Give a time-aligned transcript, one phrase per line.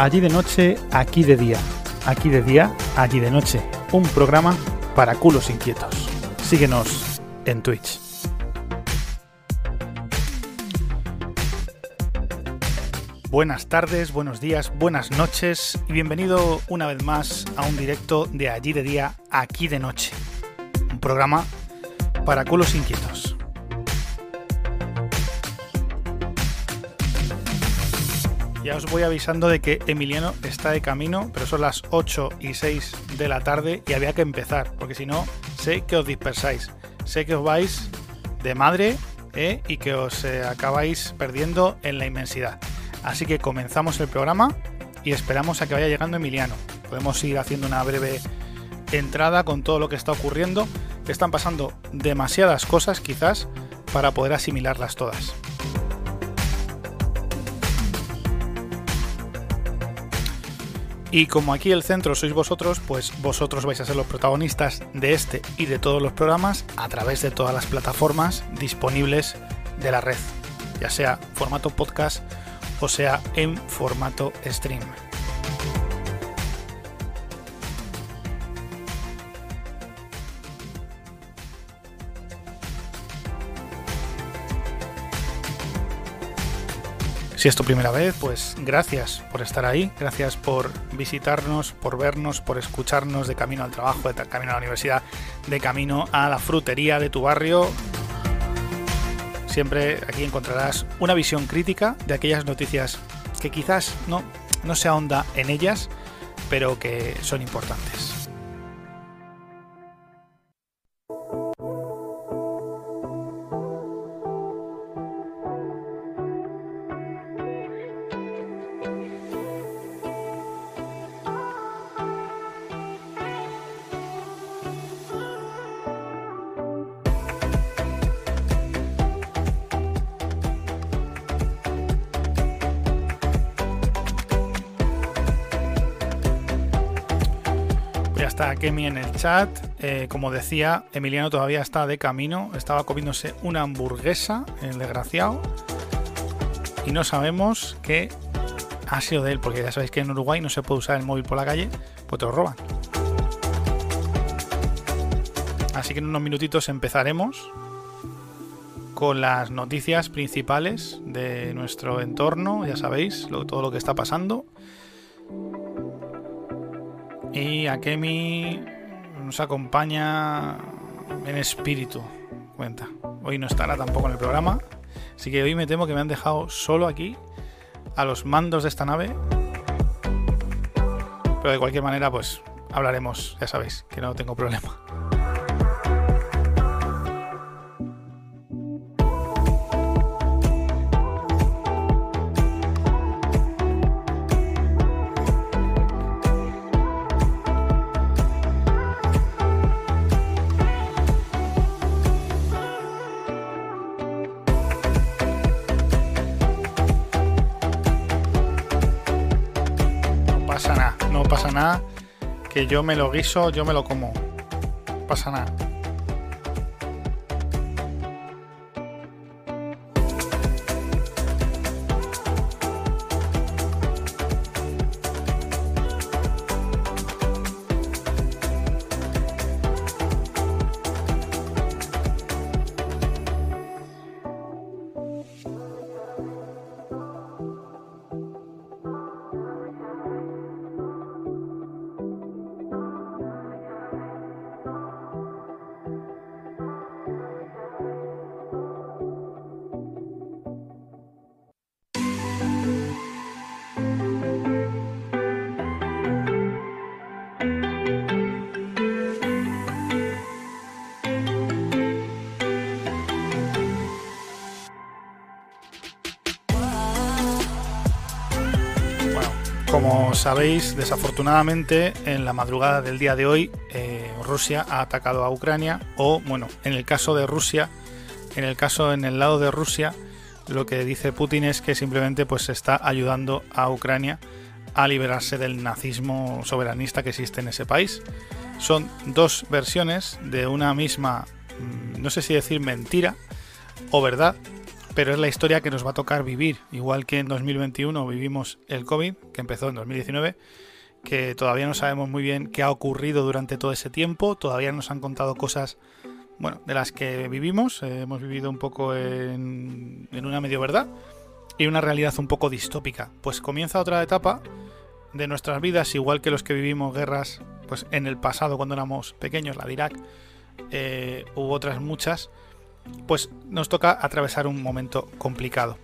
[0.00, 1.58] Allí de noche, aquí de día.
[2.06, 3.60] Aquí de día, allí de noche.
[3.92, 4.56] Un programa
[4.96, 6.08] para culos inquietos.
[6.42, 8.00] Síguenos en Twitch.
[13.28, 18.48] Buenas tardes, buenos días, buenas noches y bienvenido una vez más a un directo de
[18.48, 20.12] Allí de Día, Aquí de Noche.
[20.90, 21.44] Un programa
[22.24, 23.19] para culos inquietos.
[28.62, 32.52] Ya os voy avisando de que Emiliano está de camino, pero son las 8 y
[32.52, 35.26] 6 de la tarde y había que empezar, porque si no,
[35.58, 36.70] sé que os dispersáis,
[37.04, 37.90] sé que os vais
[38.42, 38.98] de madre
[39.32, 39.62] ¿eh?
[39.66, 42.60] y que os eh, acabáis perdiendo en la inmensidad.
[43.02, 44.54] Así que comenzamos el programa
[45.04, 46.54] y esperamos a que vaya llegando Emiliano.
[46.90, 48.20] Podemos ir haciendo una breve
[48.92, 50.68] entrada con todo lo que está ocurriendo.
[51.08, 53.48] Están pasando demasiadas cosas quizás
[53.92, 55.34] para poder asimilarlas todas.
[61.10, 65.12] Y como aquí el centro sois vosotros, pues vosotros vais a ser los protagonistas de
[65.12, 69.34] este y de todos los programas a través de todas las plataformas disponibles
[69.82, 70.18] de la red,
[70.80, 72.22] ya sea formato podcast
[72.80, 74.80] o sea en formato stream.
[87.40, 92.42] Si es tu primera vez, pues gracias por estar ahí, gracias por visitarnos, por vernos,
[92.42, 95.02] por escucharnos de camino al trabajo, de camino a la universidad,
[95.46, 97.66] de camino a la frutería de tu barrio.
[99.46, 102.98] Siempre aquí encontrarás una visión crítica de aquellas noticias
[103.40, 104.22] que quizás no,
[104.62, 105.88] no se ahonda en ellas,
[106.50, 108.19] pero que son importantes.
[138.60, 139.48] Kemi en el chat.
[139.80, 142.52] Eh, como decía, Emiliano todavía está de camino.
[142.54, 145.40] Estaba comiéndose una hamburguesa, el desgraciado.
[146.86, 148.10] Y no sabemos qué
[148.86, 151.06] ha sido de él, porque ya sabéis que en Uruguay no se puede usar el
[151.06, 151.68] móvil por la calle,
[152.06, 152.54] pues te lo roban.
[155.74, 157.50] Así que en unos minutitos empezaremos
[158.94, 164.44] con las noticias principales de nuestro entorno, ya sabéis, todo lo que está pasando.
[167.32, 168.60] Y Akemi
[169.24, 170.58] nos acompaña
[171.26, 172.02] en espíritu,
[172.56, 172.88] cuenta.
[173.22, 174.58] Hoy no estará tampoco en el programa,
[175.14, 177.16] así que hoy me temo que me han dejado solo aquí,
[177.96, 179.14] a los mandos de esta nave.
[181.40, 182.42] Pero de cualquier manera, pues
[182.72, 185.19] hablaremos, ya sabéis, que no tengo problema.
[212.68, 214.12] Yo me lo guiso, yo me lo como.
[214.88, 215.69] No pasa nada.
[269.82, 275.30] Como sabéis, desafortunadamente, en la madrugada del día de hoy, eh, Rusia ha atacado a
[275.30, 277.70] Ucrania, o bueno, en el caso de Rusia,
[278.36, 279.94] en el caso en el lado de Rusia,
[280.48, 284.18] lo que dice Putin es que simplemente pues está ayudando a Ucrania
[284.74, 288.02] a liberarse del nazismo soberanista que existe en ese país.
[288.58, 291.24] Son dos versiones de una misma,
[291.58, 293.14] mm, no sé si decir mentira
[293.90, 294.36] o verdad,
[294.94, 298.58] pero es la historia que nos va a tocar vivir, igual que en 2021 vivimos
[298.68, 300.36] el COVID, que empezó en 2019,
[301.04, 304.90] que todavía no sabemos muy bien qué ha ocurrido durante todo ese tiempo, todavía nos
[304.90, 305.78] han contado cosas
[306.38, 310.86] bueno, de las que vivimos, eh, hemos vivido un poco en, en una medio verdad
[311.58, 313.10] y una realidad un poco distópica.
[313.20, 314.42] Pues comienza otra etapa
[315.12, 319.12] de nuestras vidas, igual que los que vivimos guerras pues en el pasado cuando éramos
[319.12, 319.92] pequeños, la de Irak,
[320.70, 322.30] eh, u otras muchas,
[323.06, 325.78] pues nos toca atravesar un momento complicado.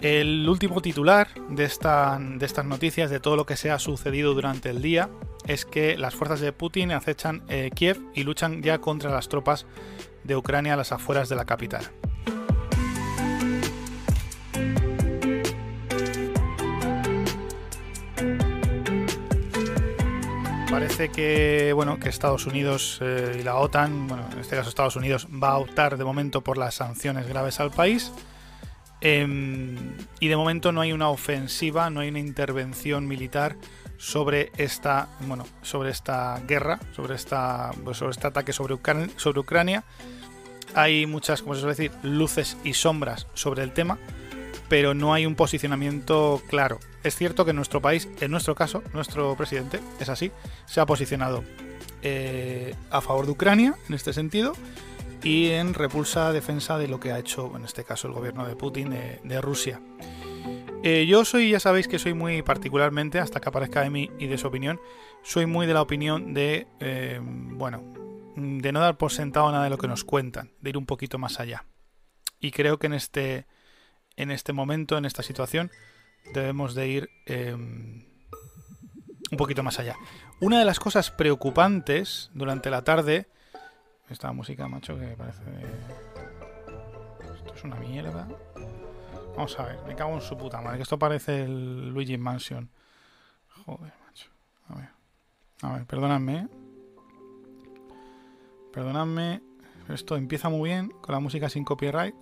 [0.00, 4.32] El último titular de, esta, de estas noticias, de todo lo que se ha sucedido
[4.32, 5.10] durante el día,
[5.46, 9.66] es que las fuerzas de Putin acechan eh, Kiev y luchan ya contra las tropas
[10.24, 11.90] de Ucrania a las afueras de la capital.
[20.70, 24.94] Parece que bueno que Estados Unidos eh, y la OTAN, bueno en este caso Estados
[24.94, 28.12] Unidos va a optar de momento por las sanciones graves al país
[29.00, 29.76] em,
[30.20, 33.56] y de momento no hay una ofensiva, no hay una intervención militar
[33.96, 38.76] sobre esta bueno sobre esta guerra, sobre esta pues, sobre este ataque sobre
[39.16, 39.82] sobre Ucrania.
[40.74, 43.98] Hay muchas, como se suele decir, luces y sombras sobre el tema
[44.70, 46.78] pero no hay un posicionamiento claro.
[47.02, 50.30] Es cierto que en nuestro país, en nuestro caso, nuestro presidente, es así,
[50.64, 51.42] se ha posicionado
[52.02, 54.52] eh, a favor de Ucrania en este sentido
[55.24, 58.54] y en repulsa defensa de lo que ha hecho, en este caso, el gobierno de
[58.54, 59.80] Putin de, Rusia.
[60.84, 64.28] Eh, yo soy, ya sabéis que soy muy particularmente, hasta que aparezca de mí y
[64.28, 64.80] de su opinión,
[65.24, 67.82] soy muy de la opinión de, eh, bueno,
[68.36, 71.18] de no dar por sentado nada de lo que nos cuentan, de ir un poquito
[71.18, 71.64] más allá.
[72.38, 73.46] Y creo que en este
[74.20, 75.70] en este momento, en esta situación,
[76.34, 78.04] debemos de ir em,
[79.30, 79.96] un poquito más allá.
[80.40, 83.28] Una de las cosas preocupantes durante la tarde...
[84.10, 85.42] Esta música, macho, que parece...
[87.34, 88.28] Esto es una mierda.
[89.36, 92.68] Vamos a ver, me cago en su puta madre, que esto parece el Luigi Mansion.
[93.64, 94.28] Joder, macho.
[94.68, 94.88] A ver.
[95.62, 96.38] A ver, perdonadme.
[96.38, 96.48] ¿eh?
[98.72, 99.40] Perdonadme.
[99.88, 102.14] Esto empieza muy bien con la música sin copyright.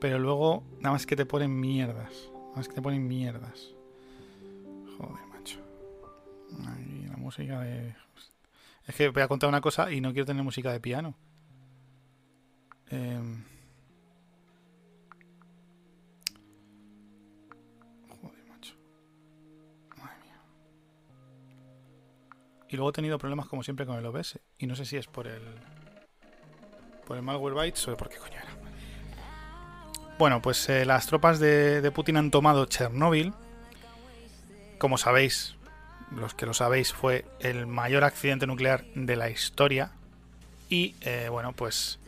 [0.00, 2.30] Pero luego, nada más que te ponen mierdas.
[2.32, 3.74] Nada más que te ponen mierdas.
[4.98, 5.58] Joder, macho.
[7.08, 7.94] La música de.
[8.86, 11.14] Es que voy a contar una cosa y no quiero tener música de piano.
[12.90, 13.20] Eh...
[18.20, 18.74] Joder, macho.
[19.96, 20.40] Madre mía.
[22.68, 24.38] Y luego he tenido problemas como siempre con el OBS.
[24.58, 25.42] Y no sé si es por el.
[27.06, 28.45] Por el malware bytes o por qué coño.
[30.18, 33.34] Bueno, pues eh, las tropas de, Putin han tomado Chernóbil.
[34.78, 35.56] Como sabéis,
[36.10, 39.90] los que lo sabéis, fue el mayor accidente nuclear de la historia.
[40.70, 41.98] Y eh, bueno, pues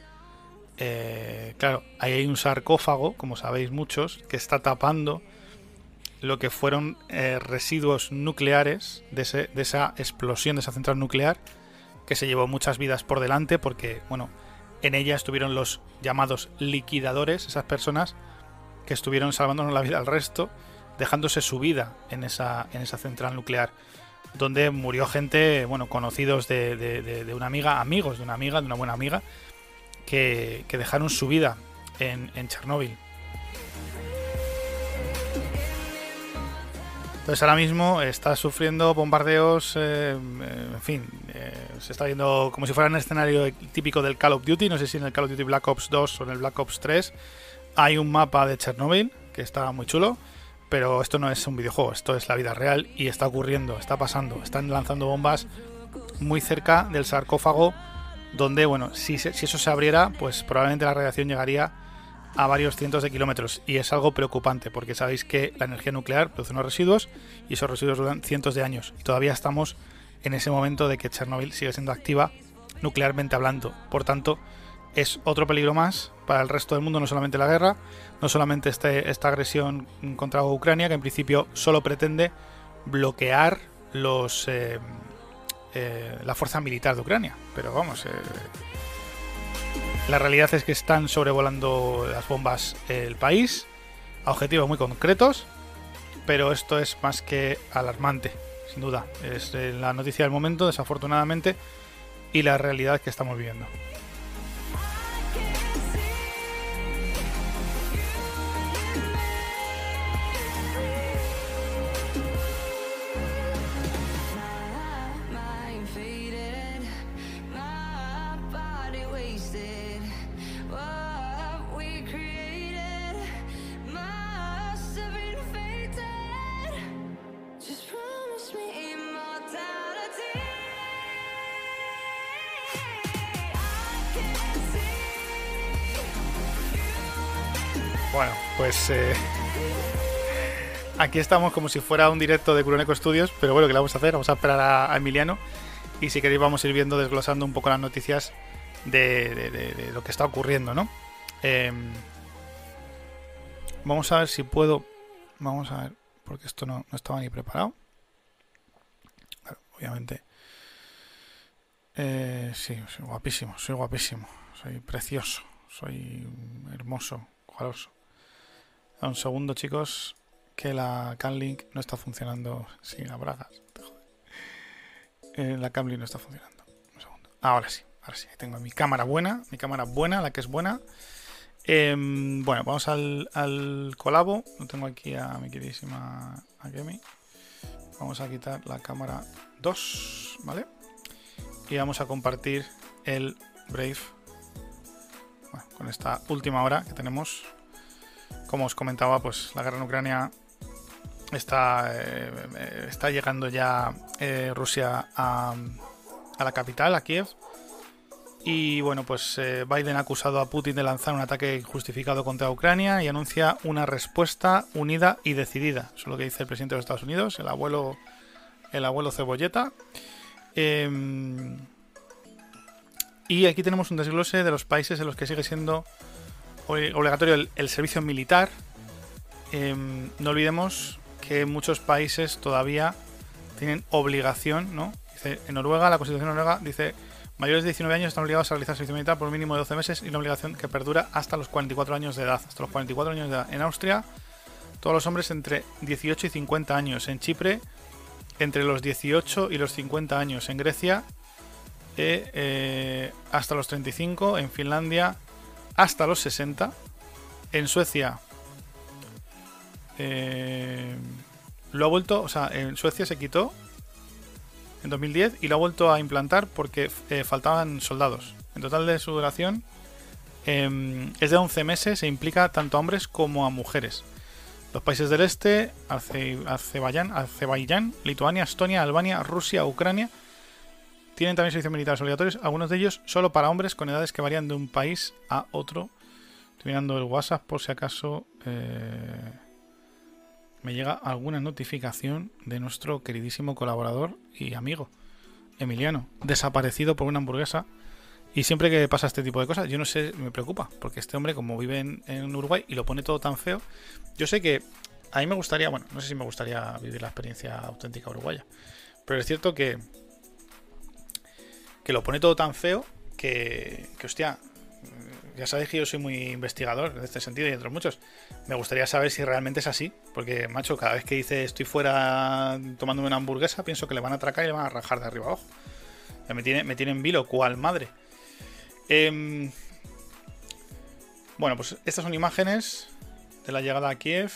[0.79, 5.21] eh, claro, ahí hay un sarcófago, como sabéis muchos, que está tapando
[6.23, 11.37] lo que fueron residuos nucleares de, de, esa explosión de esa central nuclear,
[12.07, 14.31] que se llevó muchas vidas por delante, porque, bueno,
[14.83, 18.15] en ella estuvieron los llamados liquidadores, esas personas
[18.87, 20.51] que estuvieron salvándonos la vida al resto,
[20.99, 23.71] dejándose su vida en esa, en esa central nuclear,
[24.35, 28.93] donde murió gente, bueno, conocidos de, una amiga, amigos de una amiga, de una buena
[28.93, 29.23] amiga,
[30.07, 31.57] que, dejaron su vida
[31.99, 32.97] en, en Chernóbil.
[37.29, 41.05] Entonces ahora mismo está sufriendo bombardeos, eh, en fin,
[41.35, 44.79] eh, se está viendo como si fuera un escenario típico del Call of Duty, no
[44.79, 46.81] sé si en el Call of Duty Black Ops 2 o en el Black Ops
[46.81, 47.13] 3
[47.77, 50.17] hay un mapa de Chernobyl que está muy chulo,
[50.69, 53.97] pero esto no es un videojuego, esto es la vida real y está ocurriendo, está
[53.97, 55.47] pasando, están lanzando bombas
[56.21, 57.73] muy cerca del sarcófago
[58.33, 61.73] donde, bueno, si, si eso se abriera, pues probablemente la radiación llegaría
[62.37, 63.63] a varios cientos de kilómetros.
[63.67, 67.09] Y es algo preocupante porque sabéis que la energía nuclear produce unos residuos
[67.49, 68.95] y esos residuos duran cientos de años.
[68.99, 69.77] Y todavía estamos
[70.23, 72.33] en ese momento de que Chernobyl sigue siendo activa
[72.83, 73.73] nuclearmente hablando.
[73.91, 74.39] Por tanto,
[74.95, 77.77] es otro peligro más para el resto del mundo, no solamente la guerra,
[78.21, 82.31] no solamente este, esta agresión contra Ucrania, que en principio solo pretende
[82.87, 83.59] bloquear
[83.93, 84.79] los eh,
[85.75, 87.37] eh, la fuerza militar de Ucrania.
[87.55, 88.11] Pero vamos, eh,
[90.09, 93.67] la realidad es que están sobrevolando las bombas el país
[94.25, 95.47] a objetivos muy concretos,
[96.27, 98.33] pero esto es más que alarmante,
[98.79, 99.07] sin duda.
[99.25, 101.57] Es eh, la noticia del momento, desafortunadamente,
[102.33, 103.67] y la realidad que estamos viviendo.
[138.13, 139.13] Bueno, pues eh,
[140.99, 143.95] aquí estamos como si fuera un directo de Curoneco Studios, pero bueno, ¿qué le vamos
[143.95, 144.13] a hacer?
[144.13, 144.59] Vamos a esperar
[144.91, 145.39] a, Emiliano
[146.01, 148.33] y si queréis vamos a ir viendo, desglosando un poco las noticias
[148.87, 150.89] de, lo que está ocurriendo, ¿no?
[151.43, 151.93] Em,
[153.85, 154.87] vamos a ver si puedo...
[155.39, 155.93] Vamos a ver,
[156.25, 157.75] porque esto no, estaba ni preparado.
[159.77, 160.23] obviamente...
[161.95, 166.29] Eh, sí, soy guapísimo, soy guapísimo, soy precioso, soy
[166.73, 167.98] hermoso, jugaroso
[169.07, 170.17] un segundo, chicos,
[170.57, 173.63] que la Camlink no está funcionando sin las bragas.
[175.35, 176.65] Eh, la Camlink no está funcionando.
[176.95, 177.31] Un segundo.
[177.41, 178.27] Ahora sí, ahora sí.
[178.37, 180.81] Tengo mi cámara buena, mi cámara buena, la que es buena.
[181.63, 184.43] Em, bueno, vamos al, colabo.
[184.59, 187.01] No tengo aquí a mi queridísima Akemi.
[188.01, 189.25] Vamos a quitar la cámara
[189.61, 190.67] 2, ¿vale?
[191.69, 192.67] Y vamos a compartir
[193.05, 193.37] el
[193.69, 193.99] Brave.
[195.77, 197.45] Con esta última hora que tenemos
[198.47, 200.31] como os comentaba, pues la guerra en Ucrania
[201.33, 205.55] está, eh, está llegando ya eh, Rusia a,
[206.39, 207.27] la capital, a Kiev.
[208.45, 212.51] Y bueno, pues eh, Biden ha acusado a Putin de lanzar un ataque injustificado contra
[212.51, 215.91] Ucrania y anuncia una respuesta unida y decidida.
[215.95, 217.99] Eso es lo que dice el presidente de Estados Unidos, el abuelo,
[218.73, 219.73] el abuelo Cebolleta.
[220.55, 221.59] Em,
[223.27, 225.85] y aquí tenemos un desglose de los países en los que sigue siendo
[226.69, 228.51] obligatorio el, servicio militar.
[229.53, 232.95] Em, no olvidemos que muchos países todavía
[233.59, 234.93] tienen obligación, ¿no?
[235.15, 236.95] Dice, en Noruega, la Constitución noruega dice
[237.39, 239.77] mayores de 19 años están obligados a realizar servicio militar por un mínimo de 12
[239.77, 242.41] meses y una obligación que perdura hasta los 44 años de edad.
[242.47, 243.53] Hasta los 44 años de edad.
[243.53, 244.05] En Austria,
[244.81, 247.09] todos los hombres entre 18 y 50 años.
[247.09, 247.61] En Chipre,
[248.39, 250.49] entre los 18 y los 50 años.
[250.49, 251.05] En Grecia,
[251.97, 254.39] eh, eh, hasta los 35.
[254.39, 255.17] En Finlandia,
[255.79, 256.73] hasta los 60.
[257.53, 258.19] En Suecia
[259.97, 260.95] eh,
[261.73, 263.55] lo ha vuelto, o sea, en Suecia se quitó
[264.85, 268.35] en 2010 y lo ha vuelto a implantar porque eh, faltaban soldados.
[268.55, 269.63] En total de su duración
[270.45, 274.05] em, es de 11 meses e implica tanto a hombres como a mujeres.
[274.75, 280.11] Los países del este, Azerbaiyán, Azerbaiyán, Lituania, Estonia, Albania, Rusia, Ucrania,
[281.19, 284.47] tienen también servicios militares obligatorios, algunos de ellos solo para hombres con edades que varían
[284.47, 285.91] de un país a otro.
[286.53, 289.33] Estoy mirando el WhatsApp por si acaso eh,
[290.63, 294.91] me llega alguna notificación de nuestro queridísimo colaborador y amigo,
[295.59, 297.67] Emiliano, desaparecido por una hamburguesa.
[298.33, 301.17] Y siempre que pasa este tipo de cosas, yo no sé, me preocupa, porque este
[301.17, 303.61] hombre, como vive en, en Uruguay y lo pone todo tan feo,
[304.17, 304.63] yo sé que
[305.11, 308.47] a mí me gustaría, bueno, no sé si me gustaría vivir la experiencia auténtica uruguaya,
[309.05, 309.79] pero es cierto que
[311.89, 312.85] que lo pone todo tan feo
[313.17, 314.37] que, que hostia,
[315.39, 317.99] ya sabéis que yo soy muy investigador en este sentido y entre muchos.
[318.47, 322.61] Me gustaría saber si realmente es así, porque, macho, cada vez que dice estoy fuera
[322.79, 325.07] tomándome una hamburguesa, pienso que le van a atracar y le van a rajar de
[325.07, 325.45] arriba abajo.
[326.29, 327.89] me, tiene, me vilo, cual madre.
[328.91, 329.51] Em,
[331.39, 332.91] bueno, pues estas son imágenes
[333.47, 334.31] de la llegada a Kiev.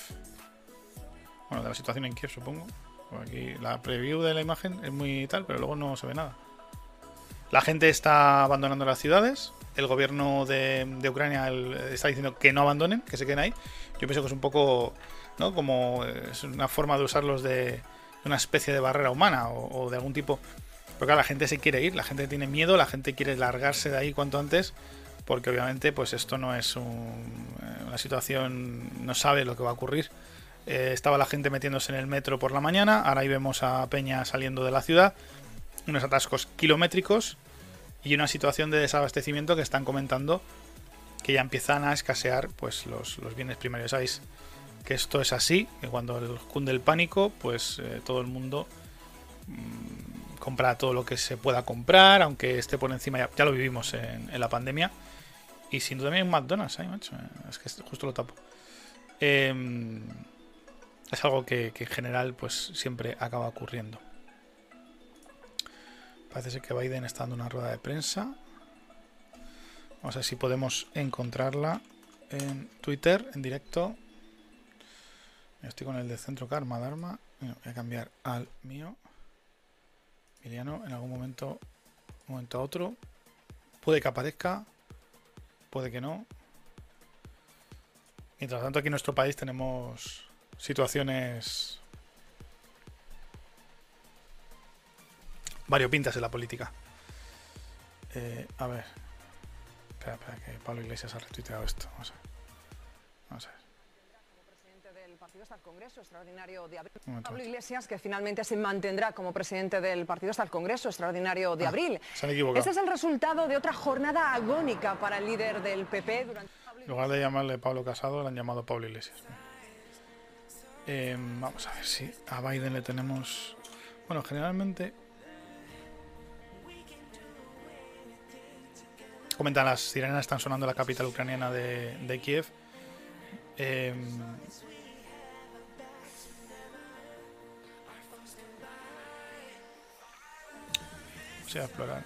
[1.50, 2.66] Bueno, de la situación en Kiev, supongo.
[3.21, 6.35] Aquí la preview de la imagen es muy tal, pero luego no se ve nada.
[7.52, 9.52] La gente está abandonando las ciudades.
[9.76, 11.50] El gobierno de, Ucrania
[11.92, 13.54] está diciendo que no abandonen, que se queden ahí.
[14.00, 14.94] Yo pienso que es un poco,
[15.38, 15.54] ¿no?
[15.54, 17.82] Como es una forma de usarlos de
[18.25, 20.38] una especie de barrera humana o, de algún tipo.
[20.99, 23.99] Porque la gente se quiere ir, la gente tiene miedo, la gente quiere largarse de
[23.99, 24.73] ahí cuanto antes,
[25.26, 30.09] porque obviamente, pues esto no es una situación, no sabe lo que va a ocurrir.
[30.66, 33.87] Eh, estaba la gente metiéndose en el metro por la mañana, ahora ahí vemos a
[33.90, 35.12] Peña saliendo de la ciudad
[35.87, 37.37] unos atascos kilométricos
[38.04, 40.42] y una situación de desabastecimiento que están comentando
[41.23, 43.92] que ya empiezan a escasear pues los, bienes primarios.
[43.92, 44.21] Sabéis
[44.85, 48.66] que esto es así, que cuando cunde el pánico, pues eh, todo el mundo
[49.47, 53.94] mm, compra todo lo que se pueda comprar, aunque esté por encima, ya, lo vivimos
[53.94, 54.90] en, la pandemia.
[55.71, 57.12] Y sin duda también un McDonald's, ¿eh, macho?
[57.49, 58.35] Es que justo lo tapo.
[59.21, 60.02] Em,
[61.11, 63.99] es algo que, que en general pues siempre acaba ocurriendo.
[66.33, 68.35] Parece ser que Biden está dando una rueda de prensa.
[70.01, 71.83] Vamos a ver si podemos encontrarla
[72.31, 73.95] en Twitter, en directo.
[75.62, 77.19] Estoy con el de Centro Karma Dharma.
[77.41, 78.97] Voy a cambiar al mío.
[80.43, 81.61] Emiliano, en algún momento,
[82.27, 82.95] un momento a otro.
[83.85, 84.65] Puede que aparezca,
[85.69, 86.25] puede que no.
[88.41, 90.25] Mientras tanto, aquí en nuestro país tenemos
[90.57, 91.82] situaciones
[95.73, 96.71] variopintas en la política.
[98.14, 98.85] Eh, a ver.
[99.91, 101.87] Espera, espera, que Pablo Iglesias ha retuiteado esto.
[101.93, 102.23] Vamos a ver.
[103.31, 103.62] Vamos a ver.
[105.62, 106.93] Congreso Extraordinario de Abril.
[107.23, 111.67] Pablo Iglesias, que finalmente se mantendrá como presidente del partido hasta el Congreso Extraordinario de
[111.67, 112.00] Ah, Abril.
[112.14, 112.59] se han equivocado.
[112.59, 116.52] Este es el resultado de otra jornada agónica para el líder del PP durante.
[116.83, 119.23] En lugar de llamarle Pablo Casado, le han llamado Pablo Iglesias.
[120.87, 123.57] Eh, vamos a ver si a Biden le tenemos.
[124.09, 124.93] Bueno, generalmente.
[129.37, 132.47] Comentan las sirenas están sonando en la capital ucraniana de, de Kiev.
[133.57, 134.62] Eh, vamos
[141.47, 142.03] a ir a explorar.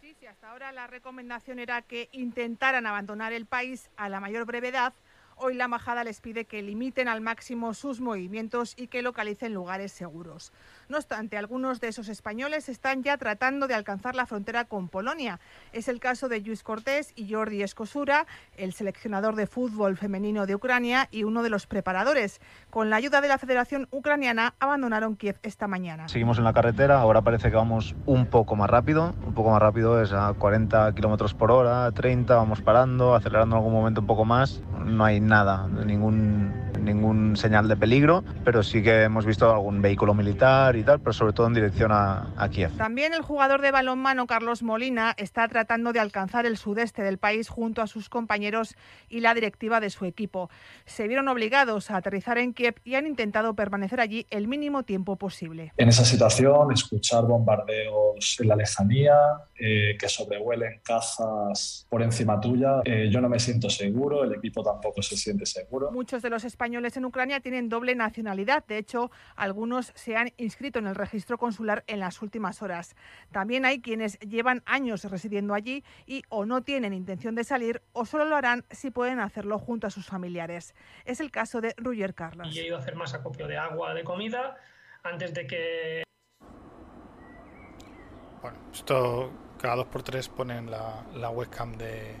[0.00, 4.46] Sí, sí, hasta ahora la recomendación era que intentaran abandonar el país a la mayor
[4.46, 4.92] brevedad.
[5.36, 9.92] Hoy la embajada les pide que limiten al máximo sus movimientos y que localicen lugares
[9.92, 10.52] seguros.
[10.92, 15.40] No obstante, algunos de esos españoles están ya tratando de alcanzar la frontera con Polonia.
[15.72, 18.26] Es el caso de Luis Cortés y Jordi Escosura,
[18.58, 22.42] el seleccionador de fútbol femenino de Ucrania y uno de los preparadores.
[22.68, 26.08] Con la ayuda de la Federación Ucraniana abandonaron Kiev esta mañana.
[26.08, 29.62] Seguimos en la carretera, ahora parece que vamos un poco más rápido, un poco más
[29.62, 34.06] rápido es a 40 kilómetros por hora, 30, vamos parando, acelerando en algún momento un
[34.06, 34.60] poco más.
[34.84, 40.12] No hay nada, ningún, ningún señal de peligro, pero sí que hemos visto algún vehículo
[40.12, 42.76] militar pero sobre todo en dirección a, a Kiev.
[42.76, 47.48] También el jugador de balonmano Carlos Molina está tratando de alcanzar el sudeste del país
[47.48, 48.74] junto a sus compañeros
[49.08, 50.50] y la directiva de su equipo.
[50.84, 55.16] Se vieron obligados a aterrizar en Kiev y han intentado permanecer allí el mínimo tiempo
[55.16, 55.72] posible.
[55.76, 59.14] En esa situación, escuchar bombardeos en la lejanía,
[59.58, 64.62] eh, que sobrevuelen cazas por encima tuya, eh, yo no me siento seguro, el equipo
[64.62, 65.90] tampoco se siente seguro.
[65.92, 68.64] Muchos de los españoles en Ucrania tienen doble nacionalidad.
[68.66, 72.94] De hecho, algunos se han inscrito en el registro consular en las últimas horas.
[73.32, 78.04] También hay quienes llevan años residiendo allí y o no tienen intención de salir o
[78.06, 80.74] solo lo harán si pueden hacerlo junto a sus familiares.
[81.04, 82.54] Es el caso de Ruyer Carlos.
[82.54, 84.56] y he ido a hacer más acopio de agua, de comida,
[85.02, 86.02] antes de que
[88.40, 92.16] Bueno, esto cada dos por tres ponen la, la webcam de,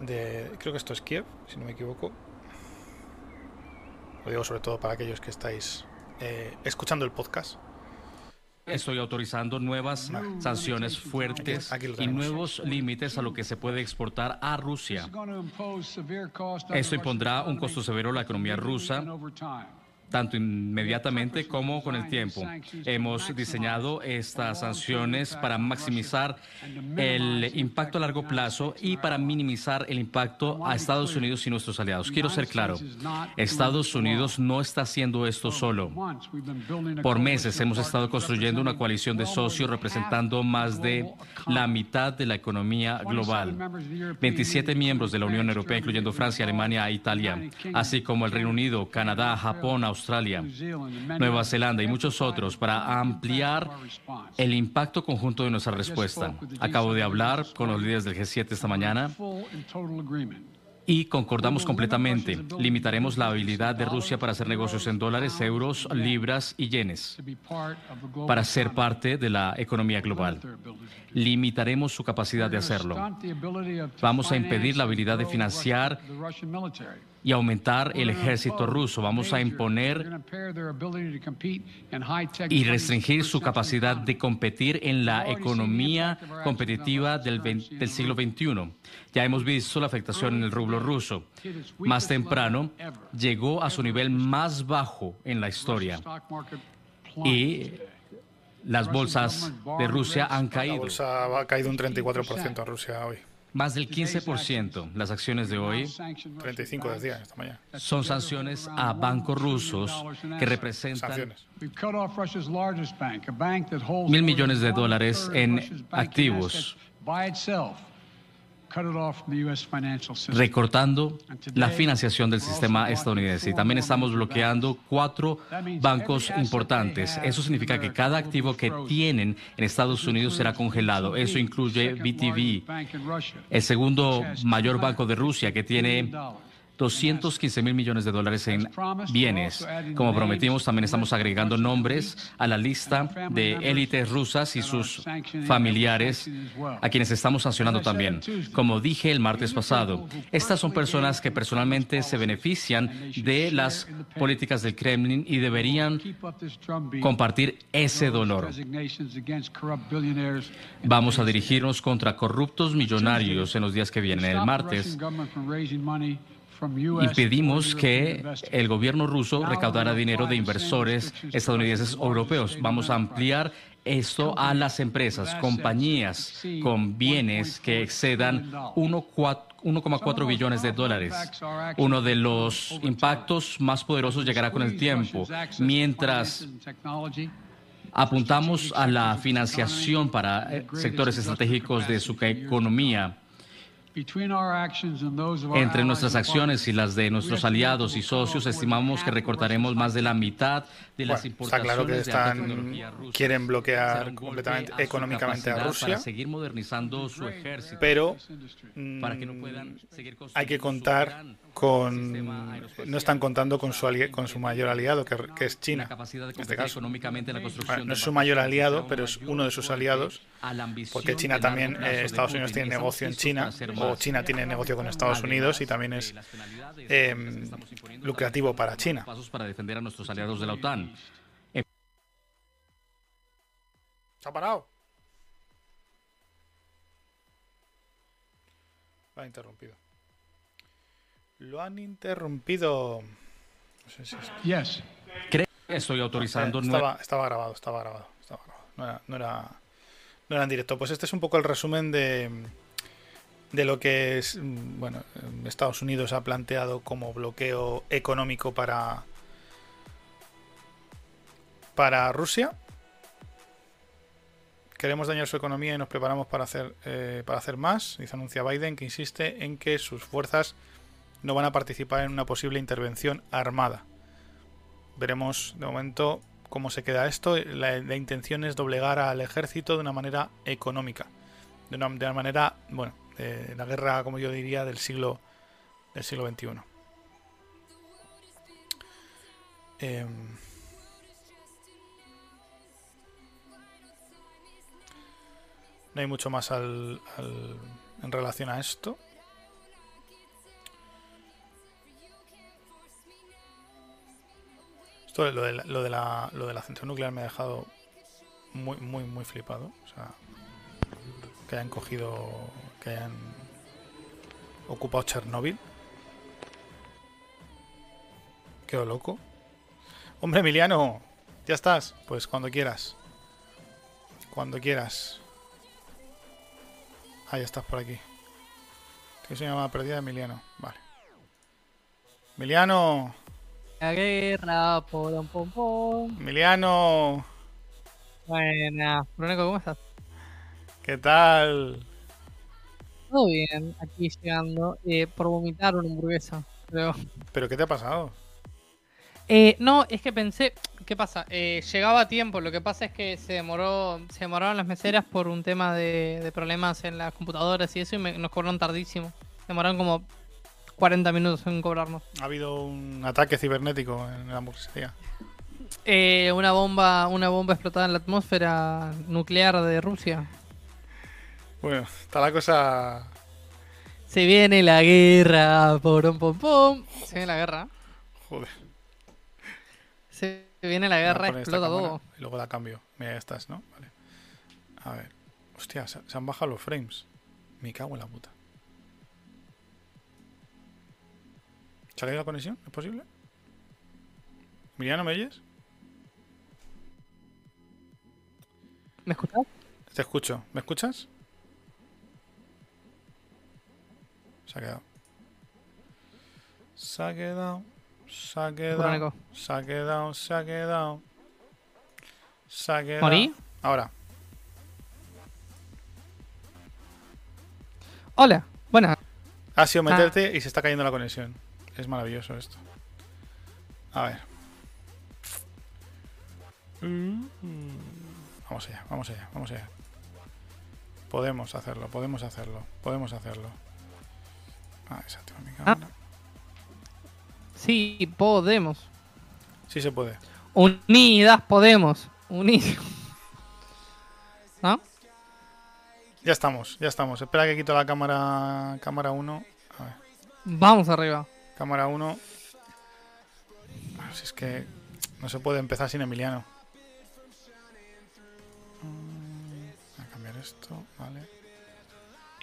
[0.00, 0.50] de.
[0.58, 2.12] Creo que esto es Kiev, si no me equivoco.
[4.24, 5.86] Lo digo sobre todo para aquellos que estáis
[6.20, 7.56] eh, escuchando el podcast.
[8.66, 13.56] Estoy autorizando nuevas sanciones fuertes Aquí- aquí lo y nuevos límites a lo que se
[13.56, 15.08] puede exportar a Rusia.
[16.74, 19.04] Esto impondrá un costo severo a la economía rusa,
[20.10, 22.42] tanto inmediatamente como con el tiempo.
[22.84, 26.36] Hemos diseñado estas sanciones para maximizar
[26.96, 31.80] el impacto a largo plazo y para minimizar el impacto a Estados Unidos y nuestros
[31.80, 32.10] aliados.
[32.10, 32.78] Quiero ser claro,
[33.36, 35.90] Estados Unidos no está haciendo esto solo.
[37.02, 41.12] Por meses hemos estado construyendo una coalición de socios representando más de
[41.46, 43.56] la mitad de la economía global.
[44.20, 47.38] 27 miembros de la Unión Europea, incluyendo Francia, Alemania e Italia,
[47.74, 49.95] así como el Reino Unido, Canadá, Japón, Australia,
[51.18, 53.70] Nueva Zelanda y muchos otros para ampliar
[54.36, 56.34] el impacto conjunto de nuestra respuesta.
[56.60, 59.10] Acabo de hablar con los líderes del G7 esta mañana
[60.86, 62.38] y concordamos completamente.
[62.58, 67.18] Limitaremos la habilidad de Rusia para hacer negocios en dólares, euros, libras y yenes
[68.26, 70.40] para ser parte de la economía global.
[71.12, 72.96] Limitaremos su capacidad de hacerlo.
[74.00, 76.00] Vamos a impedir la habilidad de financiar
[77.22, 79.02] y aumentar el ejército ruso.
[79.02, 80.20] Vamos a imponer
[82.48, 88.72] y restringir su capacidad de competir en la economía competitiva del, del siglo XXI.
[89.12, 91.24] Ya hemos visto la afectación en el rublo ruso.
[91.78, 92.70] Más temprano
[93.18, 96.00] llegó a su nivel más bajo en la historia
[97.24, 97.72] y
[98.64, 100.78] las bolsas de Rusia han La caído.
[100.78, 103.18] bolsa ha caído un 34% a Rusia hoy.
[103.52, 104.92] Más del 15%.
[104.94, 105.86] Las acciones de hoy
[106.40, 107.60] 35 decía esta mañana.
[107.78, 110.04] son sanciones a bancos rusos
[110.38, 111.46] que representan Sanciones.
[114.10, 116.76] mil millones de dólares en activos,
[120.28, 121.18] recortando
[121.54, 123.50] la financiación del sistema estadounidense.
[123.50, 125.38] Y también estamos bloqueando cuatro
[125.80, 127.18] bancos importantes.
[127.22, 131.16] Eso significa que cada activo que tienen en Estados Unidos será congelado.
[131.16, 132.62] Eso incluye BTV,
[133.50, 136.12] el segundo mayor banco de Rusia, que tiene
[136.76, 138.68] 215 mil millones de dólares en
[139.12, 139.66] bienes.
[139.94, 145.02] Como prometimos, también estamos agregando nombres a la lista de élites rusas y sus
[145.46, 146.30] familiares
[146.80, 148.20] a quienes estamos sancionando también.
[148.52, 154.62] Como dije el martes pasado, estas son personas que personalmente se benefician de las políticas
[154.62, 156.00] del Kremlin y deberían
[157.00, 158.50] compartir ese dolor.
[160.84, 164.36] Vamos a dirigirnos contra corruptos millonarios en los días que vienen.
[164.36, 164.96] El martes
[167.02, 172.58] impedimos que el gobierno ruso recaudara dinero de inversores estadounidenses o europeos.
[172.60, 173.52] Vamos a ampliar
[173.84, 181.14] esto a las empresas, compañías con bienes que excedan 1,4 billones de dólares.
[181.76, 185.26] Uno de los impactos más poderosos llegará con el tiempo,
[185.60, 186.48] mientras
[187.92, 193.16] apuntamos a la financiación para eh, sectores estratégicos de su economía
[195.54, 200.02] entre nuestras acciones y las de nuestros aliados y socios, estimamos que recortaremos más de
[200.02, 200.66] la mitad
[200.98, 201.72] de las importaciones.
[201.72, 205.88] Está claro que están, quieren bloquear completamente económicamente a Rusia.
[205.88, 207.78] Para seguir modernizando su ejército.
[207.80, 208.16] Pero
[209.00, 211.24] para que no puedan seguir hay que contar
[211.56, 212.12] con
[212.84, 216.54] no están contando con su con su mayor aliado que, que es China en este
[216.54, 216.82] caso.
[216.82, 220.20] no es su mayor aliado pero es uno de sus aliados
[220.92, 224.86] porque China también eh, Estados Unidos tiene negocio en China o China tiene negocio con
[224.86, 226.14] Estados Unidos y también es
[226.76, 227.16] eh,
[228.02, 229.06] lucrativo para China.
[229.06, 230.94] pasos para defender a nuestros aliados de la OTAN.
[231.54, 231.64] Se
[234.28, 234.66] ha parado.
[239.16, 239.85] Ha interrumpido
[241.38, 243.02] lo han interrumpido.
[243.84, 244.82] No sé si yes.
[245.68, 246.60] Estoy autorizando.
[246.60, 248.66] Estaba, estaba, grabado, estaba grabado, estaba grabado.
[248.76, 249.50] No era, no era,
[250.28, 250.78] no era en directo.
[250.78, 252.30] Pues este es un poco el resumen de,
[253.52, 255.02] de lo que es, bueno,
[255.44, 259.04] Estados Unidos ha planteado como bloqueo económico para
[261.74, 262.52] para Rusia.
[264.78, 268.42] Queremos dañar su economía y nos preparamos para hacer, eh, para hacer más, dice anuncia
[268.42, 270.54] Biden, que insiste en que sus fuerzas
[271.26, 273.84] no van a participar en una posible intervención armada.
[274.96, 277.36] Veremos de momento cómo se queda esto.
[277.36, 281.06] La, intención es doblegar al ejército de una manera económica,
[281.68, 285.18] de una, manera, bueno, de la guerra, como yo diría, del siglo
[285.94, 286.48] del siglo XXI.
[289.80, 290.08] Em,
[295.92, 297.00] no hay mucho más en
[298.12, 298.96] relación a esto.
[305.18, 307.66] Lo de, la, lo, de la, lo de la central nuclear me ha dejado
[308.52, 309.72] muy, muy, muy flipado.
[309.84, 310.10] O sea,
[311.48, 312.30] que hayan cogido,
[312.80, 313.12] que hayan
[314.68, 315.58] ocupado Chernóbil.
[318.66, 319.18] Quedo loco.
[320.20, 321.00] Hombre, Emiliano,
[321.46, 321.94] ya estás.
[322.08, 322.96] Pues cuando quieras.
[324.34, 325.20] Cuando quieras.
[327.30, 327.98] Ahí estás por aquí.
[329.26, 330.42] ¿Qué se llama perdida Emiliano?
[330.58, 330.78] Vale.
[332.36, 333.14] Emiliano.
[333.80, 336.16] La guerra, pom, pom, pom.
[336.18, 337.24] Emiliano.
[338.26, 339.76] Buenas, Bruneco, ¿cómo estás?
[340.82, 341.84] ¿Qué tal?
[343.10, 346.42] Todo bien, aquí llegando eh, por vomitar una hamburguesa.
[346.70, 346.94] Pero...
[347.32, 348.12] ¿Pero qué te ha pasado?
[349.28, 350.54] Eh, no, es que pensé,
[350.86, 351.26] ¿qué pasa?
[351.28, 355.04] Eh, llegaba a tiempo, lo que pasa es que se demoró, se demoraron las meseras
[355.04, 359.12] por un tema de, problemas en las computadoras y eso y nos cobraron tardísimo.
[359.48, 360.04] Demoraron como
[360.76, 362.02] 40 minutos en cobrarnos.
[362.20, 364.94] ¿Ha habido un ataque cibernético en la hamburguesería?
[365.84, 370.26] Eh, una bomba una bomba explotada en la atmósfera nuclear de Rusia.
[371.62, 373.08] Bueno, está la cosa...
[374.06, 376.84] Se viene la guerra, pom, pom, pom.
[377.04, 377.68] Se viene la guerra.
[378.28, 378.48] Joder.
[380.10, 382.00] Se viene la guerra, explota todo.
[382.16, 382.80] Y luego da cambio.
[382.98, 383.62] Mira, ya estás, ¿no?
[383.72, 383.90] Vale.
[384.84, 385.10] A ver.
[385.56, 387.06] Hostia, se han bajado los frames.
[387.60, 388.30] Me cago en la puta.
[391.96, 392.58] ¿Se ha caído la conexión?
[392.64, 393.02] ¿Es posible?
[394.76, 395.40] Miriam, ¿me oyes?
[399.06, 399.46] ¿Me escuchas?
[399.94, 400.44] Te escucho.
[400.52, 401.08] ¿Me escuchas?
[404.44, 404.82] Se ha quedado.
[406.74, 407.62] Se ha quedado.
[408.10, 409.14] Se ha quedado.
[409.32, 410.14] Se ha quedado.
[410.14, 411.02] Se ha quedado.
[412.46, 413.00] Se ha quedado.
[413.00, 413.34] ¿Morí?
[413.62, 413.90] Ahora.
[418.16, 418.44] Hola.
[418.70, 418.98] Buenas.
[419.54, 420.36] Ha sido meterte ah.
[420.36, 421.45] y se está cayendo la conexión.
[421.76, 422.56] Es maravilloso esto.
[423.92, 424.18] A ver.
[428.48, 429.68] Vamos allá, vamos allá, vamos allá.
[431.10, 433.48] Podemos hacerlo, podemos hacerlo, podemos hacerlo.
[434.88, 435.88] Ah, exacto, mi cámara.
[437.54, 438.86] Sí, podemos.
[439.68, 440.16] Sí se puede.
[440.54, 442.08] Unidas podemos.
[442.28, 442.76] Unidas.
[444.62, 444.80] ¿No?
[446.22, 447.20] Ya estamos, ya estamos.
[447.20, 449.44] Espera que quito la cámara cámara 1.
[449.78, 449.94] A ver,
[450.44, 451.26] Vamos arriba.
[451.56, 452.18] Cámara 1.
[453.98, 454.64] Ah, Si es que
[455.20, 456.44] no se puede empezar sin Emiliano.
[458.82, 461.20] Mm, a cambiar esto, vale.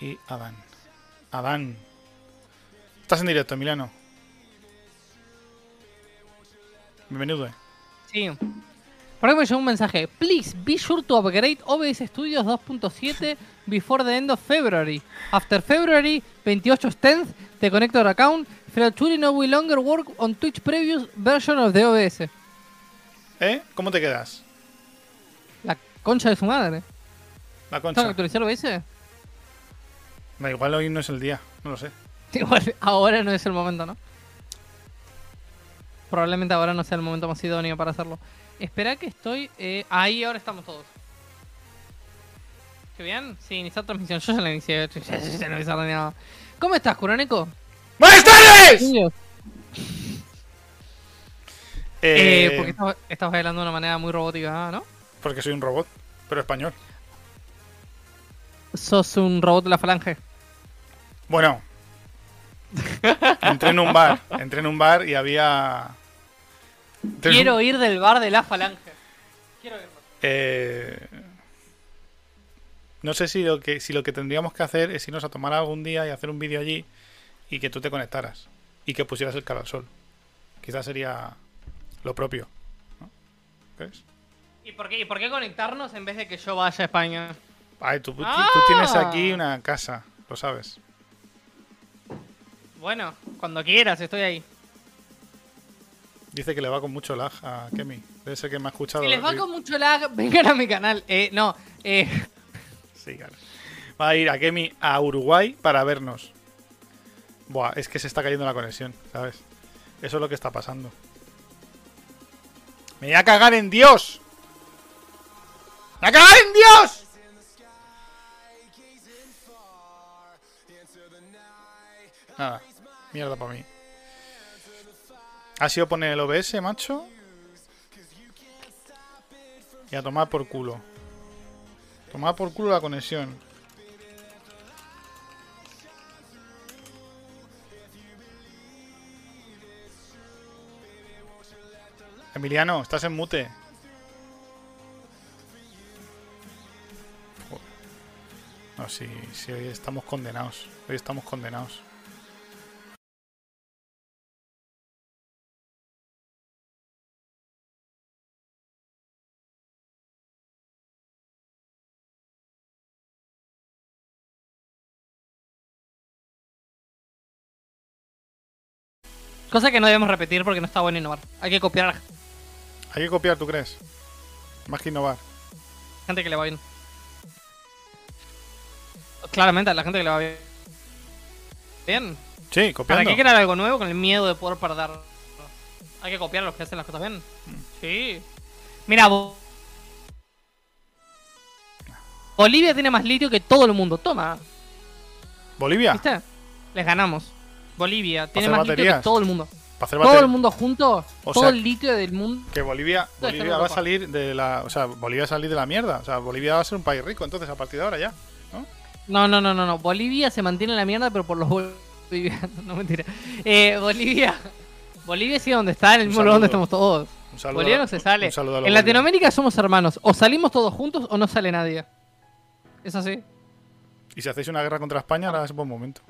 [0.02, 0.56] Y Adán.
[1.32, 1.78] Adán.
[3.02, 3.89] Estás en directo, Emiliano.
[7.10, 7.45] Bienvenido.
[7.45, 7.54] eh.
[8.12, 8.28] Sí.
[9.19, 10.08] Por ejemplo, me llegó un mensaje.
[10.08, 15.02] Please be sure to upgrade OBS Studios 2.7 before the end of February.
[15.32, 17.28] After February 28 10th,
[17.62, 22.22] the connector account Featually no will longer work on Twitch previous version of the OBS.
[23.40, 23.62] ¿Eh?
[23.76, 24.42] ¿Cómo te quedas?
[25.64, 26.82] La concha de su madre.
[27.70, 28.10] La ¿Tengo que concha.
[28.10, 28.82] actualizar OBS?
[30.40, 31.92] Da igual hoy no es el día, no lo sé.
[32.34, 33.96] Igual, ahora no es el momento, ¿no?
[36.10, 38.18] Probablemente ahora no sea el momento más idóneo para hacerlo.
[38.60, 39.50] Espera que estoy...
[39.60, 40.84] eh, ahí ahora estamos todos.
[42.98, 43.38] ¿Qué bien?
[43.48, 44.20] Sí, iniciar transmisión.
[44.20, 44.88] Yo ya la inicié.
[44.94, 45.02] yo
[45.40, 46.14] ya- no hice nada.
[46.60, 47.48] ¿Cómo estás, Curoneco?
[47.99, 48.82] ¡Buenas tardes!
[48.84, 49.10] Eh,
[52.01, 54.84] Eh, porque estás, estás bailando de una manera muy robótica, ¿no?
[55.21, 55.88] porque soy un robot,
[56.27, 56.73] pero español.
[58.73, 60.17] Sos un robot de la falange.
[61.29, 61.62] Bueno.
[63.41, 64.19] entré en un bar.
[64.32, 65.88] Entré en un bar y había.
[67.03, 68.75] entré en un- Quiero ir del bar de la falange.
[69.62, 69.88] Quiero irlo.
[70.23, 71.08] Eh,
[73.01, 75.53] no sé si lo que si lo que tendríamos que hacer es irnos a tomar
[75.53, 76.84] algún día y hacer un vídeo allí
[77.56, 78.48] y que tú te conectaras
[78.86, 79.86] y que pusieras el cara al sol.
[80.62, 81.34] Quizás sería
[82.04, 82.48] lo propio.
[83.00, 83.10] ¿no?
[83.78, 84.02] ¿Crees?
[84.66, 87.36] ¿Y por, qué, ¿Y por qué conectarnos en vez de que yo vaya a España?
[87.80, 88.48] Ay, tú, tú- Ah.
[88.54, 90.80] tú tienes aquí una casa, lo sabes.
[92.80, 94.44] Bueno, cuando quieras, estoy ahí.
[96.32, 98.02] Dice que le va con mucho lag a Kemi.
[98.26, 99.04] Debe ser que me ha escuchado.
[99.04, 101.04] Si les va con mucho lag, vengan a mi canal.
[101.08, 102.08] Eh, no, eh,
[102.96, 103.34] Sí, claro.
[104.02, 106.32] Va a ir a Kemi a Uruguay para vernos.
[107.54, 109.36] Buah, es que se está cayendo la conexión, ¿sabes?
[110.02, 110.92] Eso es lo que está pasando.
[113.00, 114.20] ¡Me voy a cagar en Dios!
[116.02, 117.04] ¡Me voy a cagar en Dios!
[122.39, 122.62] Nada,
[123.12, 123.63] mierda para mí.
[125.60, 127.06] Ha sido poner el OBS, macho.
[129.92, 130.82] Y a tomar por culo.
[132.12, 133.38] Tomar por culo la conexión.
[142.36, 143.48] Emiliano, estás en mute.
[148.78, 150.67] No, sí, sí, hoy estamos condenados.
[150.89, 151.82] Hoy estamos condenados.
[169.54, 171.19] cosa que no debemos repetir porque no está bueno innovar.
[171.39, 172.02] Hay que copiar la
[172.93, 173.77] Hay que copiar, ¿tú crees?
[174.67, 175.17] Más que innovar.
[176.06, 176.60] gente que le va bien.
[179.32, 180.38] Claramente, a la gente que le va bien.
[181.88, 182.17] Bien.
[182.51, 183.10] Sí, ¿Para copiando.
[183.10, 184.91] qué crear algo nuevo con el miedo de poder perder?
[186.01, 187.23] Hay que copiar a los que hacen las cosas bien.
[187.82, 188.21] Sí.
[188.86, 189.36] Mira, Bo-
[192.38, 193.97] Bolivia tiene más litio que todo el mundo.
[193.97, 194.38] Toma,
[195.58, 196.21] Bolivia, ¿viste?
[196.73, 197.23] Les ganamos.
[197.77, 199.47] Bolivia tiene más litio que todo el mundo.
[199.89, 202.46] Para hacer Todo el mundo junto, O todo sea, el litio del mundo.
[202.54, 204.63] Que Bolivia, va a salir de la.
[204.65, 206.00] O sea, Bolivia va a salir de la mierda.
[206.00, 208.13] O sea, Bolivia va a ser un país rico entonces a partir de ahora ya.
[208.52, 208.65] ¿No?
[209.08, 209.80] No, no, no, no, no.
[209.80, 212.50] Bolivia se mantiene en la mierda, pero por los bolivianos.
[212.65, 213.04] No, mentira.
[213.43, 214.36] Eh, Bolivia.
[215.06, 217.08] Bolivia sigue donde está, en el mismo lugar donde estamos todos.
[217.34, 217.58] Un saludo.
[217.58, 218.30] Bolivia no se sale.
[218.36, 218.74] En.
[218.74, 220.00] Latinoamérica somos hermanos.
[220.04, 221.86] O salimos todos juntos o no sale nadie.
[222.84, 223.24] Es así.
[224.15, 226.02] Y si hacéis una guerra contra España, ahora es un buen momento.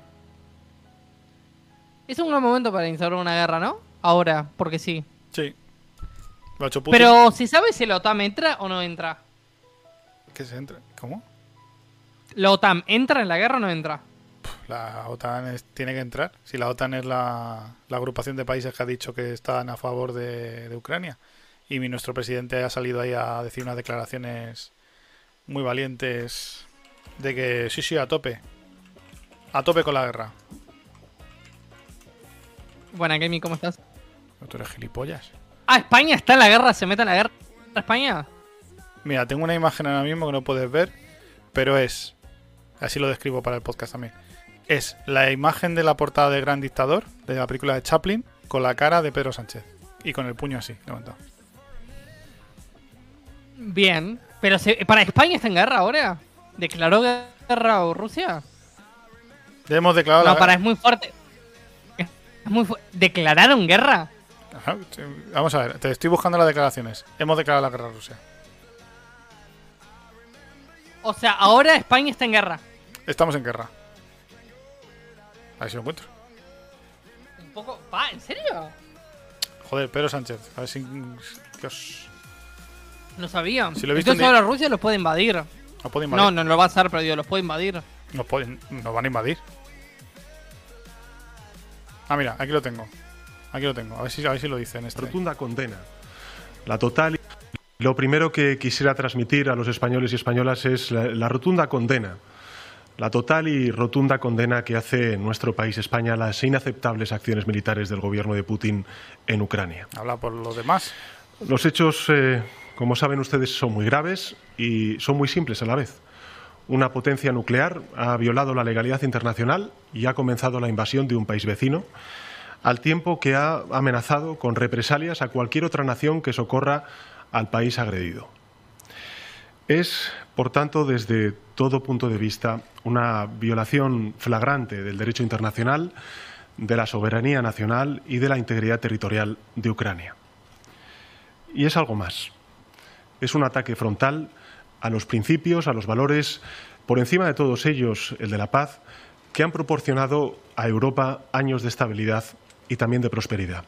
[2.08, 3.78] Es un buen momento para instaurar una guerra, ¿no?
[4.02, 5.04] Ahora, porque sí.
[5.32, 5.54] Sí.
[6.90, 9.18] Pero, ¿si sabes si la OTAN entra o no entra?
[10.32, 10.76] Que se entre.
[11.00, 11.22] ¿Cómo?
[12.34, 14.00] ¿La OTAN entra en la guerra o no entra?
[14.68, 16.32] La OTAN es- tiene que entrar.
[16.44, 19.76] Si la OTAN es la, la agrupación de países que ha dicho que están a
[19.76, 21.18] favor de, de Ucrania.
[21.68, 24.72] Y mi- nuestro presidente ha salido ahí a decir unas declaraciones
[25.46, 26.66] muy valientes
[27.18, 28.40] de que sí, sí, a tope.
[29.52, 30.32] A tope con la guerra.
[32.94, 33.78] Buena, Kemi, ¿cómo estás?
[34.48, 35.30] Tú eres gilipollas.
[35.66, 37.30] Ah, España está en la guerra, se mete en la guerra.
[37.74, 38.26] España.
[39.04, 40.92] Mira, tengo una imagen ahora mismo que no puedes ver,
[41.52, 42.14] pero es,
[42.80, 44.12] así lo describo para el podcast también,
[44.68, 48.62] es la imagen de la portada de Gran Dictador, de la película de Chaplin, con
[48.62, 49.64] la cara de Pedro Sánchez.
[50.04, 51.16] Y con el puño así, levantado.
[53.56, 54.20] Bien.
[54.40, 56.18] Pero se- para España está en guerra ahora.
[56.58, 58.42] ¿Declaró guerra a Rusia?
[59.66, 61.12] Ya hemos declarado No, la para, es muy fuerte.
[62.46, 64.10] Muy ¿Declararon guerra?
[64.56, 64.76] Ajá,
[65.32, 67.04] Vamos a ver, te estoy buscando las declaraciones.
[67.18, 68.16] Hemos declarado la guerra a Rusia.
[71.02, 72.60] O sea, ahora España está en guerra.
[73.06, 73.68] Estamos en guerra.
[75.58, 76.06] A ver si lo encuentro.
[77.40, 77.80] Un poco.
[77.92, 78.08] ¿Va?
[78.10, 78.70] ¿En serio?
[79.68, 80.38] Joder, Pedro Sánchez.
[80.56, 80.86] A ver si.
[81.60, 82.06] Dios.
[83.18, 83.70] No sabía.
[83.74, 85.36] Si lo he visto Entonces ahora Rusia los puede invadir.
[85.84, 86.24] No puede invadir.
[86.24, 87.82] No, no lo va a hacer, pero digo, los puede invadir.
[88.12, 89.38] Nos, pueden- nos van a invadir.
[92.08, 92.86] Ah, mira, aquí lo tengo.
[93.52, 93.96] Aquí lo tengo.
[93.96, 95.00] A ver si, a ver si lo dice en este.
[95.00, 95.78] Rotunda condena.
[96.66, 97.18] La total.
[97.78, 102.16] Lo primero que quisiera transmitir a los españoles y españolas es la, la rotunda condena.
[102.96, 107.98] La total y rotunda condena que hace nuestro país, España, las inaceptables acciones militares del
[107.98, 108.86] gobierno de Putin
[109.26, 109.88] en Ucrania.
[109.96, 110.94] Habla por los demás.
[111.48, 112.40] Los hechos, eh,
[112.76, 116.00] como saben ustedes, son muy graves y son muy simples a la vez.
[116.66, 121.26] Una potencia nuclear ha violado la legalidad internacional y ha comenzado la invasión de un
[121.26, 121.84] país vecino,
[122.62, 126.84] al tiempo que ha amenazado con represalias a cualquier otra nación que socorra
[127.32, 128.28] al país agredido.
[129.68, 135.92] Es, por tanto, desde todo punto de vista, una violación flagrante del derecho internacional,
[136.56, 140.14] de la soberanía nacional y de la integridad territorial de Ucrania.
[141.54, 142.30] Y es algo más.
[143.20, 144.30] Es un ataque frontal
[144.84, 146.42] a los principios, a los valores,
[146.84, 148.82] por encima de todos ellos el de la paz,
[149.32, 152.22] que han proporcionado a Europa años de estabilidad
[152.68, 153.64] y también de prosperidad.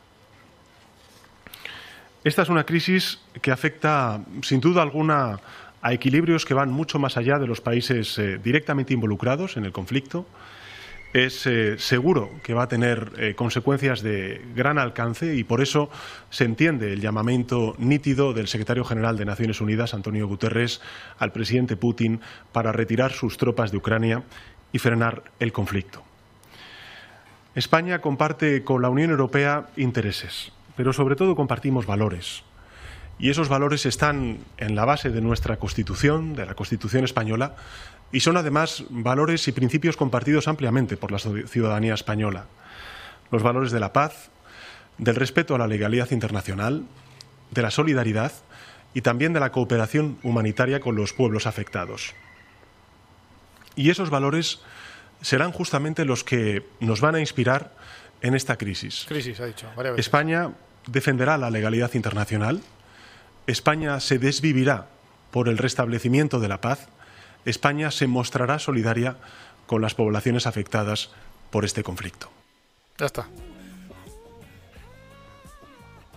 [2.23, 5.41] Esta es una crisis que afecta, sin duda alguna,
[5.81, 9.73] a equilibrios que van mucho más allá de los países eh, directamente involucrados en el
[9.73, 10.27] conflicto.
[11.13, 15.89] Es eh, seguro que va a tener eh, consecuencias de gran alcance y por eso
[16.31, 20.81] se entiende el llamamiento nítido del secretario general de Naciones Unidas, Antonio Guterres,
[21.19, 22.21] al presidente Putin
[22.53, 24.25] para retirar sus tropas de Ucrania
[24.73, 26.03] y frenar el conflicto.
[27.55, 32.45] España comparte con la Unión Europea intereses, pero sobre todo compartimos valores.
[33.19, 37.57] Y esos valores están en la base de nuestra Constitución, de la Constitución española,
[38.13, 42.47] y son además valores y principios compartidos ampliamente por la ciudadanía española.
[43.31, 44.31] Los valores de la paz,
[44.99, 46.85] del respeto a la legalidad internacional,
[47.51, 48.33] de la solidaridad
[48.95, 52.15] y también de la cooperación humanitaria con los pueblos afectados.
[53.75, 54.61] Y esos valores
[55.21, 57.75] serán justamente los que nos van a inspirar
[58.23, 59.05] en esta crisis.
[59.09, 59.67] Crisis, ha dicho.
[59.77, 60.07] Varias veces.
[60.07, 60.53] España
[60.87, 62.63] defenderá la legalidad internacional,
[63.47, 64.87] España se desvivirá
[65.31, 66.89] por el restablecimiento de la paz,
[67.47, 69.17] España se mostrará solidaria
[69.67, 71.11] con las poblaciones afectadas
[71.51, 72.29] por este conflicto.
[72.99, 73.29] Ya está.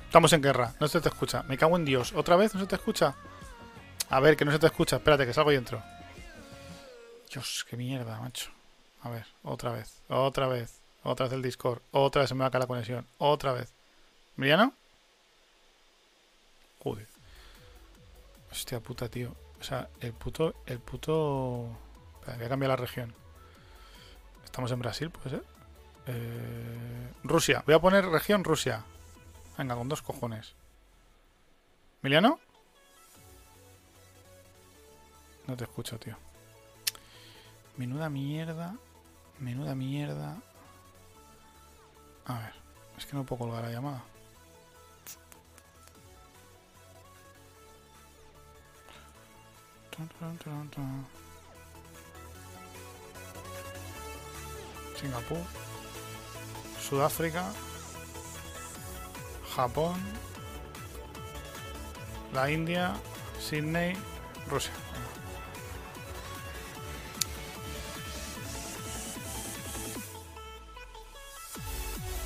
[0.05, 0.73] Estamos en guerra.
[0.79, 1.43] No se te escucha.
[1.43, 2.13] Me cago en Dios.
[2.13, 3.15] ¿Otra vez no se te escucha?
[4.09, 4.95] A ver, que no se te escucha.
[4.95, 5.81] Espérate, que salgo y entro.
[7.31, 8.49] Dios, qué mierda, macho.
[9.03, 10.01] A ver, otra vez.
[10.09, 10.79] Otra vez.
[11.03, 11.79] Otra vez el Discord.
[11.91, 13.05] Otra vez se me va a caer la conexión.
[13.19, 13.69] Otra vez.
[14.35, 14.73] ¿Miriano?
[16.83, 17.07] Joder.
[18.51, 19.35] Hostia puta, tío.
[19.59, 20.55] O sea, el puto.
[20.65, 21.77] El puto.
[22.25, 23.13] Voy a cambiar la región.
[24.45, 25.43] Estamos en Brasil, puede ser.
[26.07, 27.63] Eh, Rusia.
[27.65, 28.83] Voy a poner región Rusia.
[29.57, 30.55] Venga, con dos cojones.
[32.01, 32.39] ¿Emiliano?
[35.47, 36.15] No te escucho, tío.
[37.77, 38.75] Menuda mierda.
[39.39, 40.37] Menuda mierda.
[42.25, 42.53] A ver.
[42.97, 44.03] Es que no puedo colgar la llamada.
[54.99, 55.37] Singapur.
[56.79, 57.51] Sudáfrica.
[59.55, 59.95] Japón.
[62.33, 62.93] La India.
[63.39, 63.95] Sydney.
[64.49, 64.73] Rusia.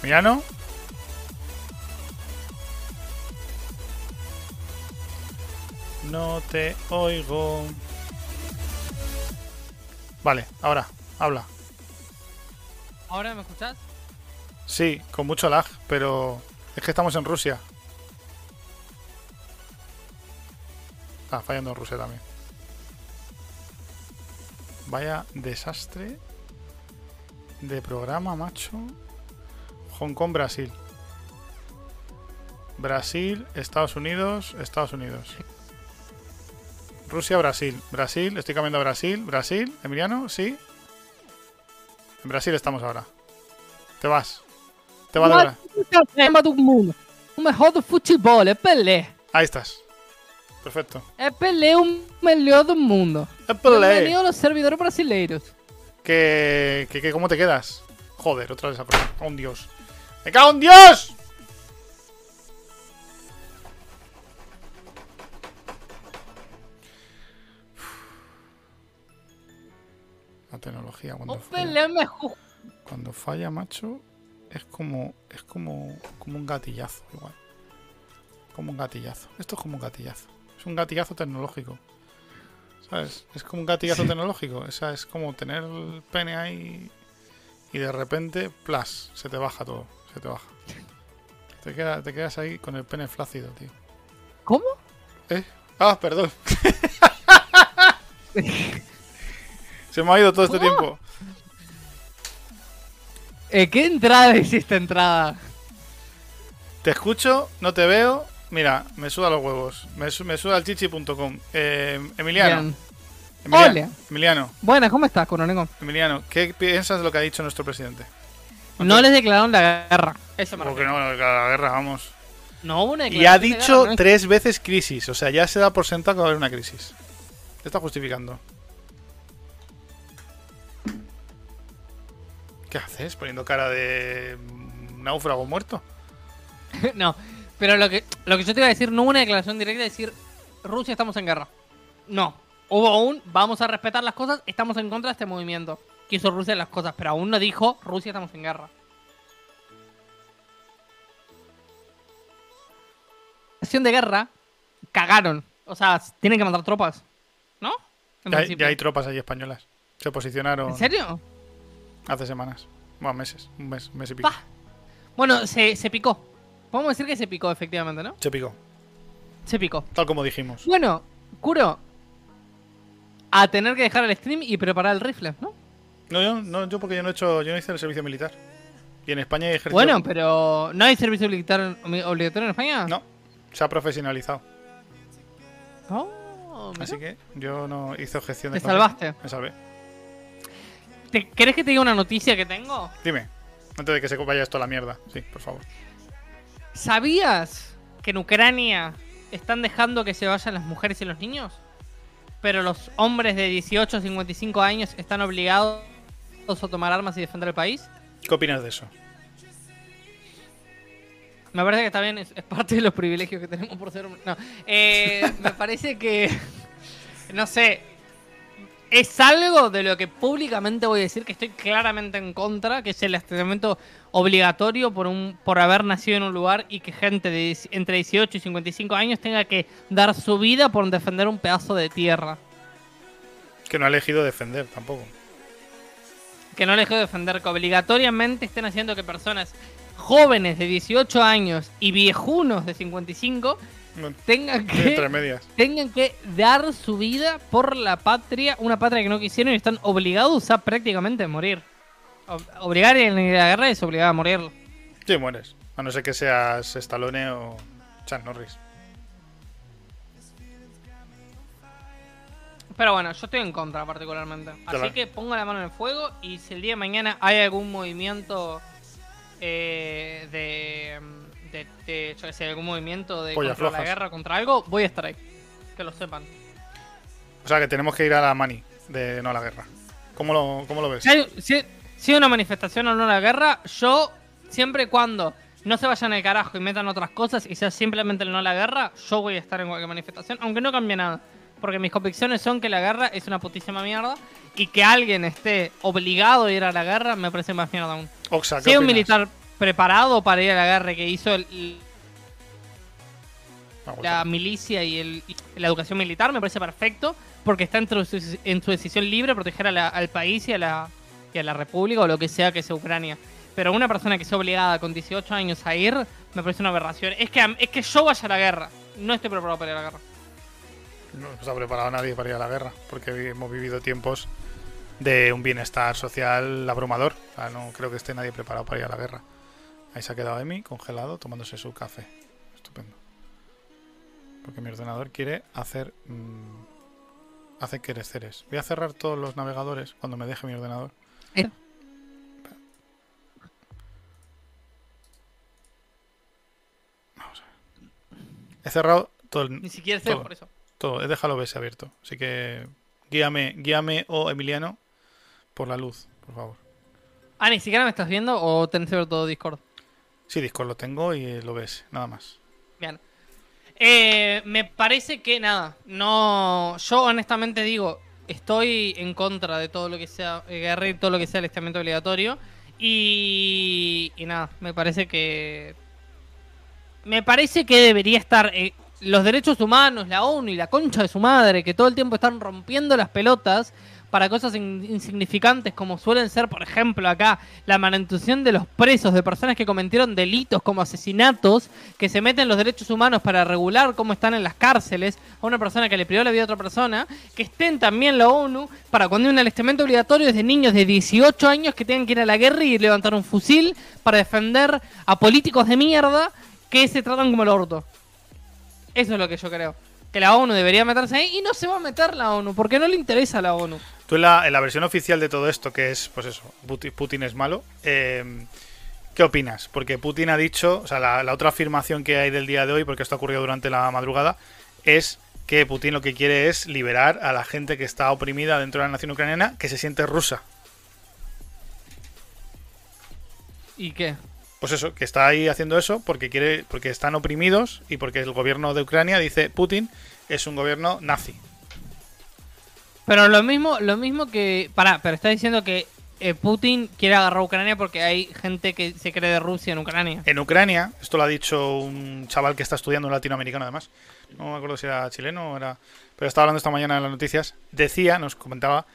[0.02, 0.44] ¿Mirano?
[6.10, 7.66] No te oigo.
[10.24, 10.88] Vale, ahora,
[11.20, 11.44] habla.
[13.10, 13.76] ¿Ahora me escuchás?
[14.66, 16.42] Sí, con mucho lag, pero
[16.76, 17.60] es que estamos en Rusia.
[21.30, 22.22] Ah, fallando en Rusia también.
[24.88, 26.20] Vaya desastre
[27.62, 28.72] de programa, macho.
[30.00, 30.72] Hong Kong, Brasil.
[32.78, 35.36] Brasil, Estados Unidos, Estados Unidos.
[37.14, 37.80] Rusia, Brasil.
[37.92, 39.24] Brasil, estoy cambiando a Brasil.
[39.24, 40.58] Brasil, Emiliano, sí.
[42.24, 43.06] En Brasil estamos ahora.
[44.02, 44.42] Te vas.
[45.12, 46.96] Te va a do mundo.
[47.38, 49.08] O melhor do futebol é Pelé.
[49.32, 49.80] Ahí estás.
[50.64, 51.04] Perfecto.
[51.18, 53.28] É Pelé o melhor do mundo.
[53.48, 53.90] É Pelé.
[53.90, 55.44] Bienvenido a los servidores brasileiros.
[56.04, 57.84] Que, que, que, ¿Cómo te quedas?
[58.18, 59.12] Joder, otra vez esa persona.
[59.20, 59.70] ¡Oh, un dios!
[60.26, 61.14] ¡Me cago en Dios!
[70.64, 71.40] Tecnología cuando
[73.14, 74.02] falla, macho,
[74.50, 77.34] es como es como como un gatillazo igual.
[78.56, 79.30] Como un gatillazo.
[79.40, 80.28] Esto es como un gatillazo.
[80.60, 81.80] Es un gatillazo tecnológico.
[82.90, 83.26] ¿Sabes?
[83.34, 84.60] Es como un gatillazo tecnológico.
[84.60, 86.92] O sea, es como tener el pene ahí
[87.72, 89.88] y de repente, plas, se te baja todo.
[90.14, 90.46] Se te baja.
[91.64, 93.70] Te, queda- te quedas ahí con el pene flácido, tío.
[94.44, 94.66] ¿Cómo?
[95.30, 95.44] ¿Eh?
[95.80, 96.30] Ah, perdón.
[99.94, 100.70] se me ha ido todo este ¿Cómo?
[100.70, 101.00] tiempo.
[103.50, 105.36] Eh, ¿Qué entrada hiciste entrada?
[106.82, 108.26] Te escucho, no te veo.
[108.50, 109.88] Mira, me suda los huevos.
[109.96, 111.40] Me, su- me suda el chichi.com.
[111.54, 112.62] Eh, Emiliano.
[112.62, 112.76] Bien.
[113.46, 113.72] Emiliano.
[113.72, 113.90] Hola.
[114.10, 114.52] Emiliano.
[114.62, 115.68] Buenas, ¿cómo estás, Coronel?
[115.82, 118.06] Emiliano, ¿qué piensas de lo que ha dicho nuestro presidente?
[118.80, 120.16] No les declararon la guerra.
[120.38, 121.14] Eso me Porque no, la
[121.50, 122.10] guerra, vamos.
[122.64, 125.10] No hubo una Y ha dicho guerra, no es- tres veces crisis.
[125.10, 126.94] O sea, ya se da por sentado que va a haber una crisis.
[127.62, 128.40] ¿Qué está justificando?
[132.74, 133.16] ¿Qué haces?
[133.16, 134.36] Poniendo cara de
[134.98, 135.80] náufrago muerto.
[136.96, 137.16] no,
[137.60, 139.84] pero lo que, lo que yo te iba a decir, no hubo una declaración directa
[139.84, 140.12] de decir
[140.64, 141.48] Rusia estamos en guerra.
[142.08, 142.34] No.
[142.70, 145.80] Hubo un vamos a respetar las cosas, estamos en contra de este movimiento.
[146.10, 148.68] Quiso Rusia las cosas, pero aún no dijo Rusia estamos en guerra.
[153.62, 154.30] Acción de guerra,
[154.92, 155.44] cagaron.
[155.66, 157.04] O sea, tienen que mandar tropas.
[157.62, 157.72] ¿No?
[158.26, 159.64] En Ya hay, ya hay tropas allí españolas.
[160.00, 161.20] Se posicionaron ¿En serio?
[162.08, 162.68] Hace semanas.
[163.00, 163.50] Bueno, meses.
[163.60, 164.30] Un mes, mes y pico.
[165.16, 166.20] Bueno, se, se picó.
[166.72, 168.16] Podemos decir que se picó, efectivamente, ¿no?
[168.20, 168.54] Se picó.
[169.46, 169.84] Se picó.
[169.94, 170.66] Tal como dijimos.
[170.66, 171.04] Bueno,
[171.40, 171.80] Curo.
[173.32, 175.54] A tener que dejar el stream y preparar el rifle, ¿no?
[176.10, 178.32] No, yo, no, yo porque yo no he hecho, yo no hice el servicio militar.
[179.06, 179.74] Y en España hay ejército.
[179.74, 182.88] Bueno, pero ¿no hay servicio militar obligatorio en España?
[182.88, 183.02] No,
[183.52, 184.42] se ha profesionalizado.
[185.90, 186.72] Oh.
[186.80, 189.16] Así que yo no hice objeción de Te salvaste.
[189.22, 189.52] Me salvé.
[191.14, 192.90] ¿Te, ¿Querés que te diga una noticia que tengo?
[193.04, 193.28] Dime,
[193.78, 194.98] antes de que se vaya esto a la mierda.
[195.14, 195.62] Sí, por favor.
[196.74, 198.96] ¿Sabías que en Ucrania
[199.32, 201.54] están dejando que se vayan las mujeres y los niños?
[202.42, 205.84] Pero los hombres de 18 a 55 años están obligados
[206.48, 207.88] a tomar armas y defender el país.
[208.28, 208.88] ¿Qué opinas de eso?
[211.54, 214.06] Me parece que está bien, es, es parte de los privilegios que tenemos por ser
[214.06, 214.26] hombres.
[214.26, 214.36] No,
[214.66, 216.32] eh, me parece que.
[217.34, 217.93] No sé.
[218.94, 222.92] Es algo de lo que públicamente voy a decir que estoy claramente en contra, que
[222.92, 223.80] es el abastecimiento
[224.12, 228.38] obligatorio por un por haber nacido en un lugar y que gente de entre 18
[228.38, 232.38] y 55 años tenga que dar su vida por defender un pedazo de tierra.
[233.68, 235.02] Que no ha elegido defender tampoco.
[236.56, 239.56] que no dejo de defender, que obligatoriamente estén haciendo que personas
[239.98, 243.83] jóvenes de 18 años y viejunos de 55 Bueno,
[244.26, 245.00] tengan que,
[245.56, 249.80] tengan que dar su vida por la patria, una patria que no quisieron y están
[249.82, 251.62] obligados a prácticamente morir.
[252.28, 254.40] Ob- Obligar en la guerra es obligar a morir.
[255.06, 255.56] Sí, mueres.
[255.76, 257.58] A no ser que seas Stallone o
[258.06, 258.58] Chuck Norris.
[262.76, 264.50] Pero bueno, yo estoy en contra particularmente.
[264.52, 264.94] Así Claro.
[264.94, 267.72] que pongo la mano en el fuego y si el día de mañana hay algún
[267.72, 268.62] movimiento
[269.42, 271.00] eh, de,
[271.54, 274.88] de, de- yo qué sé, algún movimiento de contra la guerra, contra algo, voy a
[274.88, 275.16] estar ahí.
[275.78, 276.24] Que lo sepan.
[277.44, 279.66] O sea que tenemos que ir a la mani de no a la guerra.
[280.16, 281.04] ¿Cómo lo, cómo lo ves?
[281.04, 281.64] Si hay, si-
[281.98, 284.12] si hay una manifestación o no a la guerra, yo
[284.50, 285.34] siempre y cuando
[285.64, 288.42] no se vayan al carajo y metan otras cosas y sea simplemente el no a
[288.42, 291.22] la guerra, yo voy a estar en cualquier manifestación, aunque no cambie nada.
[291.62, 294.16] Porque mis convicciones son que la guerra es una putísima mierda
[294.56, 298.10] y que alguien esté obligado a ir a la guerra me parece más mierda aún.
[298.30, 301.78] Oxa, ¿qué Si un militar preparado para ir a la guerra que hizo el- el-
[303.86, 307.88] Ah, la milicia y, el- y la educación militar, me parece perfecto, porque está en
[308.06, 310.88] su, en su decisión libre proteger a la- al país y a, la,
[311.34, 313.18] y a la república o lo que sea que sea Ucrania.
[313.56, 315.96] Pero una persona que sea obligada con 18 años a ir,
[316.34, 317.14] me parece una aberración.
[317.20, 318.70] Es que, es que yo vaya a la guerra.
[318.98, 320.04] No estoy preparado para ir a la guerra.
[321.20, 324.28] No se ha preparado nadie para ir a la guerra, porque hemos vivido tiempos
[325.00, 327.14] de un bienestar social abrumador.
[327.34, 329.22] O sea, no creo que esté nadie preparado para ir a la guerra.
[329.94, 332.08] Ahí se ha quedado Emi congelado tomándose su café.
[332.56, 332.96] Estupendo.
[334.44, 335.94] Porque mi ordenador quiere hacer...
[336.06, 336.64] Mmm,
[337.60, 338.46] hace creceres.
[338.50, 340.92] Voy a cerrar todos los navegadores cuando me deje mi ordenador.
[341.36, 341.50] Eh.
[347.16, 348.20] Vamos a ver.
[348.66, 349.62] He cerrado todo el...
[349.62, 350.50] Ni siquiera todo, por eso.
[350.78, 351.02] Todo.
[351.02, 351.92] He dejado OBS abierto.
[352.02, 352.68] Así que
[353.10, 354.78] guíame, guíame o Emiliano
[355.54, 356.56] por la luz, por favor.
[357.40, 359.60] Ah, ni siquiera me estás viendo o tenés todo Discord.
[360.28, 362.40] Sí, Discord lo tengo y el OBS, nada más.
[362.80, 363.00] Bien.
[363.76, 366.78] Eh, me parece que nada, no.
[366.78, 371.12] Yo honestamente digo, estoy en contra de todo lo que sea eh, guerra y todo
[371.12, 372.38] lo que sea el estamento obligatorio.
[372.80, 375.76] Y, y nada, me parece que.
[377.06, 378.52] Me parece que debería estar.
[378.54, 381.96] eh, los derechos humanos, la ONU y la concha de su madre, que todo el
[381.96, 383.74] tiempo están rompiendo las pelotas
[384.14, 389.12] para cosas in- insignificantes como suelen ser, por ejemplo, acá la manutención de los presos,
[389.12, 393.96] de personas que cometieron delitos como asesinatos, que se meten los derechos humanos para regular
[393.96, 396.58] cómo están en las cárceles a una persona que le privó la vida a otra
[396.58, 400.86] persona, que estén también la ONU para cuando hay un alistamento obligatorio desde niños de
[400.86, 404.80] 18 años que tengan que ir a la guerra y levantar un fusil para defender
[405.08, 406.32] a políticos de mierda
[406.70, 407.84] que se tratan como el orto.
[408.94, 409.74] Eso es lo que yo creo.
[410.12, 412.78] Que la ONU debería meterse ahí y no se va a meter la ONU, porque
[412.78, 413.80] no le interesa la ONU.
[414.14, 416.44] Tú en la, en la versión oficial de todo esto, que es, pues eso,
[416.96, 418.46] Putin, es malo, eh,
[419.16, 419.72] ¿qué opinas?
[419.74, 422.74] Porque Putin ha dicho, o sea, la, la otra afirmación que hay del día de
[422.74, 424.38] hoy, porque esto ha ocurrido durante la madrugada,
[424.84, 428.82] es que Putin lo que quiere es liberar a la gente que está oprimida dentro
[428.82, 430.44] de la nación ucraniana, que se siente rusa.
[433.78, 434.14] ¿Y qué?
[434.60, 438.32] Pues eso, que está ahí haciendo eso porque quiere, porque están oprimidos y porque el
[438.32, 439.90] gobierno de Ucrania dice Putin
[440.30, 441.34] es un gobierno nazi.
[443.06, 444.70] Pero lo mismo, lo mismo que.
[444.74, 445.88] Pará, pero está diciendo que
[446.20, 449.80] eh, Putin quiere agarrar a Ucrania porque hay gente que se cree de Rusia en
[449.80, 450.22] Ucrania.
[450.26, 453.90] En Ucrania, esto lo ha dicho un chaval que está estudiando en latinoamericano además,
[454.38, 455.78] no me acuerdo si era chileno o era...
[456.16, 458.86] Pero estaba hablando esta mañana en las noticias, decía, nos comentaba,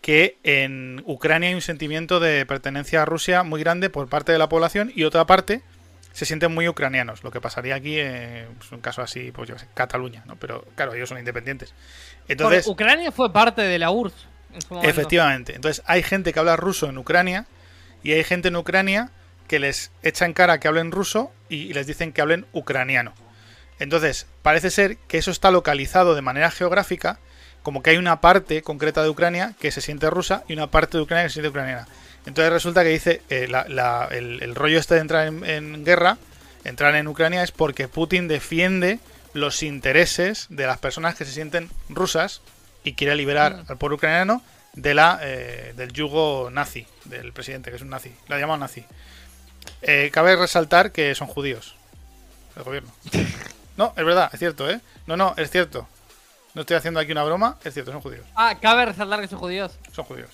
[0.00, 4.38] que en Ucrania hay un sentimiento de pertenencia a Rusia muy grande por parte de
[4.38, 5.60] la población y otra parte
[6.12, 9.58] se sienten muy ucranianos, lo que pasaría aquí en pues, un caso así, pues yo
[9.58, 10.36] sé, Cataluña, ¿no?
[10.36, 11.74] Pero claro, ellos son independientes.
[12.28, 14.14] Entonces, Ucrania fue parte de la URSS.
[14.70, 14.84] en.
[14.88, 15.54] Efectivamente.
[15.54, 17.46] Entonces hay gente que habla ruso en Ucrania
[18.02, 19.10] y hay gente en Ucrania
[19.46, 23.14] que les echa en cara que hablen ruso y les dicen que hablen ucraniano.
[23.78, 27.18] Entonces, parece ser que eso está localizado de manera geográfica,
[27.62, 30.96] como que hay una parte concreta de Ucrania que se siente rusa y una parte
[30.98, 31.86] de Ucrania que se siente ucraniana.
[32.26, 35.84] Entonces resulta que dice, eh, la- la- el, el rollo este de entrar en, en
[35.84, 36.18] guerra,
[36.64, 38.98] entrar en Ucrania es porque Putin defiende
[39.32, 42.40] los intereses de las personas que se sienten rusas
[42.84, 44.42] y quiere liberar al pueblo ucraniano
[44.74, 48.12] de la, eh, del yugo nazi, del presidente, que es un nazi.
[48.28, 48.84] La llaman nazi.
[49.82, 51.74] Eh, cabe resaltar que son judíos,
[52.56, 52.90] el gobierno.
[53.78, 54.80] No, es verdad, es cierto, ¿eh?
[55.06, 55.86] No, no, es cierto.
[56.52, 58.24] No estoy haciendo aquí una broma, es cierto, son judíos.
[58.34, 59.78] Ah, cabe resaltar que son judíos.
[59.92, 60.30] Son judíos.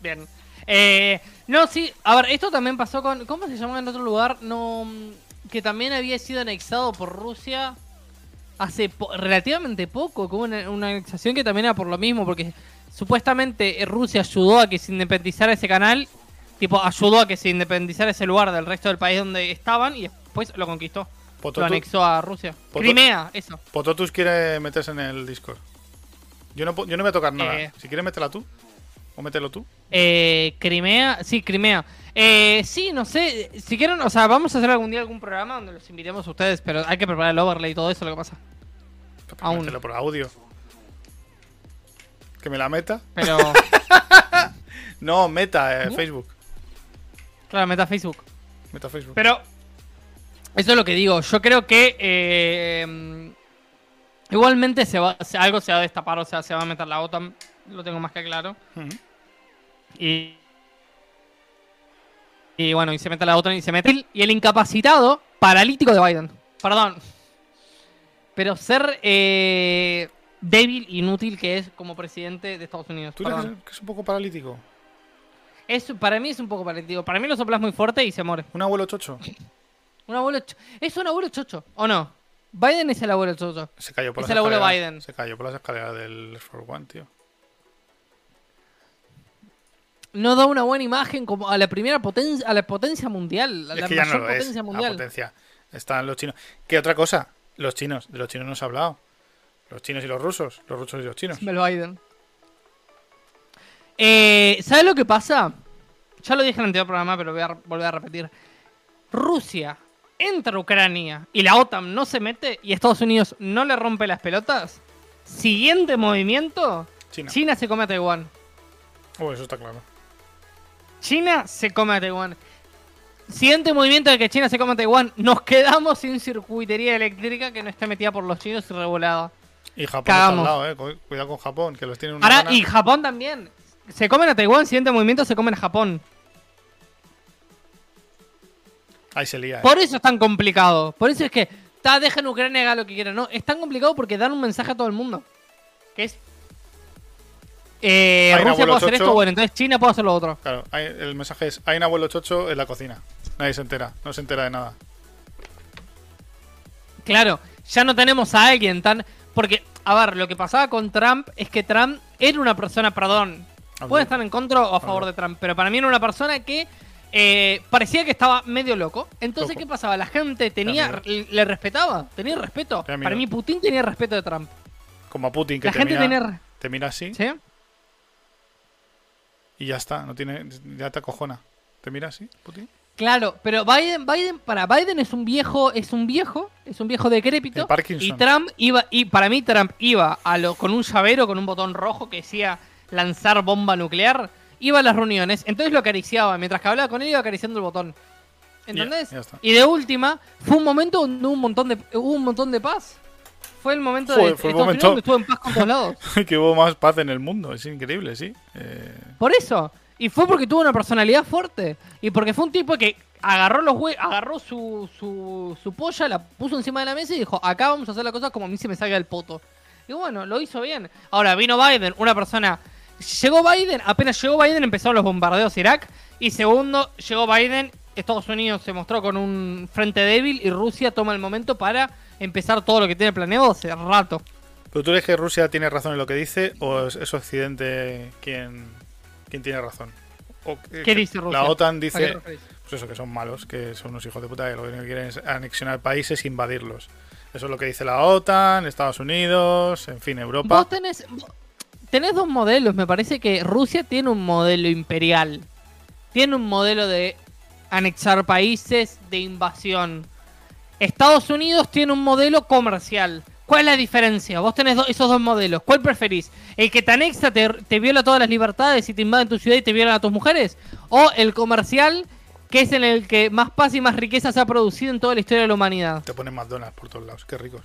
[0.00, 0.26] Bien.
[0.66, 3.26] Eh, no, sí, a ver, esto también pasó con.
[3.26, 4.38] ¿Cómo se llama en otro lugar?
[4.40, 4.84] No.
[4.84, 5.12] mm,
[5.52, 7.76] Que también había sido anexado por Rusia
[8.58, 10.28] hace po- relativamente poco.
[10.28, 12.52] Como una, una anexación que también era por lo mismo, porque
[12.94, 16.08] supuestamente Rusia ayudó a que se independizara ese canal.
[16.58, 20.02] Tipo, ayudó a que se independizara ese lugar del resto del país donde estaban y
[20.02, 21.06] después lo conquistó.
[21.42, 22.52] Lo anexó a Rusia.
[22.72, 23.60] Crimea, eso.
[23.70, 25.56] Pototus quiere meterse en el Discord.
[26.56, 27.60] Yo no, yo no voy a tocar nada.
[27.60, 27.70] Eh.
[27.76, 28.44] Si quieres, métela tú.
[29.14, 29.64] O mételo tú.
[29.92, 31.84] Eh, Crimea, sí, Crimea.
[32.20, 35.54] Eh, sí, no sé, si quieren, o sea, vamos a hacer algún día algún programa
[35.54, 38.10] donde los invitemos a ustedes, pero hay que preparar el overlay y todo eso, lo
[38.10, 38.36] que pasa.
[39.40, 39.64] Aún.
[39.80, 40.28] Por audio.
[42.42, 43.00] Que me la meta.
[43.14, 43.38] Pero,
[45.00, 45.92] No, meta, eh.
[45.92, 46.26] Facebook.
[47.48, 48.16] claro, meta Facebook.
[48.72, 49.14] Meta Facebook.
[49.14, 49.40] Pero,
[50.56, 53.32] eso es lo que digo, yo creo que eh,
[54.28, 57.00] igualmente se va, algo se va a destapar, o sea, se va a meter la
[57.00, 57.32] OTAN,
[57.70, 58.56] lo tengo más que claro.
[58.74, 58.88] Ujú.
[60.00, 60.37] Y,
[62.58, 64.04] y bueno, y se mete la OTAN y se mete.
[64.12, 66.30] Y el incapacitado paralítico de Biden.
[66.60, 66.96] Perdón.
[68.34, 70.08] Pero ser eh,
[70.40, 73.14] débil, inútil que es como presidente de Estados Unidos.
[73.14, 74.58] ¿Tú crees que es un poco paralítico?
[75.68, 77.04] Es, para mí es un poco paralítico.
[77.04, 78.44] Para mí lo soplas muy fuerte y se muere.
[78.52, 79.18] ¿Un abuelo chocho?
[80.08, 80.38] Un abuelo
[80.80, 82.10] Es un abuelo chocho, ¿o no?
[82.50, 83.68] Biden es el abuelo chocho.
[83.76, 84.66] Se cayó por Es las el abuelo.
[84.66, 85.02] Biden.
[85.02, 87.06] Se cayó por las escaleras del Force One, tío.
[90.12, 93.70] No da una buena imagen como a la primera potencia, a la potencia mundial.
[93.70, 94.36] A es la que ya no lo es.
[94.38, 94.92] potencia La mundial.
[94.92, 95.32] potencia.
[95.72, 96.34] Están los chinos.
[96.66, 97.28] ¿Qué otra cosa?
[97.56, 98.10] Los chinos.
[98.10, 98.98] De los chinos no se ha hablado.
[99.70, 100.62] Los chinos y los rusos.
[100.66, 101.42] Los rusos y los chinos.
[101.42, 101.98] Mel Biden.
[103.98, 105.52] Eh, ¿Sabes lo que pasa?
[106.22, 108.30] Ya lo dije en el anterior programa, pero voy a volver a repetir.
[109.12, 109.76] Rusia
[110.18, 114.06] entra a Ucrania y la OTAN no se mete y Estados Unidos no le rompe
[114.06, 114.80] las pelotas.
[115.24, 116.86] Siguiente movimiento.
[117.10, 117.30] China.
[117.30, 118.28] China se come a Taiwán.
[119.18, 119.80] Oh, eso está claro.
[121.00, 122.36] China se come a Taiwán.
[123.30, 125.12] Siguiente movimiento de que China se come Taiwán.
[125.16, 129.30] Nos quedamos sin circuitería eléctrica que no esté metida por los chinos y regulada.
[129.76, 130.96] Y Japón está al lado, eh.
[131.08, 133.50] Cuidado con Japón, que los tiene una Ahora, y Japón también.
[133.94, 136.00] Se comen a Taiwán, siguiente movimiento se comen a Japón.
[139.14, 139.62] Ahí se lía.
[139.62, 140.92] Por eso es tan complicado.
[140.92, 143.12] Por eso es que está, dejen Ucrania haga lo que quiera.
[143.12, 145.22] No, es tan complicado porque dan un mensaje a todo el mundo.
[145.94, 146.18] Que es.
[147.80, 150.36] Eh, Rusia puede hacer esto, bueno, entonces China puede hacer lo otro.
[150.42, 152.98] Claro, el mensaje es: hay un abuelo chocho en la cocina.
[153.38, 154.74] Nadie se entera, no se entera de nada.
[157.04, 159.04] Claro, ya no tenemos a alguien tan.
[159.32, 163.46] Porque, a ver, lo que pasaba con Trump es que Trump era una persona, perdón,
[163.88, 166.40] puede estar en contra o a favor de Trump, pero para mí era una persona
[166.40, 166.66] que
[167.12, 169.08] eh, parecía que estaba medio loco.
[169.20, 169.96] Entonces, ¿qué pasaba?
[169.96, 172.82] La gente tenía, le respetaba, tenía respeto.
[172.82, 174.50] Para mí, Putin tenía respeto de Trump.
[175.08, 176.40] Como a Putin, que la te, gente mira, tenía...
[176.58, 177.14] te mira así.
[177.14, 177.30] ¿Sí?
[179.58, 180.46] Y ya está, no tiene,
[180.76, 181.40] ya te acojona.
[181.80, 182.68] ¿Te mira así, Putin?
[182.96, 187.08] Claro, pero Biden, Biden, para Biden es un viejo, es un viejo, es un viejo
[187.08, 187.68] decrépito.
[188.00, 191.46] Y Trump iba, y para mí Trump iba a lo, con un llavero, con un
[191.46, 192.58] botón rojo que decía
[192.90, 194.30] lanzar bomba nuclear
[194.60, 196.36] iba a las reuniones, entonces lo acariciaba.
[196.38, 197.94] Mientras que hablaba con él, iba acariciando el botón.
[198.66, 199.08] ¿Entendés?
[199.40, 202.60] y de última, fue un momento donde hubo un montón de, hubo un montón de
[202.60, 202.98] paz.
[203.62, 205.96] Fue el momento de fue el momento estuvo en paz con todos lados.
[206.26, 208.32] que hubo más paz en el mundo, es increíble, sí.
[208.54, 209.72] Eh, Por eso.
[209.98, 211.76] Y fue porque tuvo una personalidad fuerte.
[212.00, 216.56] Y porque fue un tipo que agarró los agarró su, su, su polla, la puso
[216.56, 218.56] encima de la mesa y dijo, acá vamos a hacer la cosa como a mí
[218.56, 219.40] se me salga el poto.
[219.88, 220.88] Y bueno, lo hizo bien.
[221.10, 222.60] Ahora vino Biden, una persona
[223.22, 225.88] Llegó Biden, apenas llegó Biden empezaron los bombardeos a Irak.
[226.18, 231.12] Y segundo, llegó Biden, Estados Unidos se mostró con un frente débil y Rusia toma
[231.12, 234.22] el momento para empezar todo lo que tiene planeado hace rato.
[234.70, 238.66] ¿Pero tú crees que Rusia tiene razón en lo que dice o es, Occidente quien,
[239.28, 239.90] quien tiene razón?
[240.84, 241.42] ¿Qué dice Rusia?
[241.42, 242.18] La OTAN dice
[242.68, 245.06] pues eso, que son malos, que son unos hijos de puta que lo que quieren
[245.06, 246.88] es anexionar países e invadirlos.
[247.32, 250.54] Eso es lo que dice la OTAN, Estados Unidos, en fin, Europa.
[250.54, 251.04] Vos tenés,
[251.90, 252.74] tenés dos modelos.
[252.74, 255.40] Me parece que Rusia tiene un modelo imperial.
[256.12, 257.16] Tiene un modelo de
[257.70, 260.06] anexar países, de invasión.
[260.80, 263.22] Estados Unidos tiene un modelo comercial.
[263.46, 264.40] ¿Cuál es la diferencia?
[264.40, 265.62] Vos tenés esos dos modelos.
[265.62, 266.30] ¿Cuál preferís?
[266.56, 269.38] ¿El que te anexa, te, te, viola todas las libertades y te invade en tu
[269.38, 270.58] ciudad y te viola a tus mujeres?
[270.90, 272.06] ¿O el comercial,
[272.50, 275.14] que es en el que más paz y más riqueza se ha producido en toda
[275.14, 276.02] la historia de la humanidad?
[276.04, 277.24] Te ponen McDonald's por todos lados.
[277.24, 277.62] Qué ricos.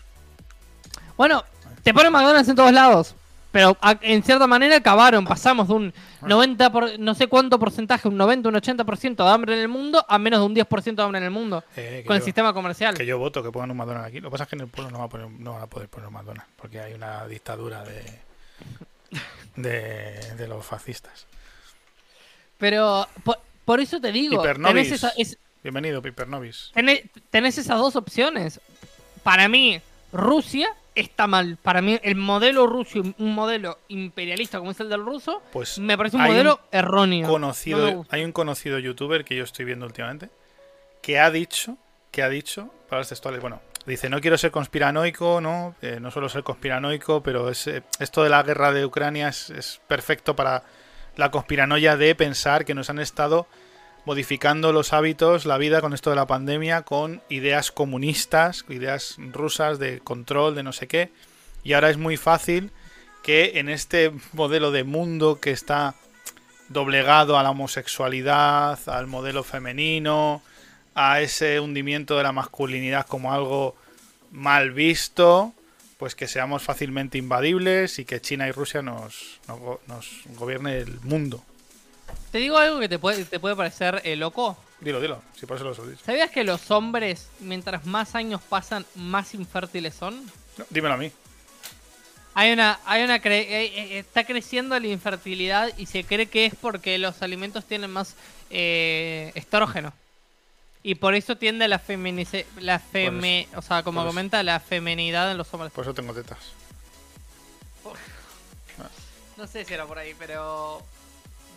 [1.17, 1.43] Bueno,
[1.83, 3.15] te ponen McDonald's en todos lados.
[3.53, 5.93] Pero en cierta manera acabaron, pasamos de un
[6.23, 10.03] 90 por, no sé cuánto porcentaje, un 90, un 80% de hambre en el mundo
[10.09, 12.97] a menos de un 10% de hambre en el mundo eh, con el sistema comercial.
[12.97, 14.21] Que yo voto que pongan un McDonald's aquí.
[14.21, 15.87] Lo que pasa es que en el pueblo no va a, poner, no a poder
[15.87, 18.21] poner un McDonald's porque hay una dictadura de,
[20.35, 21.27] de, los fascistas.
[22.57, 23.07] Pero
[23.65, 26.71] por, eso te digo, tenés Bienvenido, Piper Novis.
[27.29, 28.59] tenés esas dos opciones.
[29.21, 29.79] Para mí,
[30.11, 31.57] Rusia está mal.
[31.61, 35.97] Para mí, el modelo ruso, un modelo imperialista como es el del ruso, pues me
[35.97, 37.27] parece un modelo erróneo.
[37.27, 40.29] Conocido, hay un conocido youtuber que yo estoy viendo últimamente
[41.03, 41.77] que ha dicho,
[42.11, 46.29] que ha dicho, palabras textuales, bueno, dice, no quiero ser conspiranoico, no, eh, no suelo
[46.29, 50.63] ser conspiranoico, pero es, eh, esto de la guerra de Ucrania es, es perfecto para
[51.17, 53.47] la conspiranoia de pensar que nos han estado
[54.05, 59.79] modificando los hábitos, la vida con esto de la pandemia, con ideas comunistas, ideas rusas
[59.79, 61.11] de control, de no sé qué.
[61.63, 62.71] Y ahora es muy fácil
[63.23, 65.95] que en este modelo de mundo que está
[66.69, 70.41] doblegado a la homosexualidad, al modelo femenino,
[70.95, 73.75] a ese hundimiento de la masculinidad como algo
[74.31, 75.53] mal visto,
[75.97, 79.39] pues que seamos fácilmente invadibles y que China y Rusia nos,
[79.87, 81.43] nos, gobierne el mundo.
[82.33, 84.57] Te digo algo que te puede, te puede parecer eh, loco.
[84.79, 86.03] Dilo, dilo, si por eso lo dicho.
[86.03, 90.19] ¿Sabías que los hombres, mientras más años pasan, más infértiles son?
[90.71, 91.11] dímelo a mí.
[92.33, 96.55] Hay una, hay una eh, eh, está creciendo la infertilidad y se cree que es
[96.55, 98.15] porque los alimentos tienen más
[98.49, 99.93] estrógeno.
[100.81, 105.37] Y por eso tiende la feminice, la feme, o sea, como comenta, la femenidad en
[105.37, 105.71] los hombres.
[105.71, 106.39] Por eso tengo tetas.
[109.37, 110.81] No sé si era por ahí, pero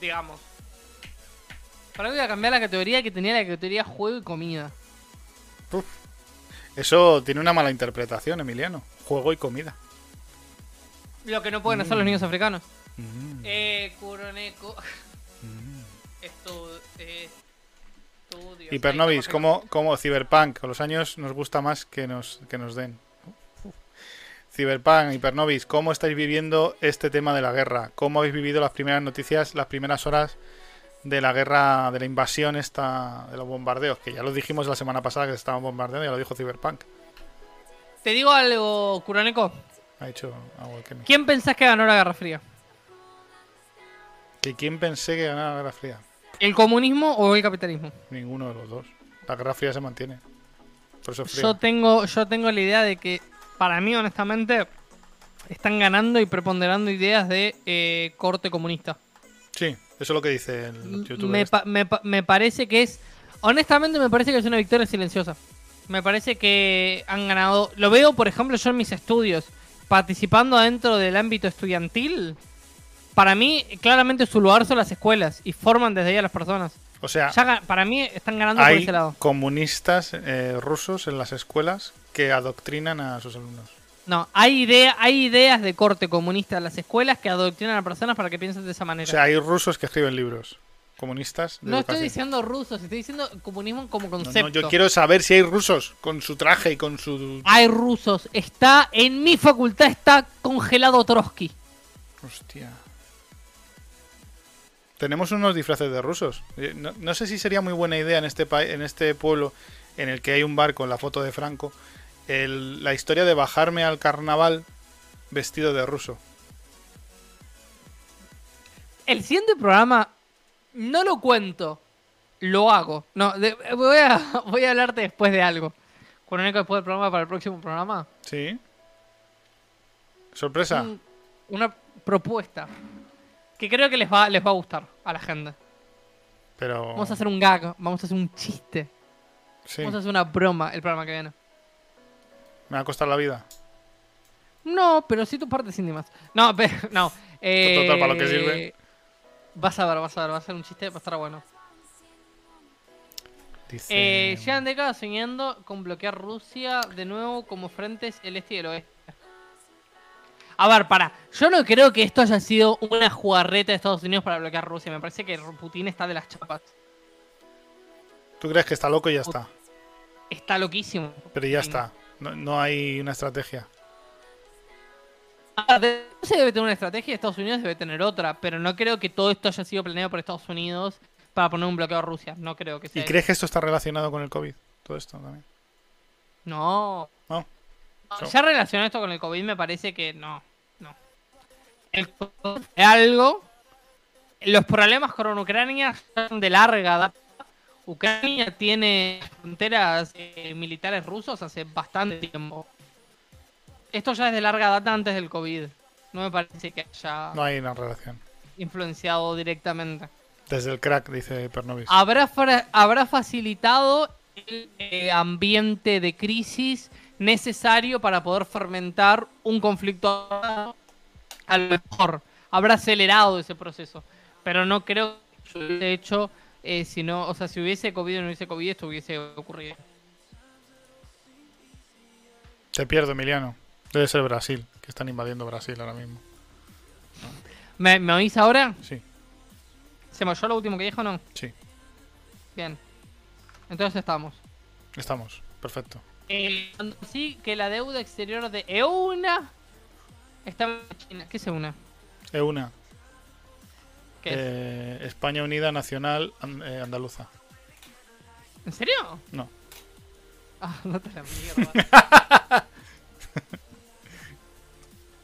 [0.02, 0.38] digamos.
[1.96, 4.70] Para voy a cambiar la categoría que tenía la categoría juego y comida.
[6.76, 8.82] Eso tiene una mala interpretación, Emiliano.
[9.06, 9.74] Juego y comida.
[11.24, 12.06] Lo que no pueden hacer los mm.
[12.06, 12.62] niños africanos.
[12.98, 13.40] Mm.
[13.44, 14.76] Eh, Kuroneko.
[15.42, 15.76] Mm.
[18.70, 20.58] Hipernovis, como, como Cyberpunk.
[20.58, 22.98] Con los años nos gusta más que nos, que nos den.
[24.52, 27.90] Cyberpunk, Hipernovis, ¿cómo estáis viviendo este tema de la guerra?
[27.94, 30.36] ¿Cómo habéis vivido las primeras noticias, las primeras horas
[31.08, 34.74] de la guerra, de la invasión esta, de los bombardeos, que ya lo dijimos la
[34.74, 36.82] semana pasada que se estaban bombardeando, ya lo dijo Cyberpunk.
[38.02, 39.52] Te digo algo, Kuroneko.
[40.00, 42.40] Ha dicho algo que ¿Quién pensás que ganó la Guerra Fría?
[44.40, 46.00] ¿Que quién pensé que ganara la Guerra Fría?
[46.40, 47.92] ¿El comunismo o el capitalismo?
[48.10, 48.86] Ninguno de los dos.
[49.28, 50.18] La Guerra Fría se mantiene.
[51.04, 51.42] Por eso es fría.
[51.42, 53.20] Yo tengo, yo tengo la idea de que,
[53.58, 54.66] para mí, honestamente,
[55.48, 58.98] están ganando y preponderando ideas de eh, corte comunista.
[59.52, 61.30] Sí, eso es lo que dice el youtuber.
[61.30, 63.00] Me, pa- me pa- me parece que es.
[63.40, 65.36] Honestamente, me parece que es una victoria silenciosa.
[65.88, 67.70] Me parece que han ganado.
[67.76, 69.44] Lo veo, por ejemplo, yo en mis estudios,
[69.88, 72.36] participando dentro del ámbito estudiantil.
[73.14, 76.72] Para mí, claramente su lugar son las escuelas y forman desde ahí a las personas.
[77.00, 79.14] O sea, Ya para mí están ganando por ese lado.
[79.18, 83.70] comunistas eh, rusos en las escuelas que adoctrinan a sus alumnos.
[84.06, 88.16] No, hay, idea, hay ideas de corte comunista en las escuelas que adoctrinan a personas
[88.16, 89.10] para que piensen de esa O manera.
[89.10, 90.58] sea, hay rusos que escriben libros.
[90.96, 91.58] Comunistas.
[91.60, 94.48] de no estoy diciendo rusos, estoy diciendo comunismo como concepto.
[94.48, 97.42] no, yo quiero saber si hay rusos con su traje y con su.
[97.44, 98.30] Hay rusos.
[98.32, 101.50] Está en mi facultad está congelado Trotsky.
[102.26, 102.70] Hostia.
[104.98, 106.42] Tenemos unos disfraces de rusos.
[106.56, 109.52] Eh, No, no sé si sería muy buena idea en este en este pueblo
[109.98, 111.72] en el que hay un bar con la foto de Franco,
[112.28, 114.64] el- la historia de bajarme al carnaval
[115.30, 116.18] vestido de ruso.
[119.06, 120.08] El siguiente programa
[120.74, 121.80] no lo cuento,
[122.40, 123.04] lo hago.
[123.14, 125.72] No, de- voy, a, voy a hablarte después de algo.
[126.28, 128.06] Con un eco después del programa para el próximo programa.
[128.22, 128.58] ¿Sí?
[130.32, 130.82] ¿Sorpresa?
[130.82, 131.00] Un-
[131.48, 131.72] una
[132.04, 132.66] propuesta
[133.58, 135.54] que creo que les va, les va a gustar a la gente.
[136.58, 136.88] Pero.
[136.88, 138.88] Vamos a hacer un gag, vamos a hacer un chiste.
[139.64, 141.32] Sí, Vamos a hacer una broma el programa que viene.
[142.68, 143.44] Me va a costar la vida.
[144.64, 146.06] No, pero sí tus partes íntimas.
[146.34, 147.12] No, pero, no.
[147.42, 148.74] Eh, Total, ¿para lo que sirve?
[149.54, 151.44] Vas a ver, vas a ver, va a ser un chiste, va a estar bueno.
[153.70, 153.86] Dice.
[153.90, 158.66] Eh, llegan décadas soñando con bloquear Rusia de nuevo como frentes el este y el
[158.66, 158.90] oeste.
[160.56, 161.12] A ver, para.
[161.38, 164.90] Yo no creo que esto haya sido una jugarreta de Estados Unidos para bloquear Rusia.
[164.90, 166.62] Me parece que Putin está de las chapas.
[168.40, 169.46] ¿Tú crees que está loco y ya está?
[170.30, 171.12] Está loquísimo.
[171.34, 171.70] Pero ya Putin.
[171.70, 171.92] está.
[172.20, 173.66] No, no hay una estrategia.
[175.56, 175.78] Ah,
[176.20, 178.34] Rusia debe tener una estrategia, Estados Unidos debe tener otra.
[178.34, 180.98] Pero no creo que todo esto haya sido planeado por Estados Unidos
[181.32, 182.34] para poner un bloqueo a Rusia.
[182.38, 183.02] No creo que sea.
[183.02, 184.54] ¿Y crees que esto está relacionado con el COVID?
[184.82, 185.44] Todo esto también.
[186.44, 187.08] No.
[187.28, 187.40] No.
[188.10, 188.26] No, No.
[188.26, 190.42] Ya relacionado esto con el COVID me parece que no.
[190.78, 190.94] No.
[191.92, 193.42] El COVID es algo.
[194.42, 197.18] Los problemas con Ucrania son de larga data.
[197.86, 202.66] Ucrania tiene fronteras eh, militares rusos hace bastante tiempo.
[203.92, 205.66] Esto ya es de larga data antes del COVID.
[206.12, 208.18] No me parece que haya No hay una relación.
[208.58, 210.08] influenciado directamente.
[210.48, 211.86] Desde el crack, dice Pernovis.
[211.88, 212.28] habrá,
[212.72, 214.08] habrá facilitado
[214.46, 220.28] el eh, ambiente de crisis necesario para poder fermentar un conflicto
[221.46, 222.20] a lo mejor
[222.50, 224.04] habrá acelerado ese proceso
[224.44, 226.30] pero no creo que se hubiese hecho
[226.66, 229.76] eh, si no o sea si hubiese COVID o no hubiese COVID esto hubiese ocurrido
[232.72, 233.54] Te pierdo, Emiliano.
[233.90, 236.20] Debe ser Brasil, que están invadiendo Brasil ahora mismo.
[237.78, 238.74] ¿me, me oís ahora?
[238.82, 239.00] Sí,
[240.12, 241.20] ¿se me oyó lo último que dijo o no?
[241.32, 241.50] sí.
[242.54, 242.76] bien
[243.70, 244.34] entonces estamos
[244.96, 245.42] Estamos.
[245.60, 246.00] Perfecto.
[246.28, 246.72] Eh,
[247.10, 249.50] sí que la deuda exterior de EUNA
[250.44, 251.74] está en China ¿qué es EUNA?
[252.32, 252.72] Es una.
[254.28, 256.32] Eh, España Unida Nacional
[256.64, 257.28] eh, Andaluza.
[258.64, 259.20] ¿En serio?
[259.32, 259.48] No.
[260.60, 262.66] Ah, no te la mierda.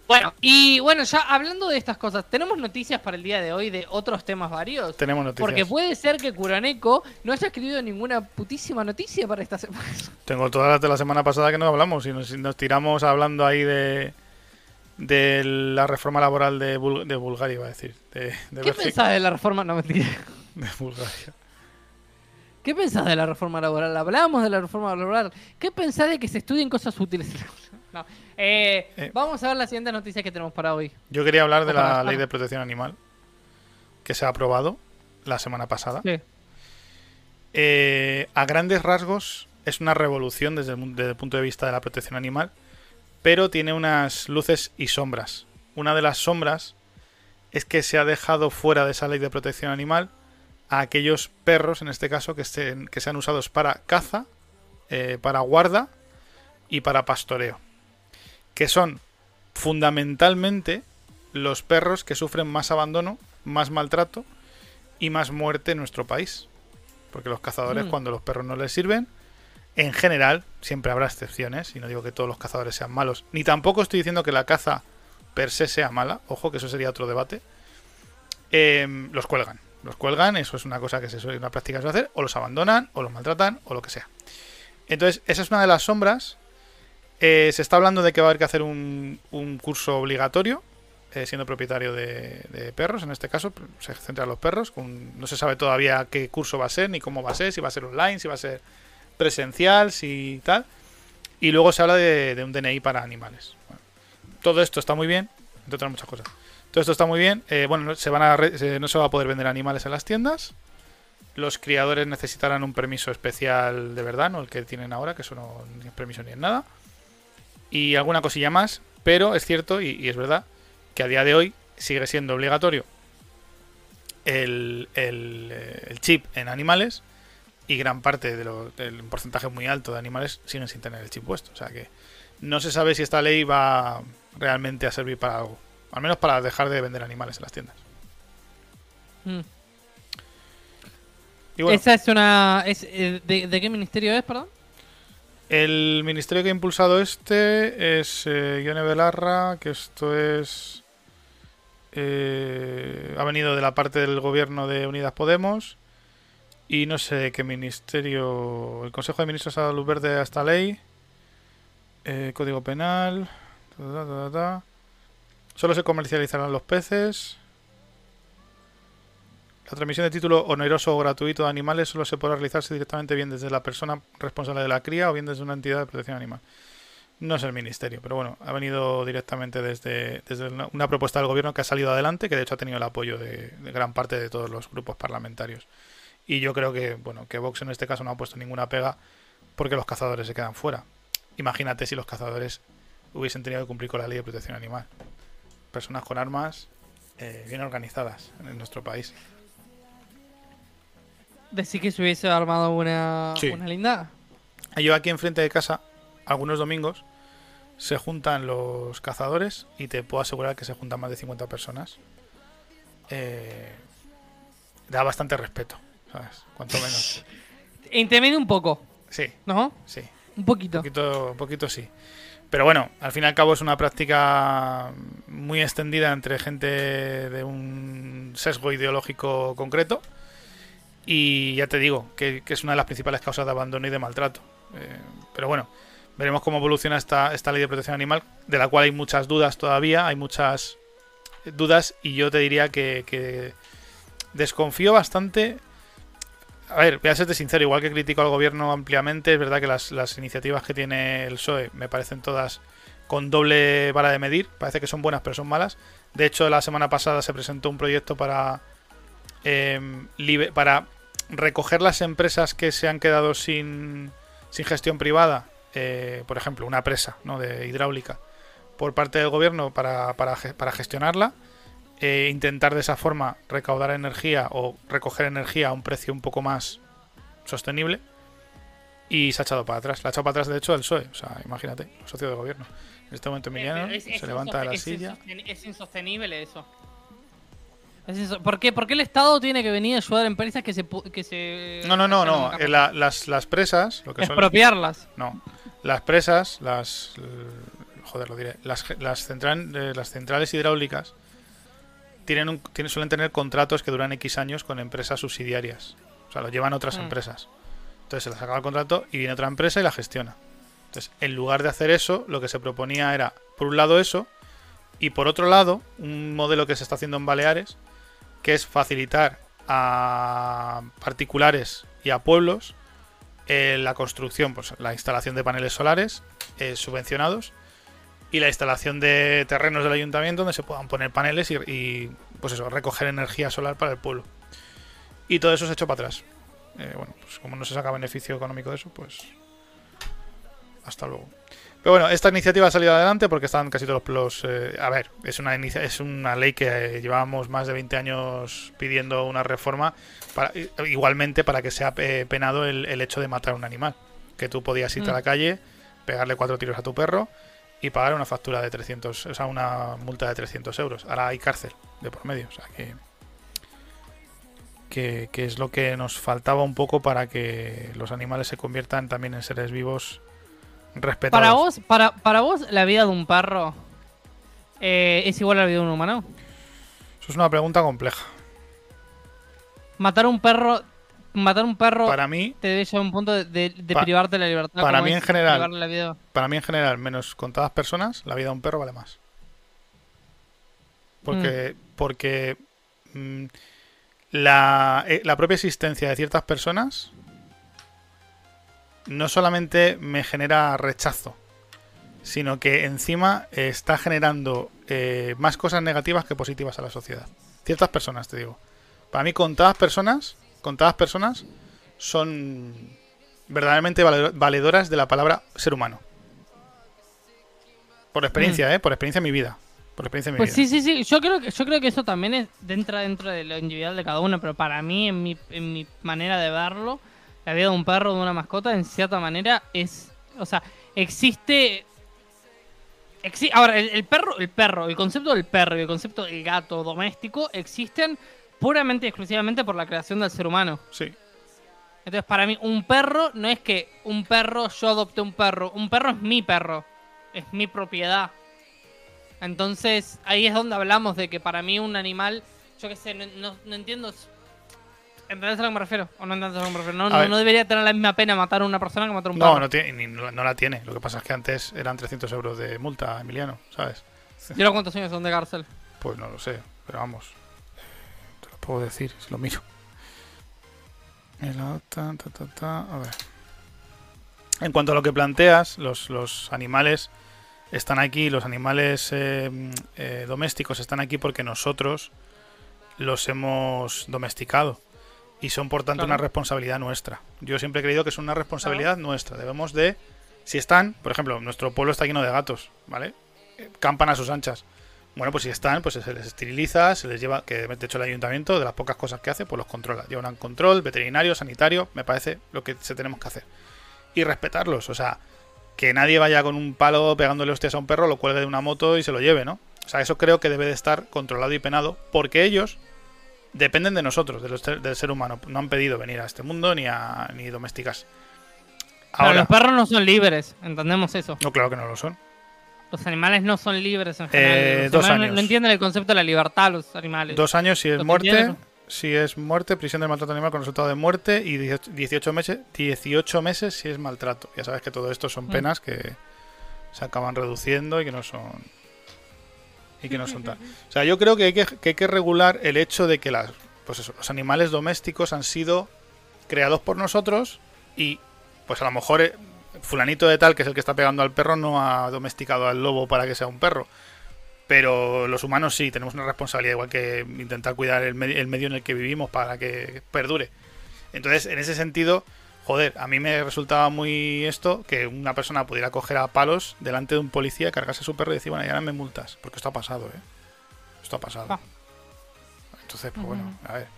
[0.06, 3.70] bueno, y bueno, ya hablando de estas cosas, ¿tenemos noticias para el día de hoy
[3.70, 4.96] de otros temas varios?
[4.96, 5.44] Tenemos noticias.
[5.44, 9.84] Porque puede ser que Kuraneko no haya escrito ninguna putísima noticia para esta semana.
[10.24, 13.44] Tengo todas las de la semana pasada que no hablamos y nos, nos tiramos hablando
[13.44, 14.14] ahí de
[14.98, 17.94] de la reforma laboral de, Bul- de Bulgaria, iba a decir.
[18.12, 19.64] De, de ¿Qué pensás de la reforma?
[19.64, 20.06] No, mentira.
[20.54, 21.32] De Bulgaria.
[22.62, 23.96] ¿Qué pensás de la reforma laboral?
[23.96, 25.32] Hablábamos de la reforma laboral.
[25.58, 27.28] ¿Qué pensás de que se estudien cosas útiles?
[27.92, 28.06] No.
[28.38, 29.10] Eh, Eh.
[29.12, 30.90] Vamos a ver las siguientes noticias que tenemos para hoy.
[31.10, 32.94] Yo quería hablar de la ley de protección animal
[34.02, 34.78] que se ha aprobado
[35.26, 36.00] la semana pasada.
[36.02, 36.18] Sí.
[37.52, 41.72] Eh, a grandes rasgos es una revolución desde el, desde el punto de vista de
[41.72, 42.50] la protección animal,
[43.22, 45.46] pero tiene unas luces y sombras.
[45.74, 46.74] Una de las sombras
[47.52, 50.10] es que se ha dejado fuera de esa ley de protección animal
[50.68, 54.26] a aquellos perros, en este caso, que, estén, que sean usados para caza,
[54.88, 55.88] eh, para guarda
[56.68, 57.58] y para pastoreo.
[58.54, 59.00] Que son
[59.54, 60.82] fundamentalmente
[61.32, 64.24] los perros que sufren más abandono, más maltrato
[64.98, 66.48] y más muerte en nuestro país.
[67.10, 67.90] Porque los cazadores, Mm.
[67.90, 69.06] cuando los perros no les sirven,
[69.76, 73.42] en general, siempre habrá excepciones, y no digo que todos los cazadores sean malos, ni
[73.44, 74.82] tampoco estoy diciendo que la caza
[75.34, 77.40] per se sea mala, ojo, que eso sería otro debate,
[78.50, 79.58] em, los cuelgan.
[79.82, 82.36] Los cuelgan, eso es una cosa que se suele, una práctica suele hacer, o los
[82.36, 84.08] abandonan, o los maltratan, o lo que sea.
[84.88, 86.36] Entonces, esa es una de las sombras.
[87.20, 90.62] Eh, se está hablando de que va a haber que hacer un, un curso obligatorio,
[91.14, 94.70] eh, siendo propietario de, de perros, en este caso, se centra en los perros.
[94.70, 97.52] con- no se sabe todavía qué curso va a ser, ni cómo va a ser,
[97.52, 98.60] si va a ser online, si va a ser
[99.22, 100.64] presencial, si tal.
[101.40, 103.54] Y luego se habla de, un DNI para animales.
[104.42, 105.28] Todo esto está muy bien,
[105.64, 106.26] entre otras muchas cosas.
[106.70, 107.42] Todo esto está muy bien.
[107.48, 110.04] eh, bueno, no se, van a no se va a poder vender animales en las
[110.04, 110.54] tiendas.
[111.36, 115.34] Los criadores necesitarán un permiso especial de verdad, no el que tienen ahora, que eso
[115.34, 116.64] no es permiso ni es nada.
[117.70, 120.44] Y alguna cosilla más, pero es cierto y, es verdad
[120.94, 122.84] que a día de hoy sigue siendo obligatorio
[124.24, 127.02] el, el, eh, el chip en animales
[127.68, 131.10] y gran parte de lo- del porcentaje muy alto de animales siguen sin tener el
[131.10, 131.50] chip puesto.
[131.52, 131.88] O sea que
[132.40, 134.02] no se sabe si esta ley va
[134.38, 135.58] realmente a servir para algo.
[135.92, 137.76] Al menos para dejar de vender animales en las tiendas.
[139.24, 139.40] Mm.
[141.56, 142.64] Y bueno, Esa es una.
[142.66, 144.46] Es, eh, de, de qué ministerio es, perdón?
[145.48, 150.82] el ministerio que ha impulsado este es eh, Ione Belarra, que esto es...
[151.92, 155.76] eh, ha venido de la parte del gobierno de Unidas Podemos.
[156.72, 158.86] Y no sé qué ministerio...
[158.86, 160.80] El Consejo de Ministros ha dado luz verde a esta ley.
[162.06, 163.28] Eh, Código Penal.
[165.54, 167.36] Solo se comercializarán los peces.
[169.66, 173.28] La transmisión de título oneroso o gratuito de animales solo se podrá realizarse directamente bien
[173.28, 176.40] desde la persona responsable de la cría o bien desde una entidad de protección animal.
[177.20, 181.52] No es el ministerio, pero bueno, ha venido directamente desde, desde una, propuesta del gobierno
[181.52, 184.30] que ha salido adelante, que de hecho ha tenido el apoyo de gran parte de
[184.30, 185.66] todos los grupos parlamentarios.
[186.26, 188.96] Y yo creo que, bueno, que Vox en este caso no ha puesto ninguna pega
[189.56, 190.84] porque los cazadores se quedan fuera.
[191.36, 192.60] Imagínate si los cazadores
[193.14, 194.86] hubiesen tenido que cumplir con la ley de protección animal.
[195.72, 196.68] Personas con armas
[197.18, 199.12] eh, bien organizadas en nuestro país.
[201.50, 203.50] Decir que se hubiese armado una, Sí.
[203.50, 204.10] una linda.
[204.76, 205.82] Yo aquí enfrente de casa,
[206.24, 207.04] algunos domingos,
[207.76, 211.98] se juntan los cazadores y te puedo asegurar que se juntan más de 50 personas.
[213.10, 213.70] Eh,
[214.88, 215.76] da bastante respeto,
[216.12, 216.44] ¿sabes?
[216.54, 217.24] Cuanto menos.
[217.90, 219.72] Intimida un poco, Sí, ¿no?
[219.86, 220.02] sí.
[220.36, 220.78] Un poquito.
[220.78, 221.86] Un poquito, un poquito sí.
[222.48, 224.92] Pero bueno, al fin y al cabo es una práctica
[225.26, 230.00] muy extendida entre gente de un sesgo ideológico concreto.
[231.04, 233.90] Y ya te digo, que, que es una de las principales causas de abandono y
[233.90, 234.40] de maltrato.
[234.74, 234.96] Eh,
[235.34, 235.68] pero bueno,
[236.16, 239.58] veremos cómo evoluciona esta, esta ley de protección animal, de la cual hay muchas dudas
[239.58, 240.78] todavía, hay muchas
[241.44, 243.52] dudas y yo te diría que, que
[244.32, 245.58] desconfío bastante.
[246.74, 249.66] A ver, voy a serte sincero, igual que critico al gobierno ampliamente, es verdad que
[249.66, 252.60] las, las iniciativas que tiene el PSOE me parecen todas
[253.06, 255.76] con doble vara de medir, parece que son buenas pero son malas.
[256.14, 258.62] De hecho, la semana pasada se presentó un proyecto para,
[259.44, 260.08] em,
[260.54, 260.86] para
[261.28, 264.10] recoger las empresas que se han quedado sin,
[264.48, 267.38] sin gestión privada, eh, por ejemplo, una presa ¿no?
[267.38, 268.18] de hidráulica,
[268.78, 271.34] por parte del gobierno para, para, para gestionarla,
[272.02, 276.42] eh, intentar de esa forma recaudar energía o recoger energía a un precio un poco
[276.42, 276.80] más
[277.46, 278.00] sostenible
[279.08, 280.02] y se ha echado para atrás.
[280.04, 281.06] La ha echado para atrás, de hecho, el PSOE.
[281.10, 282.66] O sea, imagínate, los socios de gobierno.
[283.08, 285.12] En este momento Emiliano Es- es se levanta de la silla.
[285.12, 286.66] Es, insosten- es insostenible eso.
[288.06, 290.62] Es inso- ¿Por, qué, por qué el Estado tiene que venir a ayudar a empresas
[290.64, 290.84] que se...
[291.12, 292.50] Que se No, no, no, no.
[292.52, 294.32] nunca eh, la- las, las presas, lo que son.
[294.34, 295.08] Expropiarlas.
[295.16, 295.40] No.
[295.84, 297.14] Las presas, las.
[298.04, 298.56] Joder, lo diré.
[298.64, 301.14] Las, las, central- eh, las centrales hidráulicas
[302.24, 305.96] tienen un, tienen, suelen tener contratos que duran X años con empresas subsidiarias.
[306.28, 307.02] O sea, lo llevan otras Mm.
[307.02, 307.48] empresas.
[308.04, 310.36] Entonces se les acaba el contrato y viene otra empresa y la gestiona.
[310.86, 314.26] Entonces, en lugar de hacer eso, lo que se proponía era, por un lado, eso,
[314.98, 317.78] y por otro lado, un modelo que se está haciendo en Baleares,
[318.42, 322.74] que es facilitar a particulares y a pueblos
[323.46, 326.22] eh, la construcción, pues la instalación de paneles solares
[326.58, 327.52] eh, subvencionados
[328.32, 332.10] y la instalación de terrenos del ayuntamiento donde se puedan poner paneles y, y,
[332.40, 334.24] pues eso, recoger energía solar para el pueblo.
[335.28, 336.24] Y todo eso se ha hecho para atrás.
[336.78, 339.20] Eh, bueno, pues como no se saca beneficio económico de eso, pues
[340.84, 341.28] hasta luego.
[341.82, 344.44] Pero bueno, esta iniciativa ha salido adelante porque están casi todos los...
[344.44, 347.96] eh, a ver, es una, inicia- es una ley que eh, llevábamos más de 20
[347.96, 349.94] años pidiendo una reforma,
[350.34, 350.52] para,
[350.86, 353.94] igualmente para que sea eh, penado el, el hecho de matar a un animal.
[354.38, 355.16] Que tú podías irte a Mm.
[355.16, 355.58] la calle,
[356.06, 357.28] pegarle cuatro tiros a tu perro
[357.82, 361.04] y pagar una factura de 300, o sea, una multa de 300 euros.
[361.04, 362.94] Ahora hay cárcel de por medio, o sea que...
[364.88, 369.08] que, que es lo que nos faltaba un poco para que los animales se conviertan
[369.08, 370.20] también en seres vivos
[370.94, 371.42] respetados.
[371.42, 373.74] Para vos, para, para vos, la vida de un perro
[374.80, 376.24] eh, es igual a la vida de un humano.
[377.20, 378.24] Eso es una pregunta compleja.
[379.98, 380.82] Matar un perro,
[381.34, 384.02] matar un perro Para mí, te debe llevar a un punto de, de- de Pa-
[384.02, 384.80] privarte de la libertad.
[384.82, 386.16] para mí en general- la vida.
[386.32, 389.18] para mí en general, menos contadas personas, la vida de un perro vale más.
[391.24, 392.56] Porque, porque
[393.14, 393.44] mm,
[394.32, 397.12] la, eh, la propia existencia de ciertas personas
[399.06, 401.36] no solamente me genera rechazo,
[402.22, 407.26] sino que encima está generando eh, más cosas negativas que positivas a la sociedad.
[407.64, 408.58] Ciertas personas, te digo.
[409.10, 411.44] Para mí, contadas personas, contadas personas
[411.98, 412.74] son
[413.48, 416.00] verdaderamente vale- valedoras de la palabra ser humano.
[418.12, 418.78] Por experiencia, ¿eh?
[418.78, 419.56] Por experiencia en mi vida.
[419.94, 420.68] Por experiencia en mi Pues vida.
[420.68, 421.04] sí, sí, sí.
[421.04, 424.04] Yo creo que yo creo que eso también es dentro dentro de lo individual de
[424.04, 427.00] cada uno, pero para mí en mi en mi manera de verlo,
[427.44, 430.62] la vida de un perro, de una mascota, en cierta manera es, o sea,
[430.94, 431.84] existe
[433.22, 436.42] exi- ahora el, el perro, el perro, el concepto del perro y el concepto del
[436.44, 438.18] gato doméstico existen
[438.62, 440.78] puramente y exclusivamente por la creación del ser humano.
[440.90, 441.12] Sí.
[442.04, 445.70] Entonces, para mí, un perro no es que un perro, yo adopté un perro.
[445.72, 446.84] Un perro es mi perro.
[447.34, 448.30] Es mi propiedad.
[449.40, 452.42] Entonces, ahí es donde hablamos de que para mí un animal,
[452.80, 454.12] yo qué sé, no, no- no entiendo.
[455.28, 456.08] ¿Entendés a lo que me refiero?
[456.18, 456.98] ¿O no entendés a lo que me refiero?
[456.98, 459.38] No, no, debería tener la misma pena matar a una persona que matar a un
[459.38, 459.54] perro.
[459.54, 460.82] No, no, tiene, ni- no, no la tiene.
[460.84, 464.04] Lo que pasa es que antes eran 300 euros de multa, Emiliano, ¿sabes?
[464.56, 465.64] ¿Y ahora cuántos años son de cárcel?
[466.00, 467.32] Pues no lo sé, pero vamos.
[468.64, 469.60] Puedo decir, si lo miro.
[472.94, 473.10] A ver.
[474.60, 477.10] En cuanto a lo que planteas, los, los animales
[477.72, 479.50] están aquí, los animales eh,
[479.96, 482.12] eh, domésticos están aquí porque nosotros
[482.98, 484.80] los hemos domesticado.
[485.40, 486.14] Y son por tanto Claro.
[486.14, 487.20] una responsabilidad nuestra.
[487.40, 489.36] Yo siempre he creído que es una responsabilidad nuestra.
[489.36, 489.96] Debemos de,
[490.44, 493.14] si están, por ejemplo, nuestro pueblo está lleno de gatos, ¿vale?
[493.80, 494.64] Campan a sus anchas.
[495.14, 498.04] Bueno, pues si están, pues se les esteriliza, se les lleva, que de hecho el
[498.04, 500.04] ayuntamiento, de las pocas cosas que hace, pues los controla.
[500.08, 503.44] Llevan un control veterinario, sanitario, me parece lo que se tenemos que hacer.
[504.14, 505.18] Y respetarlos, o sea,
[505.76, 508.60] que nadie vaya con un palo pegándole hostias a un perro, lo cuelgue de una
[508.62, 509.58] moto y se lo lleve, ¿no?
[509.84, 512.78] O sea, eso creo que debe de estar controlado y penado, porque ellos
[513.52, 515.40] dependen de nosotros, de los- del ser humano.
[515.46, 518.06] No han pedido venir a este mundo ni a ni domesticarse.
[519.14, 521.36] Pero Ahora, los perros no son libres, entendemos eso.
[521.42, 522.16] no, claro que no lo son.
[522.92, 524.58] Los animales no son libres en general.
[524.58, 527.34] Eh, dos animales no- entienden el concepto de la libertad los animales.
[527.34, 528.54] Dos años si es muerte,
[528.86, 532.58] si es muerte, prisión del maltrato animal con resultado de muerte y 18 18 meses,
[532.74, 534.50] 18 meses si es maltrato.
[534.56, 535.50] Ya sabes que todo esto son Mm.
[535.50, 536.14] penas que
[536.92, 538.42] se acaban reduciendo y que no son
[540.02, 540.58] y que no son tal.
[540.88, 543.30] O sea, yo creo que hay que, que hay que regular el hecho de que
[543.30, 543.50] las
[543.86, 545.88] pues eso, los animales domésticos han sido
[546.48, 547.58] creados por nosotros
[547.96, 548.20] y
[548.66, 549.32] pues a lo mejor eh,
[549.80, 552.82] fulanito de tal que es el que está pegando al perro no ha domesticado al
[552.82, 553.86] lobo para que sea un perro.
[554.66, 558.68] Pero los humanos sí, tenemos una responsabilidad, igual que intentar cuidar el, medi- el medio
[558.68, 560.50] en el que vivimos para que perdure.
[561.12, 562.24] Entonces, en ese sentido,
[562.64, 567.16] joder, a mí me resultaba muy esto que una persona pudiera coger a palos delante
[567.16, 569.36] de un policía, cargarse a su perro y decir, bueno, y ahora me multas.
[569.42, 570.20] Porque esto ha pasado, ¿eh?
[571.02, 571.46] Esto ha pasado.
[571.50, 571.60] Ah.
[572.80, 573.88] Entonces, pues bueno, a ver.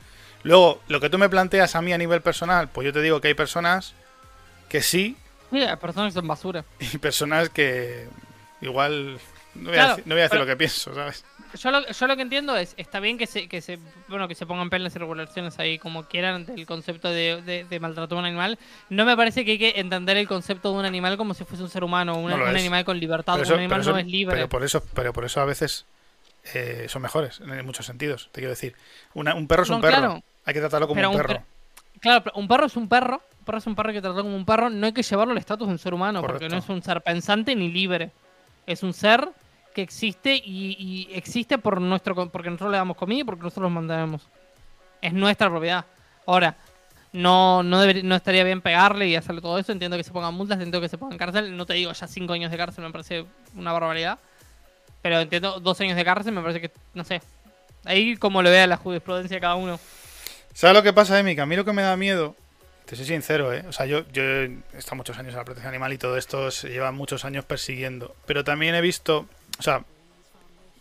[0.43, 3.21] Luego, lo que tú me planteas a mí a nivel personal, pues yo te digo
[3.21, 3.95] que hay personas
[4.69, 5.17] que sí
[5.51, 6.65] Mira, personas que son basura.
[6.81, 8.09] y personas que
[8.61, 9.19] igual
[9.55, 11.25] no voy a, decir, no voy a decir lo que pienso, ¿sabes?
[11.57, 13.79] Yo lo, yo lo que entiendo es, está bien que se, que se,
[14.09, 17.81] bueno, que se pongan pelas y regulaciones ahí como quieran del concepto de, de, de
[17.81, 18.59] maltrato a un animal.
[18.89, 21.63] No me parece que hay que entender el concepto de un animal como si fuese
[21.63, 23.39] un ser humano, un, No animal con libertad.
[23.39, 24.35] Un animal eso- no es libre.
[24.35, 25.85] Pero por eso, pero por eso a veces
[26.55, 28.31] eh, son mejores en muchos sentidos.
[28.33, 28.75] Te quiero decir,
[29.13, 29.97] Una- un perro es No, un perro.
[29.97, 30.23] claro.
[30.45, 31.29] Hay que tratarlo como un perro.
[31.29, 31.43] per-
[32.01, 33.23] Claro, un perro es un perro.
[33.45, 34.71] Perro es un perro que tratarlo como un perro.
[34.71, 37.01] No hay que llevarlo al estatus de un ser humano, porque no es un ser
[37.03, 38.11] pensante ni libre.
[38.67, 39.29] Es un ser
[39.75, 43.65] que existe y, y existe por nuestro porque nosotros le damos comida y porque nosotros
[43.65, 44.23] los mantenemos.
[45.03, 45.85] Es nuestra propiedad.
[46.27, 46.57] Ahora,
[47.15, 49.71] no, no, estaría bien pegarle y hacerle todo eso.
[49.71, 51.57] Entiendo que se pongan multas, entiendo que se pongan cárcel.
[51.57, 53.25] No te digo ya cinco años de cárcel, me parece
[53.55, 54.19] una barbaridad.
[55.01, 57.23] Pero entiendo dos años de cárcel, me parece que, no sé.
[57.85, 59.79] Ahí como lo vea la jurisprudencia cada uno.
[60.55, 61.39] ¿Sabes lo que pasa, Emi?
[61.39, 62.35] A mí lo que me da miedo,
[62.87, 63.65] te soy sincero, ¿eh?
[63.69, 66.51] O sea, yo, yo he estado muchos años en la protección animal y todo esto
[66.51, 68.15] se lleva muchos años persiguiendo.
[68.27, 69.27] Pero también he visto,
[69.59, 69.85] o sea,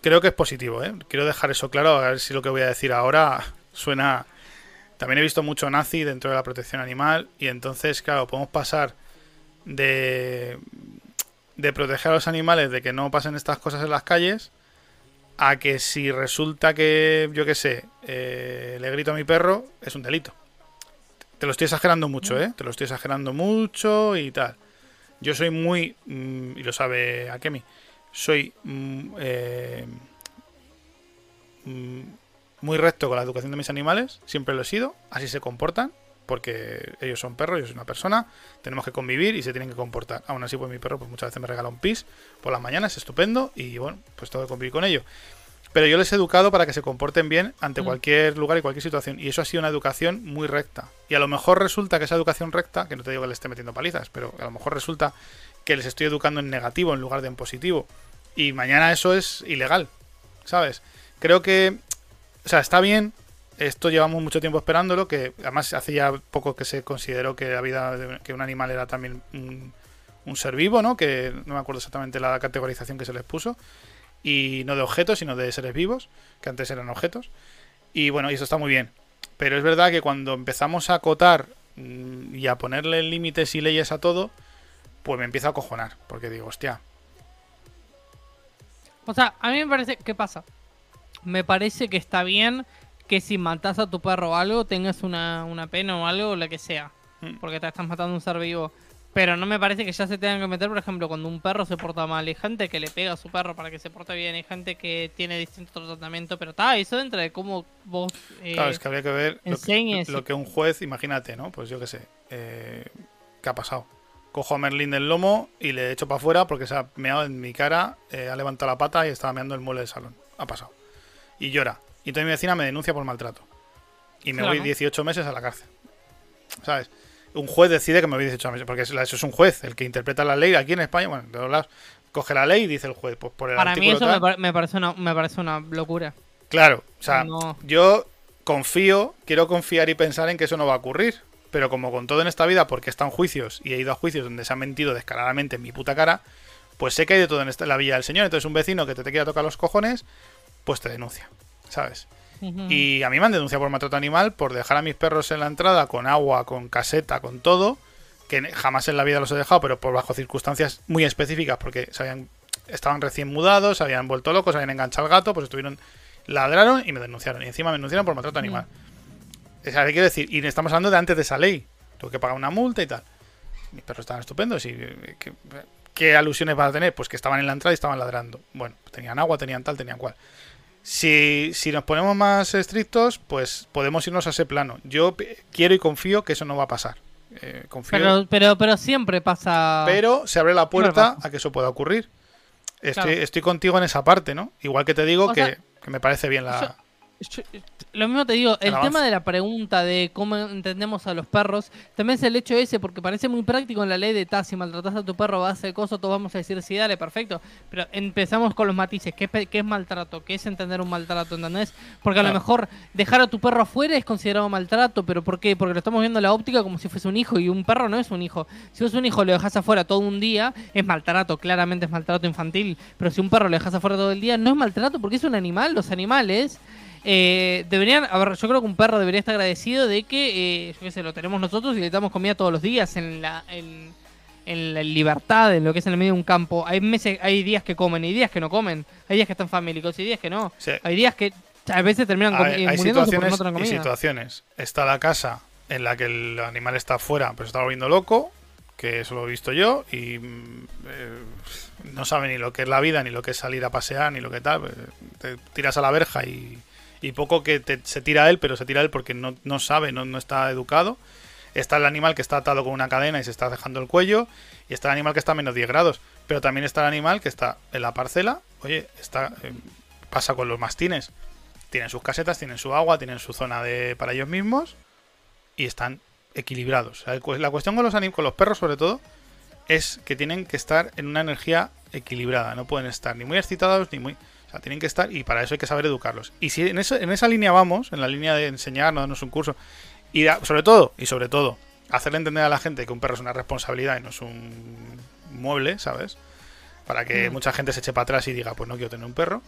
[0.02, 0.94] creo que es positivo, ¿eh?
[1.08, 4.26] Quiero dejar eso claro, a ver si lo que voy a decir ahora suena...
[4.98, 8.94] También he visto mucho nazi dentro de la protección animal y entonces, claro, podemos pasar
[9.66, 10.60] de,
[11.58, 14.52] de proteger a los animales de que no pasen estas cosas en las calles
[15.38, 19.96] a que si resulta que, yo qué sé, eh, le grito a mi perro, es
[19.96, 20.34] un delito.
[21.44, 22.54] Te lo estoy exagerando mucho, ¿eh?
[22.56, 24.56] Te lo estoy exagerando mucho y tal.
[25.20, 27.62] Yo soy muy, mm, y lo sabe Akemi,
[28.14, 29.86] soy mm, eh,
[31.66, 32.02] mm,
[32.62, 35.92] muy recto con la educación de mis animales, siempre lo he sido, así se comportan,
[36.28, 38.28] porque ellos son perros, yo soy una persona,
[38.62, 40.24] tenemos que convivir y se tienen que comportar.
[40.28, 42.06] Aún así, pues mi perro pues muchas veces me regala un pis
[42.40, 45.04] por las mañanas, es estupendo, y bueno, pues tengo que convivir con ello.
[45.74, 47.86] Pero yo les he educado para que se comporten bien ante Mm.
[47.86, 49.20] cualquier lugar y cualquier situación.
[49.20, 50.88] Y eso ha sido una educación muy recta.
[51.10, 53.38] Y a lo mejor resulta que esa educación recta, que no te digo que les
[53.38, 55.14] esté metiendo palizas, pero a lo mejor resulta
[55.66, 57.88] que les estoy educando en negativo en lugar de en positivo.
[58.36, 59.88] Y mañana eso es ilegal,
[60.46, 60.82] ¿sabes?
[61.20, 61.78] Creo que,
[62.46, 63.14] o sea, está bien.
[63.60, 67.62] Esto llevamos mucho tiempo esperándolo, que además hace ya poco que se consideró que la
[67.62, 69.74] vida de que un animal era también un,
[70.26, 70.98] un ser vivo, ¿no?
[70.98, 73.56] Que no me acuerdo exactamente la categorización que se les puso.
[74.24, 76.10] Y no de objetos, sino de seres vivos,
[76.42, 77.30] que antes eran objetos.
[77.94, 78.90] Y bueno, y eso está muy bien.
[79.38, 83.92] Pero es verdad que cuando empezamos a acotar mm, y a ponerle límites y leyes
[83.92, 84.32] a todo,
[85.04, 85.98] pues me empiezo a acojonar.
[86.08, 86.80] Porque digo, hostia,
[89.06, 89.98] O sea, a mí me parece.
[89.98, 90.44] ¿Qué pasa?
[91.24, 92.66] Me parece que está bien
[93.08, 96.48] que si matas a tu perro o algo, tengas una, una pena o algo, lo
[96.48, 96.92] que sea.
[97.22, 97.38] Mm.
[97.40, 98.72] Porque te estás matando a un ser vivo.
[99.14, 101.66] Pero no me parece que ya se tengan que meter, por ejemplo, cuando un perro
[101.66, 102.26] se porta mal.
[102.28, 104.34] Hay gente que le pega a su perro para que se porte bien.
[104.34, 106.40] Hay gente que tiene distinto tratamiento.
[106.40, 108.12] Pero está, eso entra de cómo vos.
[108.42, 110.10] eh, Claro, es que habría que ver lo que, enseñes.
[110.10, 111.52] lo que un juez, imagínate, ¿no?
[111.52, 112.02] Pues yo qué sé,
[112.32, 112.86] eh,
[113.44, 113.86] ¿qué ha pasado?
[114.32, 117.40] Cojo a Merlín del lomo y le echo para afuera porque se ha meado en
[117.40, 120.16] mi cara, eh, ha levantado la pata y estaba meando el mueble del salón.
[120.40, 120.72] Ha pasado.
[121.40, 121.80] Y llora.
[122.04, 123.42] Y entonces mi vecina me denuncia por maltrato.
[124.24, 124.56] Y me Claro.
[124.58, 125.68] voy 18 meses a la cárcel.
[126.64, 126.90] ¿Sabes?
[127.34, 129.86] Un juez decide que me voy 18 meses, porque eso es un juez, el que
[129.86, 131.68] interpreta la ley aquí en España, bueno, de todos lados,
[132.12, 134.16] coge la ley y dice el juez, pues por el para mí artículo eso tal-
[134.16, 136.14] me, par- me parece una, me parece una locura.
[136.50, 137.58] Claro, o sea, No.
[137.64, 138.06] yo
[138.44, 141.22] confío, quiero confiar y pensar en que eso no va a ocurrir.
[141.50, 144.24] Pero como con todo en esta vida, porque en juicios y he ido a juicios
[144.24, 146.22] donde se han mentido descaradamente en mi puta cara,
[146.78, 148.26] pues sé que hay de todo en esta, en la Villa del Señor.
[148.26, 150.04] Entonces un vecino que te, te quiera tocar los cojones,
[150.64, 151.30] pues te denuncia,
[151.70, 152.08] ¿sabes?
[152.42, 155.40] Y a mí me han denunciado por maltrato animal, por dejar a mis perros en
[155.40, 157.78] la entrada con agua, con caseta, con todo,
[158.28, 161.88] que jamás en la vida los he dejado, pero por bajo circunstancias muy específicas, porque
[161.92, 162.30] se habían,
[162.68, 165.80] estaban recién mudados, se habían vuelto locos, se habían enganchado al gato, pues estuvieron,
[166.26, 167.42] ladraron y me denunciaron.
[167.44, 168.66] Y encima me denunciaron por maltrato animal.
[169.66, 170.28] O sea, ¿qué quiero decir?
[170.30, 171.66] Y estamos hablando de antes de esa ley.
[171.98, 173.04] Tuve que pagar una multa y tal.
[173.72, 175.32] Mis perros estaban estupendos y eh, ¿qué,
[175.94, 176.94] qué alusiones van a tener?
[176.94, 178.42] Pues que estaban en la entrada y estaban ladrando.
[178.54, 180.16] Bueno, tenían agua, tenían tal, tenían cual.
[180.84, 184.78] Si, si nos ponemos más estrictos, pues podemos irnos a ese plano.
[184.84, 185.16] Yo
[185.52, 186.98] quiero y confío que eso no va a pasar.
[187.42, 189.86] Eh, confío, pero, Pero, pero, pero siempre pasa.
[190.28, 192.10] se abre la puerta a que eso pueda ocurrir.
[192.82, 193.22] Estoy, Claro.
[193.22, 194.52] estoy contigo en esa parte, ¿no?
[194.62, 196.62] Igual que te digo que, sea, que me parece bien la...
[196.62, 196.83] yo-
[197.20, 197.44] Yo-
[197.94, 201.72] lo mismo te digo, el tema de la pregunta de cómo entendemos a los perros,
[201.96, 204.58] también es el hecho ese, porque parece muy práctico en la ley de ta, si
[204.58, 207.40] maltratas a tu perro va a hacer cosas, todos vamos a decir sí, dale, perfecto.
[207.70, 210.26] Pero empezamos con los matices, ¿qué, qué es maltrato?
[210.26, 211.36] ¿Qué es entender un maltrato?
[211.36, 211.74] ¿Entendés?
[212.02, 215.56] Porque a lo mejor dejar a tu perro afuera es considerado maltrato, pero ¿por qué?
[215.56, 217.88] Porque lo estamos viendo en la óptica como si fuese un hijo, y un perro
[217.88, 218.48] no es un hijo.
[218.74, 222.28] Si vos un hijo lo dejas afuera todo un día, es maltrato, claramente es maltrato
[222.28, 225.16] infantil, pero si un perro lo dejas afuera todo el día, no es maltrato porque
[225.16, 226.60] es un animal, los animales...
[227.06, 230.74] Eh, deberían, a ver, yo creo que un perro debería estar agradecido de que, eh,
[230.74, 233.44] yo qué sé, lo tenemos nosotros y le damos comida todos los días en la,
[233.50, 233.94] en,
[234.46, 236.64] en la libertad, en lo que es en el medio de un campo.
[236.68, 238.86] Hay meses, hay días que comen y días que no comen.
[239.10, 240.54] Hay días que están famélicos y días que no.
[240.58, 240.72] Sí.
[240.82, 241.34] Hay días que
[241.72, 243.66] a veces terminan Hay, eh, hay situaciones no comida.
[243.66, 244.44] situaciones.
[244.58, 248.32] Está la casa en la que el animal está afuera, pero se está volviendo loco,
[248.78, 251.20] que eso lo he visto yo, y mm, eh,
[251.94, 254.12] no sabe ni lo que es la vida, ni lo que es salir a pasear,
[254.12, 254.66] ni lo que tal.
[254.66, 254.72] eh,
[255.20, 256.58] Te tiras a la verja y,
[257.04, 260.06] y poco que se tira él, pero se tira él porque no, no sabe, no,
[260.06, 260.98] no está educado.
[261.54, 264.28] Está el animal que está atado con una cadena y se está dejando el cuello.
[264.70, 266.02] Y está el animal que está a menos 10 grados.
[266.26, 268.40] Pero también está el animal que está en la parcela.
[268.62, 269.52] Oye, está eh,
[270.10, 271.12] pasa con los mastines.
[271.70, 274.76] Tienen sus casetas, tienen su agua, tienen su zona de para ellos mismos.
[275.56, 276.00] Y están
[276.34, 277.04] equilibrados.
[277.06, 279.00] La cuestión con los, anim- con los perros, sobre todo,
[279.68, 282.56] es que tienen que estar en una energía equilibrada.
[282.56, 284.16] No pueden estar ni muy excitados ni muy.
[284.54, 286.32] Sea, tienen que estar y para eso hay que saber educarlos.
[286.40, 289.24] Y si en, eso, en esa línea vamos, en la línea de enseñar, no darnos
[289.24, 289.56] un curso,
[290.12, 291.58] y da- sobre todo, y sobre todo,
[291.90, 295.00] hacerle entender a la gente que un perro es una responsabilidad y no es un
[295.32, 296.18] mueble, ¿sabes?
[296.86, 297.34] Para que Mm.
[297.34, 299.42] mucha gente se eche para atrás y diga, pues no quiero tener un perro.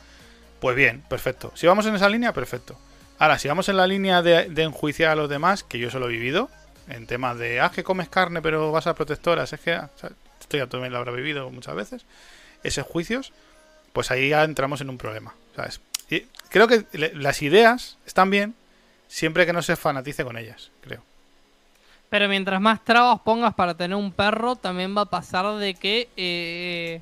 [0.59, 1.51] Pues bien, perfecto.
[1.55, 2.75] Si vamos en esa línea, perfecto.
[3.19, 5.99] Ahora, si vamos en la línea de, de enjuiciar a los demás, que yo eso
[5.99, 6.49] lo he vivido,
[6.87, 9.99] en temas de, ah, que comes carne pero vas a protectoras, es que, ah, o
[9.99, 10.09] sea,
[10.39, 12.05] esto ya también lo habrá vivido muchas veces,
[12.63, 13.31] esos juicios,
[13.95, 15.33] pues ahí ya entramos en un problema.
[15.55, 15.81] ¿sabes?
[16.09, 18.53] Y creo que las ideas están bien
[19.07, 21.01] siempre que no se fanatice con ellas, creo.
[22.09, 26.09] Pero mientras más trabas pongas para tener un perro, también va a pasar de que,
[26.17, 27.01] eh,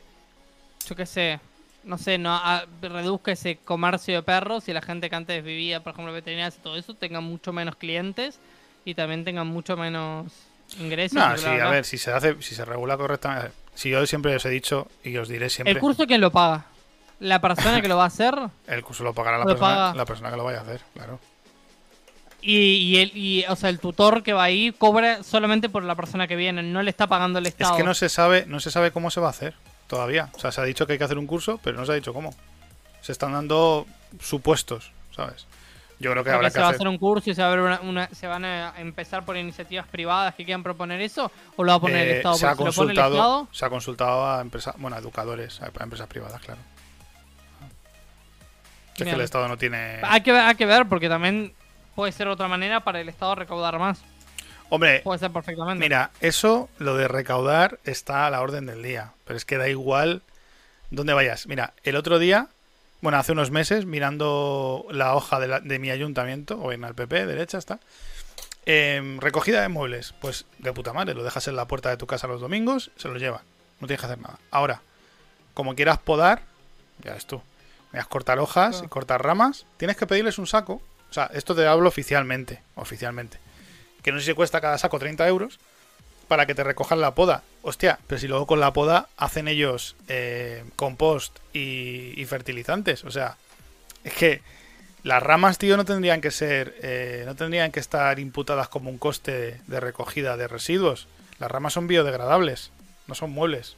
[0.88, 1.40] yo qué sé,
[1.84, 5.84] no sé, no a- reduzca ese comercio de perros y la gente que antes vivía,
[5.84, 8.40] por ejemplo, veterinarias y todo eso, tengan mucho menos clientes
[8.86, 10.32] y también tengan mucho menos
[10.80, 11.18] ingresos.
[11.18, 13.52] No, sí, a ver, si se hace, si se regula correctamente.
[13.76, 15.74] Si yo siempre os he dicho y os diré siempre.
[15.74, 16.66] ¿El curso quién lo paga?
[17.20, 18.36] ¿La persona que lo va a hacer?
[18.68, 19.94] El curso lo pagará la persona, paga.
[19.96, 21.20] la persona que lo vaya a hacer, claro.
[22.42, 25.96] Y, y, el, y, o sea, el tutor que va ahí cobra solamente por la
[25.96, 27.78] persona que viene, no le está pagando el Es Estado.
[27.78, 29.54] que no se sabe, no se sabe cómo se va a hacer
[29.88, 30.30] todavía.
[30.36, 31.96] O sea, se ha dicho que hay que hacer un curso, pero no se ha
[31.96, 32.36] dicho cómo.
[33.00, 33.86] Se están dando
[34.20, 35.48] supuestos, ¿sabes?
[36.00, 36.82] Yo creo que habrá se que va a hacer.
[36.82, 39.38] hacer un curso y se, va a ver una, una- se van a empezar por
[39.38, 42.36] iniciativas privadas que quieran proponer eso o lo va a poner el Eh, Estado.
[42.36, 46.08] se, ha el consultado, Estado, se ha consultado a empresas, bueno, a educadores, a empresas
[46.08, 46.60] privadas, claro.
[48.98, 50.00] Es que el Estado no tiene.
[50.04, 51.54] hay que, ver, hay que ver porque también
[51.96, 54.02] puede ser otra manera para el Estado recaudar más.
[54.70, 55.84] Hombre, Puede ser perfectamente.
[55.84, 59.12] Mira, eso, lo de recaudar, está a la orden del día.
[59.26, 60.22] Pero es que da igual
[60.90, 61.46] dónde vayas.
[61.48, 62.48] Mira, el otro día,
[63.02, 66.96] bueno, hace unos meses, mirando la hoja de, la- de mi ayuntamiento, o en el
[66.96, 67.80] PP, derecha está,
[68.66, 70.14] em, recogida de muebles.
[70.22, 73.08] Pues de puta madre, lo dejas en la puerta de tu casa los domingos, se
[73.10, 73.42] los llevan.
[73.80, 74.40] No tienes que hacer nada.
[74.50, 74.82] Ahora,
[75.54, 76.42] como quieras podar,
[77.04, 77.42] ya ves tú.
[77.94, 80.82] Quieras cortar hojas y cortar ramas, tienes que pedirles un saco.
[81.10, 83.40] O sea, esto te hablo oficialmente, oficialmente
[84.04, 85.60] que no sé si cuesta cada saco 30 euros,
[86.28, 87.44] para que te recojan la poda.
[87.62, 93.04] Hostia, pero si luego con la poda hacen ellos eh, compost y, y fertilizantes.
[93.06, 93.38] O sea,
[94.04, 94.42] es que
[95.04, 98.98] las ramas, tío, no tendrían que ser, eh, no tendrían que estar imputadas como un
[98.98, 101.08] coste de recogida de residuos.
[101.40, 102.72] Las ramas son biodegradables,
[103.08, 103.76] no son muebles.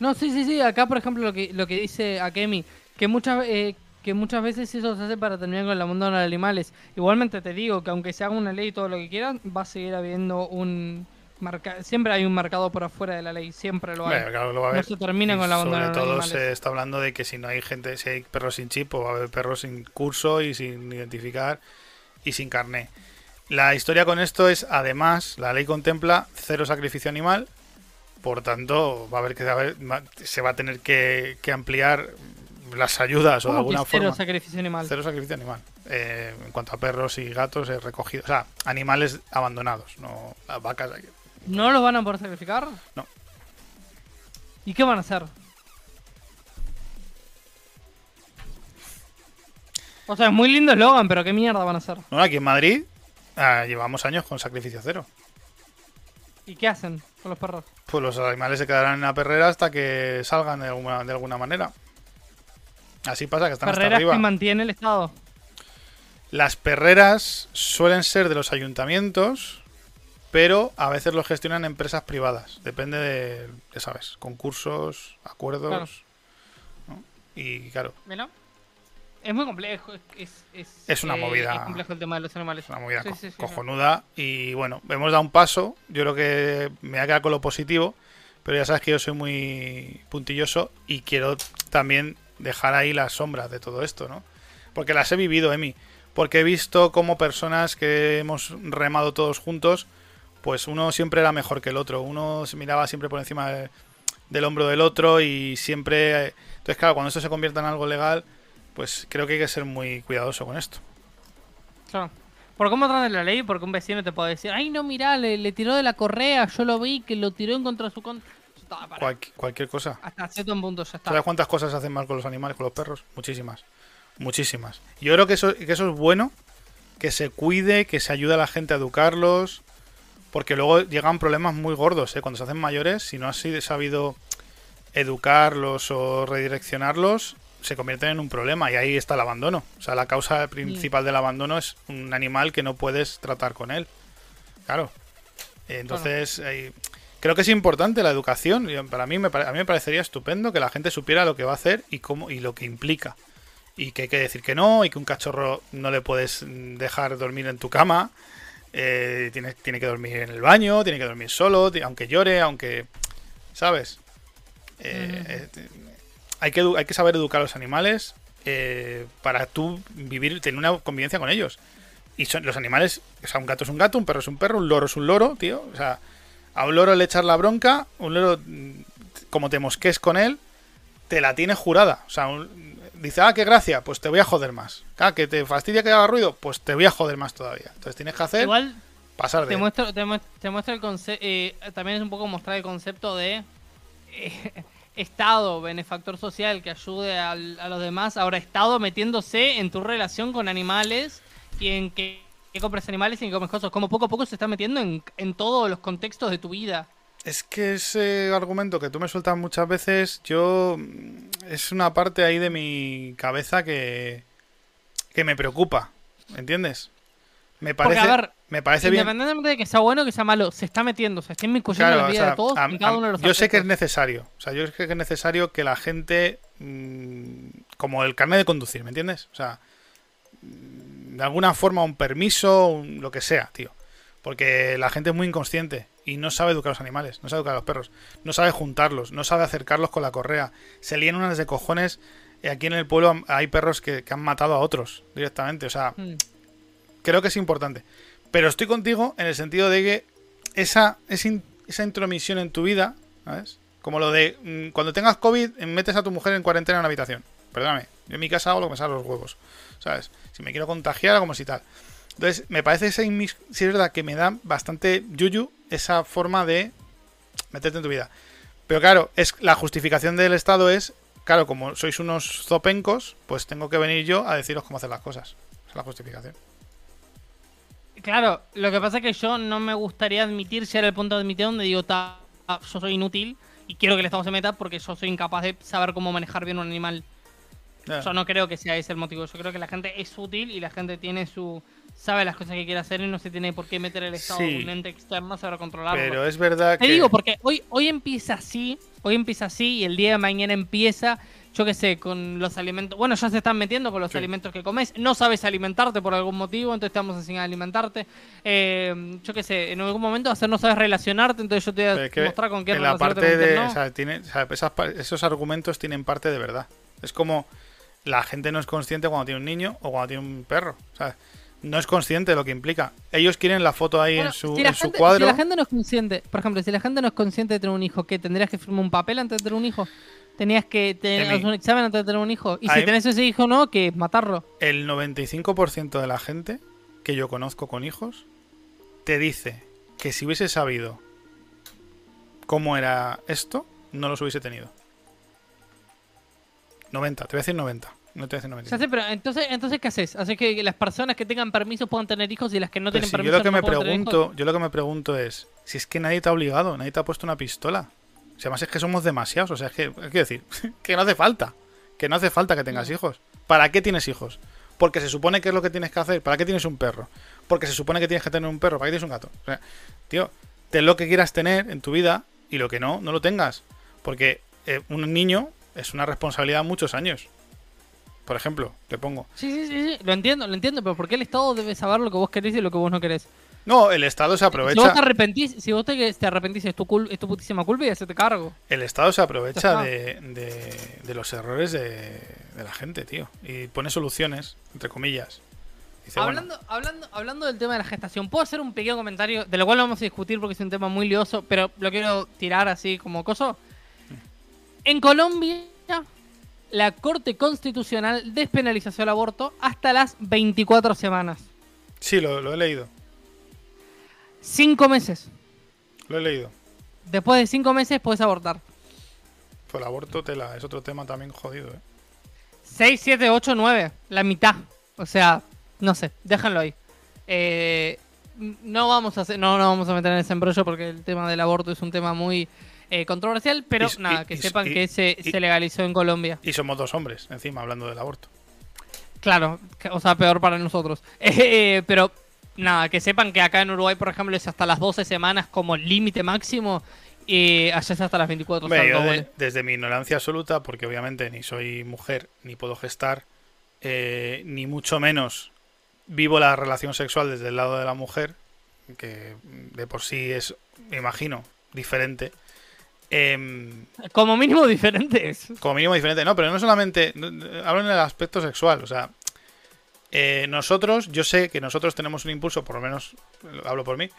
[0.00, 0.60] No, sí, sí, sí.
[0.60, 2.64] Acá, por ejemplo, lo que, lo que dice Akemi,
[2.98, 6.24] que muchas, eh, que muchas veces eso se hace para terminar con el abandono de
[6.24, 6.72] animales.
[6.96, 9.62] Igualmente te digo que aunque se haga una ley y todo lo que quieran, va
[9.62, 11.06] a seguir habiendo un...
[11.38, 14.20] Marca siempre hay un mercado por afuera de la ley, siempre lo hay.
[14.24, 14.84] Claro, lo va a no haber.
[14.84, 16.30] se termina Y con el abandono Sobre de todo animales.
[16.30, 19.04] se está hablando de que si no hay gente, si hay perros sin chip, pues
[19.04, 21.60] va a haber perros sin curso y sin identificar
[22.24, 22.88] y sin carné.
[23.48, 27.48] La historia con esto es, además, la ley contempla cero sacrificio animal,
[28.22, 29.44] por tanto, va a haber que
[30.24, 32.10] se va a tener que, que ampliar
[32.76, 34.16] las ayudas o de ¿Cómo que alguna cero forma.
[34.16, 34.86] sacrificio animal?
[34.88, 35.60] Cero sacrificio animal.
[35.86, 38.24] Eh, en cuanto a perros y gatos, eh, recogidos.
[38.24, 40.92] O sea, animales abandonados, no las vacas.
[40.92, 41.08] hay que-
[41.46, 42.68] ¿No los van a poder sacrificar?
[42.94, 43.06] No.
[44.64, 45.24] ¿Y qué van a hacer?
[50.06, 51.98] O sea, es muy lindo eslogan, pero ¿qué mierda van a hacer?
[52.10, 52.82] No, aquí en Madrid
[53.36, 55.06] ah, llevamos años con sacrificio cero.
[56.46, 57.64] ¿Y qué hacen con los perros?
[57.86, 61.38] Pues los animales se quedarán en la perrera hasta que salgan de alguna, de alguna
[61.38, 61.72] manera.
[63.04, 64.12] Así pasa que están hasta Perreras arriba.
[64.12, 65.10] que mantiene el Estado.
[66.30, 69.62] Las perreras suelen ser de los ayuntamientos,
[70.30, 72.60] pero a veces los gestionan empresas privadas.
[72.62, 75.70] Depende de, ya sabes, concursos, acuerdos.
[75.70, 77.00] Claro.
[77.00, 77.02] ¿no?
[77.34, 78.28] Y claro, Mira.
[79.22, 79.92] Es muy complejo.
[80.16, 81.54] Es, es, Es una eh, movida.
[81.54, 82.64] Es complejo el tema de los animales.
[82.64, 83.36] es una movida Sí, co- sí, sí, sí.
[83.36, 84.04] cojonuda.
[84.16, 85.76] Y bueno, hemos dado un paso.
[85.88, 87.94] Yo creo que me voy a quedar con lo positivo.
[88.42, 91.36] Pero ya sabes que yo soy muy puntilloso y quiero
[91.68, 94.22] también dejar ahí las sombras de todo esto, ¿no?
[94.72, 95.74] Porque las he vivido, Emi.
[96.14, 99.86] Porque he visto como personas que hemos remado todos juntos,
[100.40, 102.00] pues uno siempre era mejor que el otro.
[102.00, 103.70] Uno se miraba siempre por encima de-
[104.30, 106.28] del hombro del otro y siempre...
[106.58, 108.24] Entonces, claro, cuando esto se convierta en algo legal,
[108.74, 110.78] pues creo que hay que ser muy cuidadoso con esto.
[111.90, 112.10] Claro.
[112.56, 115.38] Por cómo tratan la ley, porque un vecino te puede decir, ay, no, mirá, le,
[115.38, 118.02] le tiró de la correa, yo lo vi, que lo tiró en contra de su
[118.02, 118.22] con...
[118.54, 119.00] Está, para.
[119.00, 119.98] Cualqui- cualquier cosa.
[120.02, 121.10] Hasta cierto punto ya está.
[121.10, 123.02] ¿Sabes cuántas cosas hacen mal con los animales, con los perros?
[123.16, 123.64] Muchísimas.
[124.18, 124.80] Muchísimas.
[125.00, 126.30] Yo creo que eso, que eso es bueno,
[126.98, 129.62] que se cuide, que se ayude a la gente a educarlos,
[130.30, 132.20] porque luego llegan problemas muy gordos, ¿eh?
[132.20, 134.14] Cuando se hacen mayores, si no has sabido
[134.92, 139.62] educarlos o redireccionarlos, se convierten en un problema y ahí está el abandono.
[139.78, 143.70] O sea, la causa principal del abandono es un animal que no puedes tratar con
[143.70, 143.86] él.
[144.66, 144.90] Claro.
[145.68, 146.72] Entonces, eh,
[147.20, 148.68] creo que es importante la educación.
[148.90, 151.52] Para mí, me, a mí me parecería estupendo que la gente supiera lo que va
[151.52, 153.16] a hacer y cómo y lo que implica.
[153.76, 156.76] Y que hay que decir que no, y que un cachorro no le puedes mm,
[156.76, 158.10] dejar dormir en tu cama.
[158.72, 162.86] eh, tiene, tiene que dormir en el baño, tiene que dormir solo, aunque llore, aunque.
[163.52, 163.98] ¿Sabes?
[164.80, 165.68] Eh, eh, te-
[166.40, 168.14] hay, que, hay que saber educar a los animales
[168.46, 171.58] eh, para tú vivir, tener una convivencia con ellos.
[172.16, 174.36] Y son los animales, o sea, un gato es un gato, un perro es un
[174.36, 175.64] perro, un loro es un loro, tío.
[175.72, 175.98] O sea,
[176.54, 178.70] a un loro le echas la bronca, un loro, mm,
[179.30, 180.38] como te mosques con él,
[181.08, 182.04] te la tiene jurada.
[182.06, 184.82] O sea, un- dice, ah, qué gracia, pues te voy a joder más.
[184.98, 187.66] Ah, que te fastidia que haga ruido, pues te voy a joder más todavía.
[187.74, 188.74] Entonces tienes que hacer Igual
[189.16, 189.48] pasar de.
[189.48, 191.24] te muestro, te, muest- te muestro el concepto.
[191.72, 193.42] también es un poco mostrar el concepto de
[194.12, 194.64] eh,
[194.96, 198.16] Estado, benefactor social que ayude a los demás.
[198.16, 201.22] Ahora, Estado metiéndose en tu relación con animales
[201.58, 202.22] y en que,
[202.52, 203.70] que compres animales y que comes cosas.
[203.70, 206.88] Como poco a poco se está metiendo en, en todos los contextos de tu vida.
[207.24, 210.76] Es que ese argumento que tú me sueltas muchas veces, yo.
[210.78, 214.24] mm, Es una parte ahí de mi cabeza que.
[215.14, 215.92] que me preocupa.
[216.36, 216.90] ¿Entiendes?
[217.60, 218.00] Me Porque, parece.
[218.00, 219.00] a ver, me parece bien.
[219.02, 221.86] Independientemente de que sea bueno o que sea malo, se está metiendo, se está inmiscuyendo
[221.86, 223.32] Claro, en la o vida sea, de todos a- en cada uno de los yo
[223.34, 224.26] sé que es necesario.
[224.38, 226.38] O sea, yo sé que es necesario que la gente.
[226.58, 227.48] mm,
[227.78, 229.28] como el carnet de conducir, ¿me entiendes?
[229.32, 229.60] O sea,
[230.42, 233.70] mm, de alguna forma un permiso, un- lo que sea, tío.
[234.22, 237.40] Porque la gente es muy inconsciente y no sabe educar a los animales, no sabe
[237.40, 237.90] educar a los perros,
[238.24, 240.52] no sabe juntarlos, no sabe acercarlos con la correa.
[240.80, 241.98] Se lían unas de cojones.
[242.42, 245.66] y Aquí en el pueblo hay perros que, que han matado a otros directamente.
[245.66, 246.14] O sea, Mm.
[247.02, 247.82] creo que es importante.
[248.30, 250.06] Pero estoy contigo en el sentido de que
[250.54, 252.94] esa, esa, in- esa intromisión en tu vida,
[253.24, 253.58] ¿sabes?
[253.82, 256.80] Como lo de mm, cuando tengas COVID, eh, metes a tu mujer en cuarentena en
[256.80, 257.24] una habitación.
[257.52, 259.36] Perdóname, yo en mi casa hago lo que me sale a los huevos,
[259.80, 260.10] ¿sabes?
[260.32, 261.62] Si me quiero contagiar, como si tal.
[262.14, 266.70] Entonces, me parece esa sí es verdad que me da bastante yuyu esa forma de
[267.50, 268.10] meterte en tu vida.
[268.66, 270.92] Pero claro, es la justificación del Estado es,
[271.24, 275.00] claro, como sois unos zopencos, pues tengo que venir yo a deciros cómo hacer las
[275.00, 275.30] cosas.
[275.62, 276.34] Esa es la justificación.
[278.02, 281.22] Claro, lo que pasa es que yo no me gustaría admitir, llegar al punto de
[281.22, 282.18] admitir donde digo, "Ta,
[282.72, 283.36] yo soy inútil
[283.66, 286.44] y quiero que el Estado se meta porque yo soy incapaz de saber cómo manejar
[286.44, 287.02] bien un animal.
[288.04, 289.24] Yo no creo que sea ese el motivo.
[289.24, 291.60] Yo creo que la gente es útil y la gente tiene su
[291.96, 294.40] sabe las cosas que quiere hacer y no se tiene por qué meter el Estado
[294.40, 294.60] Sí.
[294.62, 296.00] un ente externo a saber controlarlo.
[296.00, 296.92] Pero es verdad Te que.
[296.92, 301.18] digo, porque hoy, hoy empieza así, hoy empieza así y el día de mañana empieza,
[301.52, 302.96] yo qué sé, con los alimentos.
[302.98, 304.18] Bueno, ya se están metiendo con los Sí.
[304.18, 304.92] alimentos que comes.
[304.96, 308.06] No sabes alimentarte por algún motivo, entonces enseñar a alimentarte.
[308.44, 311.98] Eh, yo qué sé, en algún momento hacer no sabes relacionarte, entonces yo te voy
[312.00, 313.54] a es que mostrar con qué en la parte con de.
[313.56, 313.66] no.
[313.68, 316.66] o sea, tiene, o sea, esas esos argumentos tienen parte de verdad.
[317.02, 317.46] Es como
[318.04, 320.76] la gente no es consciente cuando tiene un niño o cuando tiene un perro.
[320.94, 321.16] O sea,
[321.62, 322.92] no es consciente de lo que implica.
[323.12, 325.18] Ellos quieren la foto ahí Bueno, en su, si en su gente- cuadro.
[325.18, 327.60] Si la gente no es consciente, por ejemplo, si la gente no es consciente de
[327.60, 328.18] tener un hijo, ¿qué?
[328.18, 329.86] ¿Tendrías que firmar un papel antes de tener un hijo?
[330.40, 332.56] ¿Tenías que tener un examen antes de tener un hijo?
[332.62, 333.70] Y si tenés ese hijo, ¿no?
[333.70, 334.42] Que matarlo.
[334.58, 336.60] El 95% de la gente
[337.04, 338.24] que yo conozco con hijos
[339.04, 339.62] te dice
[339.98, 340.98] que si hubiese sabido
[342.46, 344.72] cómo era esto, no los hubiese tenido.
[346.90, 347.92] 90, te voy a decir 90.
[348.14, 348.70] No te voy a decir 90.
[348.70, 350.16] Ya sé, pero entonces, entonces ¿qué haces?
[350.16, 352.92] ¿Haces que las personas que tengan permiso puedan tener hijos y las que no Pero
[352.92, 354.08] tienen si yo permiso lo que no me puedan tener hijos?
[354.08, 356.92] pregunto, yo lo que me pregunto es, si es que nadie te ha obligado, nadie
[356.92, 357.90] te ha puesto una pistola.
[358.40, 360.42] Si además es que somos demasiados, o sea, es que, quiero decir,
[360.82, 361.52] que no hace falta,
[361.98, 363.20] que no hace falta que tengas hijos.
[363.46, 364.38] ¿Para qué tienes hijos?
[364.78, 366.22] Porque se supone que es lo que tienes que hacer.
[366.22, 367.06] ¿Para qué tienes un perro?
[367.48, 368.78] Porque se supone que tienes que tener un perro.
[368.78, 369.28] ¿Para qué tienes un gato?
[369.42, 369.60] O sea,
[370.08, 370.30] tío,
[370.70, 373.62] ten lo que quieras tener en tu vida y lo que no, no lo tengas.
[374.00, 377.28] Porque eh, un niño es una responsabilidad muchos años.
[378.24, 379.26] Por ejemplo, te pongo.
[379.34, 382.00] Sí, sí, sí, sí, lo entiendo, lo entiendo, pero ¿por qué el Estado debe saber
[382.00, 383.26] lo que vos querés y lo que vos no querés?
[383.66, 384.92] No, el Estado se Si vos aprovecha.
[384.92, 387.90] te arrepentís, si vos te, te arrepentís es tu, cul- es tu putísima culpa y
[387.90, 388.52] hacete cargo.
[388.68, 393.28] El Estado se aprovecha Ya de, de- de los errores de, de la gente, tío.
[393.42, 395.40] Y pone soluciones, entre comillas.
[396.06, 399.44] Dice, bueno, Hablando, hablando, hablando del tema de la gestación, ¿puedo hacer un pequeño comentario?
[399.44, 401.90] De lo cual no vamos a discutir porque es un tema muy lioso, pero lo
[401.90, 403.58] quiero tirar así como coso.
[404.84, 405.60] En Colombia,
[406.70, 411.38] la Corte Constitucional despenalizó el aborto hasta las 24 semanas.
[412.00, 412.88] sí, lo, lo he leído.
[414.40, 415.28] Cinco meses.
[416.08, 416.50] Lo he leído.
[417.10, 418.60] Después de cinco meses puedes abortar.
[419.70, 421.78] Pues el aborto tela, es otro tema también jodido, ¿eh?
[422.64, 423.90] 6, 7, 8, 9.
[424.10, 424.54] La mitad.
[424.96, 425.42] O sea,
[425.80, 426.74] no sé, déjenlo ahí.
[427.26, 427.98] Eh,
[428.36, 431.28] no vamos a hacer, no nos vamos a meter en ese embrollo porque el tema
[431.28, 432.48] del aborto es un tema muy
[432.90, 436.38] eh, controversial, pero Y- nada, y- que y- sepan que se, legalizó en Colombia.
[436.42, 438.28] Y somos dos hombres, encima, hablando del aborto.
[439.20, 439.60] Claro,
[439.90, 441.02] o sea, peor para nosotros.
[441.20, 442.10] Eh, pero
[442.60, 445.76] nada, que sepan que acá en Uruguay, por ejemplo, es hasta las 12 semanas como
[445.76, 446.82] límite máximo
[447.26, 451.30] y allá es hasta las 24 Hombre, yo de- desde mi ignorancia absoluta, porque obviamente
[451.30, 453.24] ni soy mujer, ni puedo gestar,
[453.82, 455.52] eh, ni mucho menos
[456.06, 458.34] vivo la relación sexual desde el lado de la mujer,
[458.98, 460.54] que de por sí es,
[460.90, 462.32] me imagino, diferente.
[463.10, 465.48] Em, Como mínimo diferentes.
[465.60, 466.24] como mínimo diferente.
[466.24, 467.12] No, pero no solamente.
[467.64, 468.82] Hablo en el aspecto sexual.
[468.84, 469.10] O sea,
[470.12, 473.14] eh, nosotros, yo sé que nosotros tenemos un impulso, por lo menos
[473.64, 474.10] hablo por mí,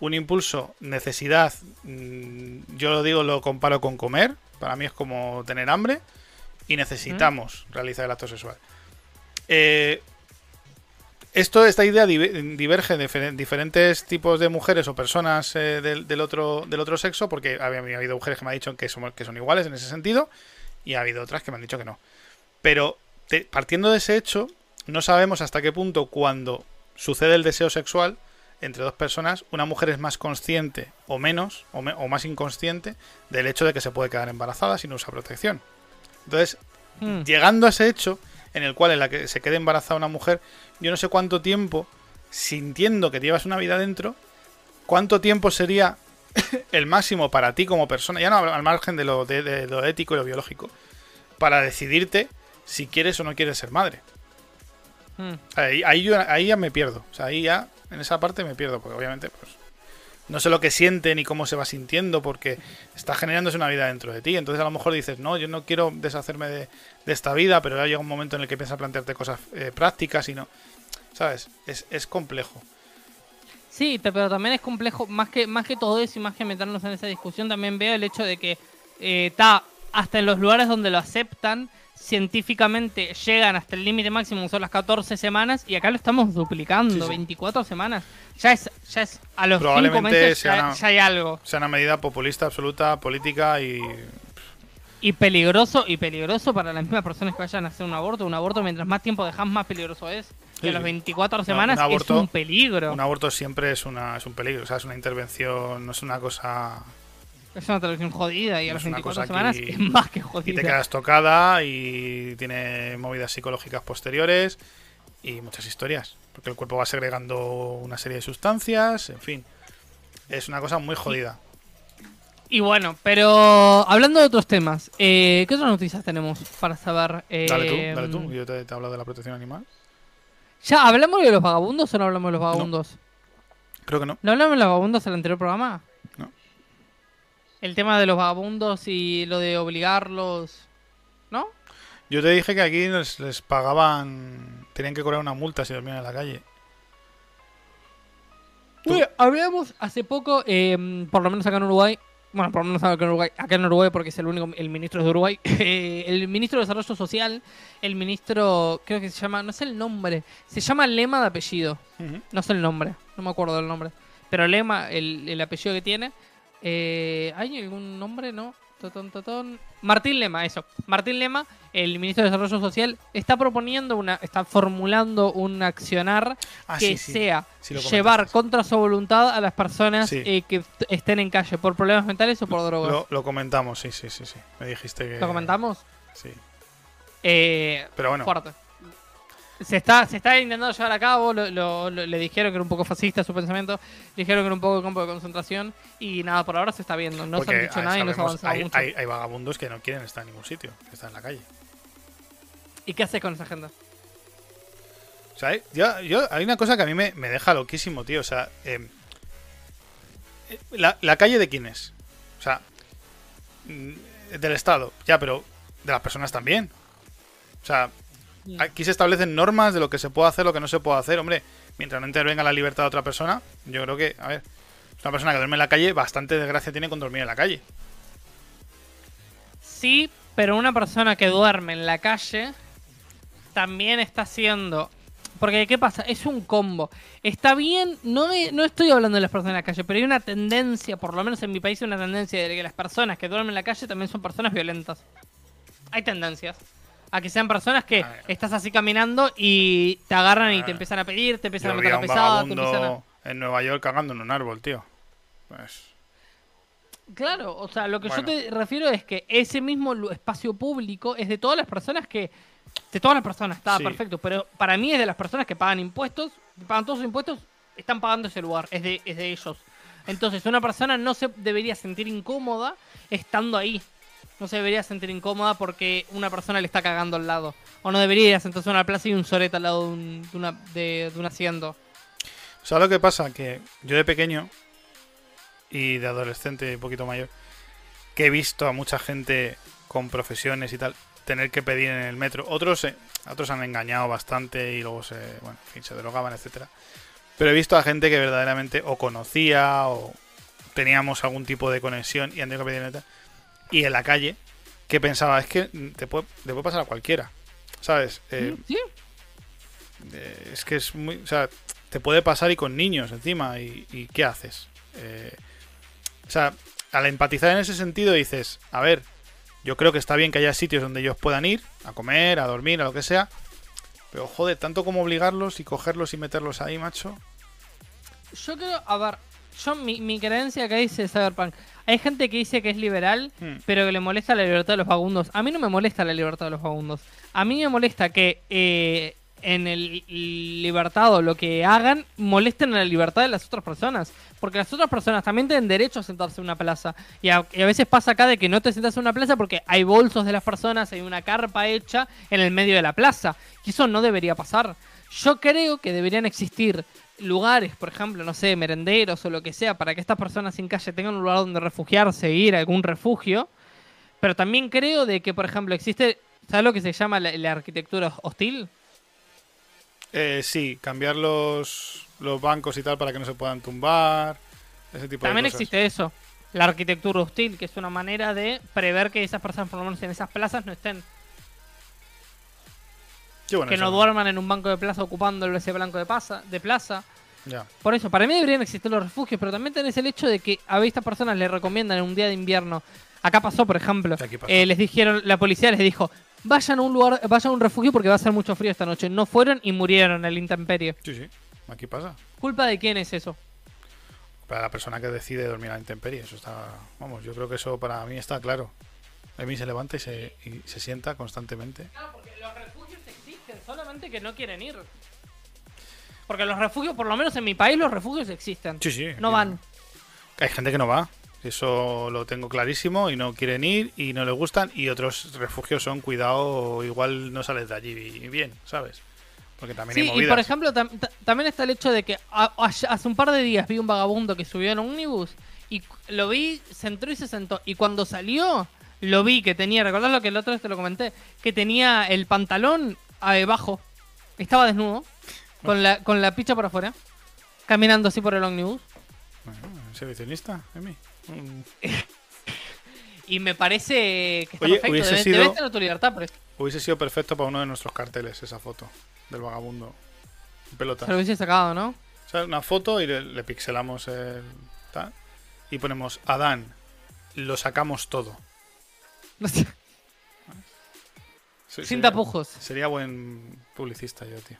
[0.00, 1.54] un impulso, necesidad.
[1.84, 4.34] mm, Yo lo digo, lo comparo con comer.
[4.58, 6.00] Para mí es como tener hambre.
[6.68, 8.56] y necesitamos realizar el acto sexual.
[9.46, 10.02] Eh,
[11.32, 16.80] esto, esta idea diverge de diferentes tipos de mujeres o personas eh, del, otro, del
[16.80, 19.66] otro sexo, porque ha habido mujeres que me han dicho que, somos, que son iguales
[19.66, 20.28] en ese sentido,
[20.84, 22.00] y ha habido otras que me han dicho que no.
[22.62, 22.98] Pero
[23.50, 24.48] partiendo de ese hecho,
[24.86, 26.64] no sabemos hasta qué punto cuando
[26.94, 28.16] sucede el deseo sexual
[28.60, 32.94] entre dos personas, una mujer es más consciente o menos, o, más inconsciente,
[33.28, 35.60] del hecho de que se puede quedar embarazada si no usa protección.
[36.24, 36.56] Entonces,
[37.00, 37.22] hmm.
[37.22, 38.18] llegando a ese hecho,
[38.54, 40.40] en el cual en la que se quede embarazada una mujer,
[40.80, 41.86] yo no sé cuánto tiempo,
[42.30, 44.16] sintiendo que llevas una vida dentro,
[44.86, 45.98] cuánto tiempo sería
[46.72, 50.14] el máximo para ti como persona, ya no al margen de lo, de, lo ético
[50.14, 50.70] y lo biológico,
[51.38, 52.28] para decidirte
[52.64, 54.00] si quieres o no quieres ser madre.
[55.16, 55.34] Hmm.
[55.54, 57.04] Ahí, ya me pierdo.
[57.10, 59.52] O sea, ahí ya, en esa parte me pierdo, porque obviamente, pues,
[60.28, 62.58] no sé lo que siente ni cómo se va sintiendo, porque
[62.94, 64.36] está generándose una vida dentro de ti.
[64.36, 66.68] Entonces a lo mejor dices, no, yo no quiero deshacerme de,
[67.06, 70.28] esta vida, pero ya llega un momento en el que piensas plantearte cosas eh, prácticas
[70.28, 70.48] y no.
[71.12, 71.48] ¿Sabes?
[71.66, 72.60] Es, es complejo.
[73.76, 76.82] Sí, pero también es complejo, más que, más que todo eso y más que meternos
[76.84, 78.58] en esa discusión, también veo el hecho de que
[78.98, 84.46] está eh, hasta en los lugares donde lo aceptan, científicamente llegan hasta el límite máximo,
[84.46, 88.04] son las 14 semanas, y acá lo estamos duplicando, 24 semanas.
[88.38, 91.40] Ya es, ya es a los 5 meses ya, hay algo.
[91.44, 93.80] Sea una medida populista absoluta, política y...
[95.00, 98.26] Y peligroso, y peligroso para las mismas personas que vayan a hacer un aborto.
[98.26, 100.28] Un aborto, mientras más tiempo dejas, más peligroso es.
[100.60, 102.92] Que a las 24 semanas es un peligro.
[102.92, 106.02] Un aborto siempre es, una, es un peligro, o sea, es una intervención, no es
[106.02, 106.82] una cosa
[107.56, 110.52] es una televisión jodida y a las 24 semanas es más que jodida.
[110.52, 114.58] Y te quedas tocada y tiene movidas psicológicas posteriores
[115.22, 116.16] y muchas historias.
[116.32, 119.44] Porque el cuerpo va segregando una serie de sustancias, en fin.
[120.28, 121.38] Es una cosa muy jodida.
[122.48, 127.24] Y bueno, pero hablando de otros temas, eh, ¿qué otras noticias tenemos para saber?
[127.48, 128.30] dale tú, dale tú.
[128.30, 129.66] Eh, Yo te, he hablado de la protección animal.
[130.64, 132.98] ¿Ya hablamos de los vagabundos o no hablamos de los vagabundos?
[133.84, 134.18] Creo que no.
[134.20, 135.80] ¿No hablamos de los vagabundos en el anterior programa?
[137.66, 140.68] El tema de los vagabundos y lo de obligarlos,
[141.32, 141.48] ¿no?
[142.08, 146.04] Yo te dije que aquí les, pagaban, tenían que cobrar una multa si dormían en
[146.04, 146.42] la calle.
[148.84, 151.98] Uy, habíamos hace poco, em, por lo menos acá en Uruguay,
[152.32, 154.68] bueno, por lo menos acá en Uruguay, acá en Uruguay porque es el único, el
[154.68, 157.42] ministro de Uruguay, eh, el ministro de Desarrollo Social,
[157.82, 161.76] el ministro, creo que se llama, no sé el nombre, se llama Lema de apellido,
[162.30, 163.90] no sé el nombre, no me acuerdo del nombre,
[164.30, 166.12] pero Lema, el, el apellido que tiene,
[166.62, 168.32] eh, ¿Hay algún nombre?
[168.32, 168.54] ¿No?
[169.82, 170.64] Martín Lema, eso.
[170.86, 176.36] Martín Lema, el ministro de Desarrollo Social, está proponiendo una, está formulando un accionar
[176.68, 177.46] ah, que sea
[177.90, 182.40] llevar contra su voluntad a las personas eh, que estén en calle por problemas mentales
[182.42, 183.06] o por drogas.
[183.08, 184.38] Lo, comentamos, sí, sí, sí, sí.
[184.60, 185.20] Me dijiste que.
[185.20, 185.78] ¿Lo comentamos?
[186.12, 186.30] Sí.
[187.22, 188.24] Eh, Pero bueno.
[188.24, 188.65] Fuerte
[189.60, 193.24] se está, se está intentando llevar a cabo, le dijeron que era un poco fascista
[193.24, 193.80] su pensamiento,
[194.16, 196.82] le dijeron que era un poco de campo de concentración y nada, por ahora se
[196.82, 198.78] está viendo, no se han dicho nada y no se ha avanzado hay, mucho.
[198.78, 201.40] Hay, vagabundos que no quieren estar en ningún sitio, que están en la calle.
[202.84, 203.70] ¿Y qué haces con esa agenda?
[205.34, 208.20] O sea, yo, yo, hay una cosa que a mí me, deja loquísimo, tío.
[208.20, 208.88] O sea, em,
[210.70, 211.92] la, la calle de quién es?
[212.38, 212.60] O sea,
[213.66, 215.44] mm, del Estado, ya, pero
[215.84, 216.70] de las personas también.
[217.62, 217.90] O sea,
[218.58, 220.98] Aquí se establecen normas de lo que se puede hacer, lo que no se puede
[220.98, 221.18] hacer.
[221.18, 221.42] Hombre,
[221.78, 224.42] mientras no intervenga la libertad de otra persona, yo creo que, a ver,
[225.02, 227.60] una persona que duerme en la calle, bastante desgracia tiene con dormir en la calle.
[229.60, 232.52] Sí, pero una persona que duerme en la calle
[233.52, 234.90] también está haciendo.
[235.38, 236.02] Porque, ¿qué pasa?
[236.02, 236.90] Es un combo.
[237.22, 240.20] Está bien, no, no estoy hablando de las personas en la calle, pero hay una
[240.20, 243.28] tendencia, por lo menos en mi país, hay una tendencia de que las personas que
[243.28, 245.02] duermen en la calle también son personas violentas.
[245.90, 246.56] Hay tendencias
[247.10, 251.04] a que sean personas que estás así caminando y te agarran y te empiezan a
[251.04, 253.00] pedir, te empiezan a meter la pesada, te empiezan a...
[253.24, 254.84] En Nueva York cagando en un árbol, tío.
[255.48, 255.96] Pues...
[257.14, 261.28] Claro, o sea, lo que yo te refiero es que ese mismo espacio público es
[261.28, 262.30] de todas las personas que.
[262.90, 264.18] De todas las personas, está perfecto.
[264.18, 266.32] Pero para mí es de las personas que pagan impuestos,
[266.66, 267.38] pagan todos sus impuestos,
[267.76, 269.56] están pagando ese lugar, es de, es de ellos.
[270.08, 272.74] Entonces, una persona no se debería sentir incómoda
[273.08, 273.80] estando ahí
[274.38, 277.54] no se debería sentir incómoda porque una persona le está cagando al lado.
[277.82, 280.36] O no debería sentarse en una plaza y un sorete al lado de un, de,
[280.36, 281.76] una, de, un asiento.
[282.62, 283.32] ¿Sabes lo que pasa?
[283.32, 284.48] Que yo de pequeño
[285.70, 287.28] y de adolescente un poquito mayor,
[288.14, 289.56] que he visto a mucha gente
[289.88, 290.94] con profesiones y tal
[291.24, 292.44] tener que pedir en el metro.
[292.48, 292.94] Otros, eh,
[293.28, 296.68] otros han engañado bastante y luego se, bueno, en fin, se drogaban, etcétera.
[297.36, 300.14] Pero he visto a gente que verdaderamente o conocía o
[300.74, 303.08] teníamos algún tipo de conexión y han tenido que pedir en el metro
[303.70, 304.36] y en la calle
[304.88, 305.64] que pensaba, es que
[305.96, 307.30] te puede, te puede pasar a cualquiera,
[307.80, 308.20] ¿sabes?
[308.30, 308.78] Eh, ¿Sí?
[310.12, 311.48] eh, es que es muy, o sea,
[311.90, 314.68] te puede pasar y con niños encima, y, y ¿qué haces?
[314.94, 315.34] Eh,
[316.26, 316.54] o sea,
[316.92, 319.02] al empatizar en ese sentido dices, a ver,
[319.64, 322.46] yo creo que está bien que haya sitios donde ellos puedan ir, a comer, a
[322.46, 323.28] dormir, a lo que sea,
[324.12, 327.18] pero joder, tanto como obligarlos y cogerlos y meterlos ahí, macho.
[328.32, 329.18] Yo creo, a ver,
[329.64, 331.54] yo mi, mi creencia que dice Cyberpunk.
[331.86, 333.56] Hay gente que dice que es liberal, Hmm.
[333.64, 335.30] pero que le molesta la libertad de los vagabundos.
[335.32, 337.00] A mí no me molesta la libertad de los vagabundos.
[337.32, 342.84] A mí me molesta que eh, en el libertado lo que hagan molesten a la
[342.84, 344.12] libertad de las otras personas.
[344.40, 346.94] Porque las otras personas también tienen derecho a sentarse en una plaza.
[347.22, 349.36] Y a, y a veces pasa acá de que no te sientas en una plaza
[349.36, 352.92] porque hay bolsos de las personas, hay una carpa hecha en el medio de la
[352.92, 353.36] plaza.
[353.64, 354.76] Y eso no debería pasar.
[355.10, 356.84] Yo creo que deberían existir
[357.18, 360.68] lugares, por ejemplo, no sé, merenderos o lo que sea, para que estas personas sin
[360.68, 363.48] calle tengan un lugar donde refugiarse, ir a algún refugio.
[364.20, 366.18] Pero también creo de que, por ejemplo, existe,
[366.48, 368.68] ¿sabes lo que se llama la, la arquitectura hostil?
[370.12, 374.38] Eh, sí, cambiar los, los bancos y tal para que no se puedan tumbar,
[374.92, 375.60] ese tipo También de cosas.
[375.60, 376.12] existe eso,
[376.52, 380.02] la arquitectura hostil, que es una manera de prever que esas personas, por lo menos
[380.02, 381.04] en esas plazas, no estén.
[383.50, 386.42] Bueno que eso, no duerman en un banco de plaza ocupando ese blanco de, pasa,
[386.50, 387.04] de plaza.
[387.44, 387.64] Ya.
[387.82, 390.58] Por eso, para mí deberían existir los refugios, pero también tenés el hecho de que
[390.66, 392.82] a estas personas les recomiendan en un día de invierno.
[393.22, 394.46] Acá pasó, por ejemplo, pasó.
[394.48, 396.10] eh, les dijeron, la policía les dijo,
[396.42, 398.86] vayan a un lugar, vayan a un refugio porque va a hacer mucho frío esta
[398.86, 399.08] noche.
[399.08, 400.96] No fueron y murieron en el intemperie.
[401.04, 401.28] Sí, sí,
[401.68, 402.16] aquí pasa.
[402.40, 403.36] ¿Culpa de quién es eso?
[404.48, 406.68] Para la persona que decide dormir a la intemperie, eso está...
[407.00, 408.70] Vamos, yo creo que eso para mí está claro.
[409.38, 411.88] Emi se levanta y se, y se sienta constantemente.
[411.92, 412.85] Claro, porque los refugios
[414.00, 414.76] que no quieren ir.
[416.26, 418.78] Porque los refugios, por lo menos en mi país, los refugios existen.
[418.80, 419.08] Sí, sí.
[419.20, 419.58] No van.
[420.40, 421.08] Hay gente que no va.
[421.44, 424.72] Eso lo tengo clarísimo y no quieren ir y no les gustan.
[424.74, 427.94] Y otros refugios son cuidado, igual no sales de allí
[428.28, 429.00] bien, ¿sabes?
[429.60, 432.18] Porque también Sí, hay y por ejemplo, tam- ta- también está el hecho de que
[432.58, 435.30] hace un par de días vi un vagabundo que subió en un ómnibus
[435.70, 437.62] y lo vi, se entró y se sentó.
[437.64, 438.66] Y cuando salió,
[439.00, 441.12] lo vi que tenía, ¿recordás lo que el otro vez te lo comenté?
[441.42, 442.98] Que tenía el pantalón
[443.30, 443.80] abajo,
[444.38, 445.04] estaba desnudo,
[445.64, 446.92] con la, con la picha por afuera,
[447.66, 448.80] caminando así por el ómnibus.
[449.44, 449.60] Bueno,
[449.92, 450.96] ¿Exhibicionista, Emi?
[453.28, 454.90] Y me parece que está Oye, perfecto.
[454.92, 457.92] hubiese Debe- sido- debes tener tu libertad, pero Hubiese sido perfecto para uno de nuestros
[457.92, 458.88] carteles esa foto
[459.30, 459.92] del vagabundo.
[460.70, 461.04] En pelota.
[461.06, 461.88] se lo hubiese sacado, ¿no?
[461.88, 464.42] O sea, una foto y le, le pixelamos el
[464.92, 465.12] tal.
[465.72, 466.72] Y ponemos Adán,
[467.34, 468.36] lo sacamos todo.
[471.76, 472.48] Sí, Sin sería- tapujos.
[472.48, 474.56] Sería buen publicista yo, tío.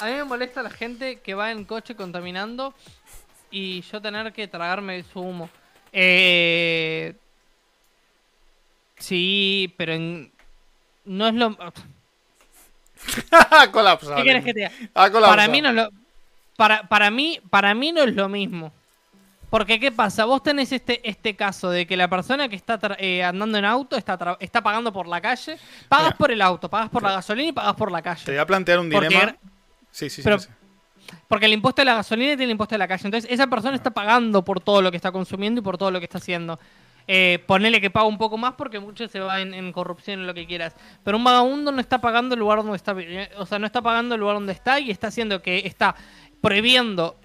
[0.00, 2.74] A mí me molesta la gente que va en coche contaminando
[3.50, 5.48] y yo tener que tragarme su humo.
[5.92, 7.14] Eh...
[8.98, 10.30] Sí, pero en...
[11.06, 11.56] no es lo...
[13.30, 14.16] ha colapsado.
[14.16, 14.72] ¿Qué quieres que te diga?
[14.92, 15.34] Ha colapsado.
[15.34, 15.90] Para mí no es lo...
[16.58, 18.70] Para, para, mí, para mí no es lo mismo.
[19.56, 20.26] Porque, ¿qué pasa?
[20.26, 23.96] Vos tenés este, este caso de que la persona que está eh, andando en auto
[23.96, 25.56] está, tra- está pagando por la calle.
[25.88, 26.16] Pagas Mira.
[26.18, 28.22] por el auto, pagas por la gasolina y pagas por la calle.
[28.22, 29.34] Te voy a plantear un Porque- dilema.
[29.90, 30.22] Sí, sí, sí.
[30.22, 30.48] pero- sí.
[31.26, 33.06] Porque el impuesto de la gasolina tiene el impuesto de la calle.
[33.06, 36.00] Entonces, esa persona está pagando por todo lo que está consumiendo y por todo lo
[36.00, 36.60] que está haciendo.
[37.08, 40.26] Eh, ponele que paga un poco más porque mucho se va en, en corrupción en
[40.26, 40.74] lo que quieras.
[41.02, 42.92] Pero un vagabundo no está pagando el lugar donde está.
[42.92, 43.06] vi-
[43.38, 45.94] O sea, no está pagando el lugar donde está y está haciendo que está
[46.42, 47.16] prohibiendo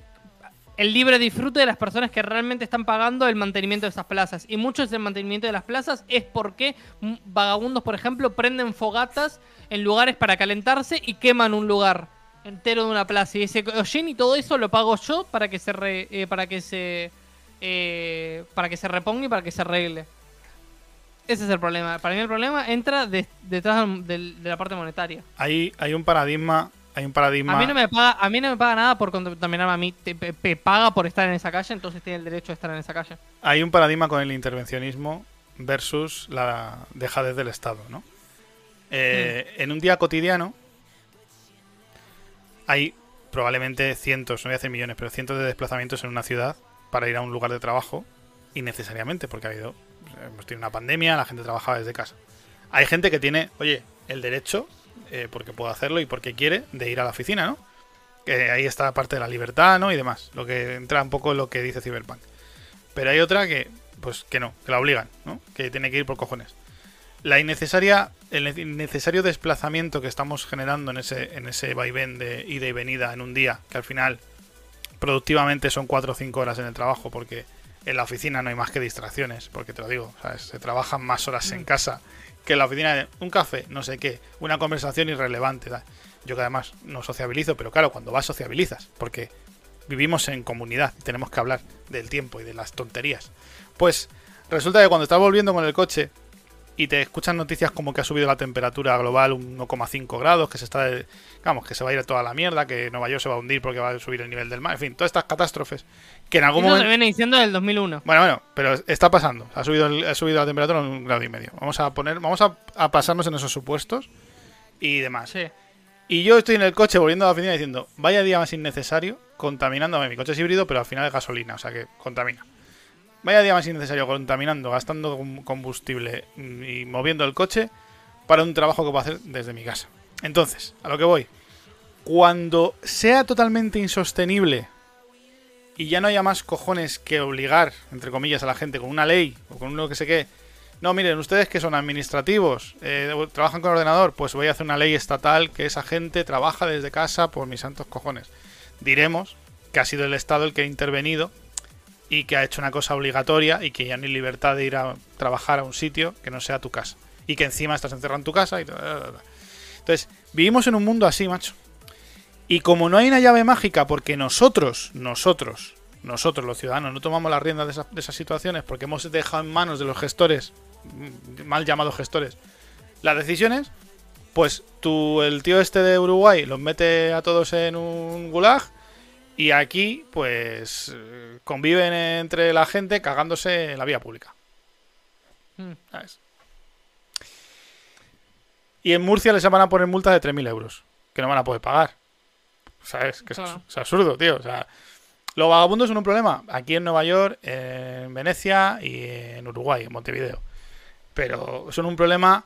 [0.81, 4.45] el libre disfrute de las personas que realmente están pagando el mantenimiento de esas plazas.
[4.47, 8.73] Y mucho de ese mantenimiento de las plazas es porque mm, vagabundos, por ejemplo, prenden
[8.73, 9.39] fogatas
[9.69, 12.07] en lugares para calentarse y queman un lugar
[12.43, 13.37] entero de una plaza.
[13.37, 16.47] Y ese hollín y todo eso lo pago yo para que se re- eh, para
[16.47, 17.11] que se
[17.61, 20.05] eh, para que se reponga y para que se arregle.
[21.27, 21.99] Ese es el problema.
[21.99, 25.23] Para mí el problema entra de- detrás del- de la parte monetaria.
[25.37, 26.71] Hay, hay un paradigma.
[26.93, 27.53] Hay un paradigma.
[27.53, 29.91] A mí no me paga, a mí no me paga nada por contaminarme a mí,
[29.93, 32.77] te, pe- paga por estar en esa calle, entonces tiene el derecho de estar en
[32.77, 33.17] esa calle.
[33.41, 35.25] Hay un paradigma con el intervencionismo
[35.57, 38.03] versus la dejadez del Estado, ¿no?
[38.89, 40.53] Eh, En un día cotidiano
[42.67, 42.93] hay
[43.31, 46.55] probablemente cientos, no voy a decir millones, pero cientos de desplazamientos en una ciudad
[46.91, 48.05] para ir a un lugar de trabajo
[48.53, 49.73] innecesariamente, porque ha habido,
[50.25, 52.15] hemos tenido una pandemia, la gente trabajaba desde casa.
[52.71, 54.67] Hay gente que tiene, oye, el derecho,
[55.11, 57.57] eh, porque puede hacerlo y porque quiere, de ir a la oficina, ¿no?
[58.25, 59.91] Que ahí está parte de la libertad, ¿no?
[59.91, 62.19] Y demás, lo que entra un poco en lo que dice Cyberpunk.
[62.93, 63.69] Pero hay otra que,
[63.99, 65.39] pues que no, que la obligan, ¿no?
[65.55, 66.53] Que tiene que ir por cojones.
[67.23, 72.45] La innecesaria, el ne- innecesario desplazamiento que estamos generando en ese, en ese vaivén de
[72.47, 74.19] ida y venida en un día, que al final
[74.99, 77.45] productivamente son 4 o 5 horas en el trabajo, porque
[77.83, 80.43] En la oficina no hay más que distracciones, porque te lo digo, ¿sabes?
[80.43, 81.99] se trabajan más horas en casa
[82.45, 83.07] que la oficina.
[83.19, 85.71] Un café, no sé qué, una conversación irrelevante.
[86.25, 89.29] Yo que además no sociabilizo, pero claro, cuando vas sociabilizas, porque
[89.87, 93.31] vivimos en comunidad y tenemos que hablar del tiempo y de las tonterías.
[93.77, 94.09] Pues
[94.49, 96.11] resulta que cuando estás volviendo con el coche
[96.77, 100.65] y te escuchan noticias como que ha subido la temperatura global 1,5 grados, que se
[100.65, 100.89] está,
[101.43, 103.35] vamos, que se va a ir a toda la mierda, que Nueva York se va
[103.35, 105.85] a hundir porque va a subir el nivel del mar, en fin, todas estas catástrofes
[106.31, 108.01] que en algún Eso momento se viene diciendo del 2001.
[108.05, 109.47] bueno, bueno, pero está pasando.
[109.53, 111.51] Ha subido, el- ha subido la temperatura un grado y medio.
[111.59, 114.09] Vamos a poner, vamos a, a pasarnos en esos supuestos
[114.79, 115.29] y demás.
[115.29, 115.43] Sí.
[116.07, 119.19] Y yo estoy en el coche volviendo a la oficina diciendo, vaya día más innecesario,
[119.37, 119.97] contaminando.
[119.97, 122.45] A ver, mi coche es híbrido, pero al final es gasolina, o sea que contamina.
[123.23, 127.69] Vaya día más innecesario contaminando, gastando com- combustible mm, y moviendo el coche
[128.25, 129.87] para un trabajo que puedo hacer desde mi casa.
[130.23, 131.27] Entonces, a lo que voy.
[132.03, 134.67] Cuando sea totalmente insostenible
[135.77, 139.05] y ya no haya más cojones que obligar, entre comillas, a la gente con una
[139.05, 140.27] ley o con uno que sé qué.
[140.81, 144.77] No, miren, ustedes que son administrativos, eh, trabajan con ordenador, pues voy a hacer una
[144.77, 148.29] ley estatal que esa gente trabaja desde casa por mis santos cojones.
[148.79, 149.35] Diremos
[149.71, 151.31] que ha sido el Estado el que ha intervenido
[152.09, 154.75] y que ha hecho una cosa obligatoria y que ya no hay libertad de ir
[154.75, 156.97] a trabajar a un sitio que no sea tu casa.
[157.27, 158.65] Y que encima estás encerrado en tu casa y...
[159.79, 161.53] Entonces, vivimos en un mundo así, macho.
[162.51, 165.73] Y como no hay una llave mágica, porque nosotros, nosotros,
[166.03, 169.41] nosotros los ciudadanos, no tomamos las riendas de, esa- de esas situaciones porque hemos dejado
[169.43, 170.51] en manos de los gestores,
[170.83, 172.37] mm, mal llamados gestores,
[173.03, 173.71] las decisiones,
[174.33, 178.63] pues tú, el tío este de Uruguay, los mete a todos en un gulag
[179.37, 180.93] y aquí, pues,
[181.45, 184.33] conviven entre la gente cagándose en la vía pública.
[185.55, 185.71] Mm.
[185.89, 186.19] ¿sabes?
[188.83, 190.83] Y en Murcia les van a poner multa de 3.000 euros,
[191.13, 192.00] que no van a poder pagar.
[192.83, 193.21] ¿Sabes?
[193.23, 193.61] Que es, Claro.
[193.67, 194.37] es absurdo, tío.
[194.37, 194.67] O sea,
[195.35, 199.93] los vagabundos son un problema aquí en Nueva York, en Venecia y en Uruguay, en
[199.93, 200.41] Montevideo.
[201.13, 202.43] Pero son un problema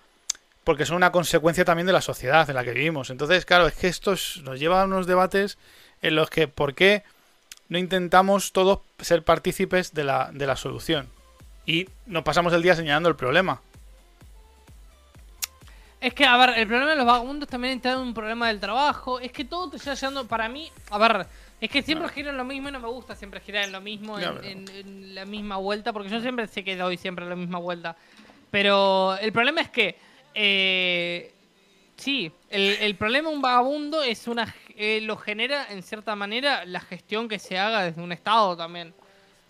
[0.63, 3.09] porque son una consecuencia también de la sociedad en la que vivimos.
[3.11, 5.57] Entonces, claro, es que esto es- nos lleva a unos debates
[6.01, 7.03] en los que, ¿por qué
[7.69, 11.07] no intentamos todos ser partícipes de la, de la solución?
[11.67, 13.61] Y nos pasamos el día señalando el problema.
[16.05, 18.59] Es que, a ver, el problema de los vagabundos también está en un problema del
[18.59, 19.19] trabajo.
[19.19, 21.25] Es que todo te está llevando, para mí, a ver,
[21.59, 23.81] es que siempre gira en lo mismo y no me gusta siempre girar en lo
[23.81, 27.35] mismo, en, en- en la misma vuelta, porque yo siempre sé que doy siempre la
[27.35, 27.95] misma vuelta.
[28.51, 29.95] Pero el problema es que,
[30.35, 31.33] eh,
[31.97, 36.65] sí, el, el problema de un vagabundo es una, eh, lo genera en cierta manera
[36.65, 38.93] la gestión que se haga desde un Estado también.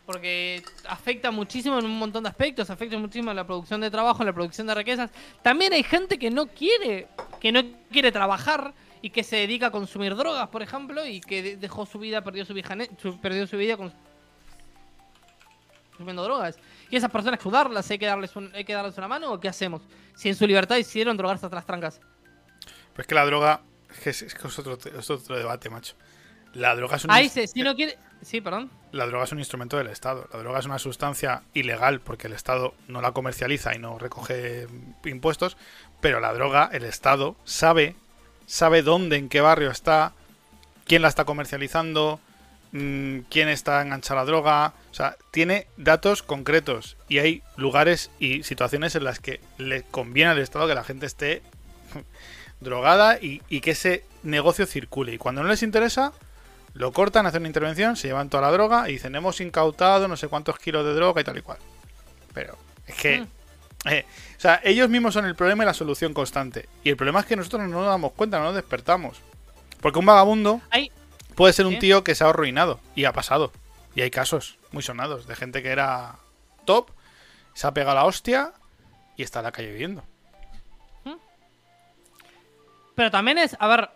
[0.05, 4.21] Porque afecta muchísimo en un montón de aspectos, afecta muchísimo en la producción de trabajo,
[4.21, 5.09] en la producción de riquezas.
[5.41, 7.07] También hay gente que no quiere,
[7.39, 7.61] que no
[7.91, 11.85] quiere trabajar y que se dedica a consumir drogas, por ejemplo, y que de- dejó
[11.87, 12.53] su vida, perdió su,
[13.01, 13.93] su- perdió su vida cons-
[15.89, 16.57] consumiendo drogas.
[16.89, 19.39] Y esas personas que ayudarlas, hay que darles, un- hay que darles una mano o
[19.39, 19.81] qué hacemos?
[20.15, 21.99] Si en su libertad decidieron drogarse hasta las trancas.
[22.93, 23.61] Pues que la droga.
[24.05, 25.95] Es es, es otro, es otro debate, macho.
[26.55, 27.11] La droga es un.
[27.11, 27.97] Ahí ins- se, si no quiere...
[28.21, 28.71] Sí, perdón.
[28.91, 30.27] La droga es un instrumento del Estado.
[30.33, 34.67] La droga es una sustancia ilegal porque el Estado no la comercializa y no recoge
[35.03, 35.57] impuestos.
[36.01, 37.95] Pero la droga, el Estado sabe,
[38.47, 40.13] sabe dónde, en qué barrio está,
[40.85, 42.19] quién la está comercializando,
[42.71, 44.73] mm, quién está enganchada a la droga.
[44.89, 46.95] O sea, tiene datos concretos.
[47.09, 51.05] Y hay lugares y situaciones en las que le conviene al Estado que la gente
[51.05, 51.43] esté
[52.59, 55.13] drogada y, y que ese negocio circule.
[55.13, 56.13] Y cuando no les interesa,
[56.75, 60.17] lo cortan, hacen una intervención, se llevan toda la droga y dicen, hemos incautado no
[60.17, 61.57] sé cuántos kilos de droga y tal y cual.
[62.33, 63.21] Pero es que...
[63.21, 63.27] Mm.
[63.85, 64.05] eh,
[64.37, 66.67] o sea, ellos mismos son el problema y la solución constante.
[66.83, 69.21] Y el problema es que nosotros no nos damos cuenta, no nos despertamos.
[69.79, 70.61] Porque un vagabundo
[71.35, 72.81] puede ser un tío que se ha arruinado.
[72.93, 73.53] Y ha pasado.
[73.95, 76.17] Y hay casos muy sonados de gente que era
[76.65, 76.89] top,
[77.53, 78.51] se ha pegado la hostia
[79.15, 80.03] y está en la calle viviendo.
[82.95, 83.89] Pero también es, a ver,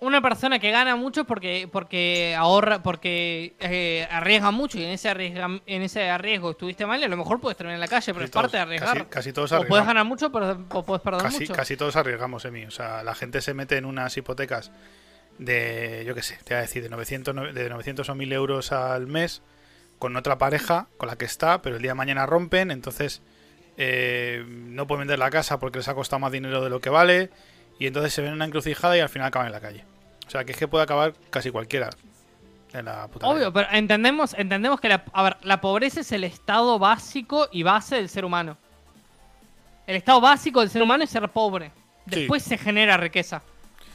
[0.00, 5.08] una persona que gana mucho porque porque ahorra, porque eh, arriesga mucho y en ese,
[5.08, 8.12] arriesga, en ese arriesgo estuviste mal y a lo mejor puedes terminar en la calle,
[8.12, 8.96] pero Casi es parte de arriesgar.
[8.98, 9.86] casi- casi todos o puedes arriesgamos.
[9.86, 11.52] ganar mucho, pero o puedes perder Casi, mucho.
[11.54, 12.64] casi todos arriesgamos, Emi.
[12.66, 14.72] O sea, la gente se mete en unas hipotecas
[15.38, 18.32] de, yo qué sé, te voy a decir, de 900, no- de 900 o 1000
[18.32, 19.42] euros al mes
[19.98, 23.22] con otra pareja con la que está, pero el día de mañana rompen, entonces
[23.76, 26.90] eh, no pueden vender la casa porque les ha costado más dinero de lo que
[26.90, 27.30] vale
[27.78, 29.84] y entonces se ven en una encrucijada y al final acaban en la calle.
[30.26, 31.90] O sea, que es que puede acabar casi cualquiera
[32.72, 33.52] en la puta Obvio, vida.
[33.52, 37.96] pero entendemos, entendemos que la, a ver, la pobreza es el estado básico y base
[37.96, 38.56] del ser humano.
[39.86, 41.70] El estado básico del ser humano es ser pobre.
[42.08, 42.20] Sí.
[42.20, 43.42] Después se genera riqueza.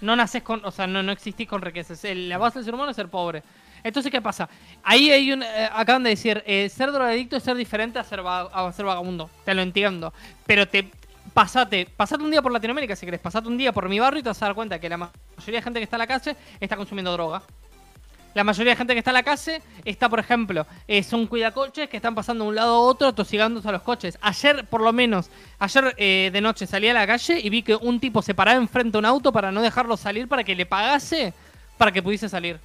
[0.02, 1.94] No naces con, o sea, no, no existís con riqueza.
[2.14, 3.44] La base del ser humano es ser pobre.
[3.84, 4.50] Entonces, ¿qué pasa?
[4.84, 5.42] Ahí hay un.
[5.44, 9.30] Eh, acaban de decir, eh, ser drogadicto es ser diferente a ser, a ser vagabundo.
[9.46, 10.14] Te lo entiendo.
[10.46, 10.90] Pero te.
[11.34, 14.24] Pasate, pasate un día por Latinoamérica si querés, pasate un día por mi barrio y
[14.24, 16.36] te vas a dar cuenta que la mayoría de gente que está en la calle
[16.60, 17.42] está consumiendo droga.
[18.34, 21.90] La mayoría de gente que está en la calle está, por ejemplo, eh, son cuidacoches
[21.90, 24.18] que están pasando de un lado a otro tosigándose a los coches.
[24.22, 28.00] Ayer, por lo menos, ayer de noche salí a la calle y vi que un
[28.00, 31.34] tipo se paraba enfrente de un auto para no dejarlo salir para que le pagase
[31.78, 32.60] para que pudiese salir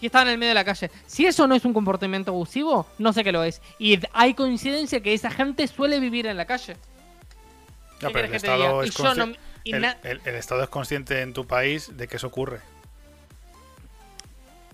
[0.00, 0.90] y estaba en el medio de la calle.
[1.06, 3.60] Si eso no es un comportamiento abusivo, no sé qué lo es.
[3.78, 6.76] Y hay coincidencia que esa gente suele vivir en la calle.
[9.64, 12.60] El, el Estado es consciente en tu país de que eso ocurre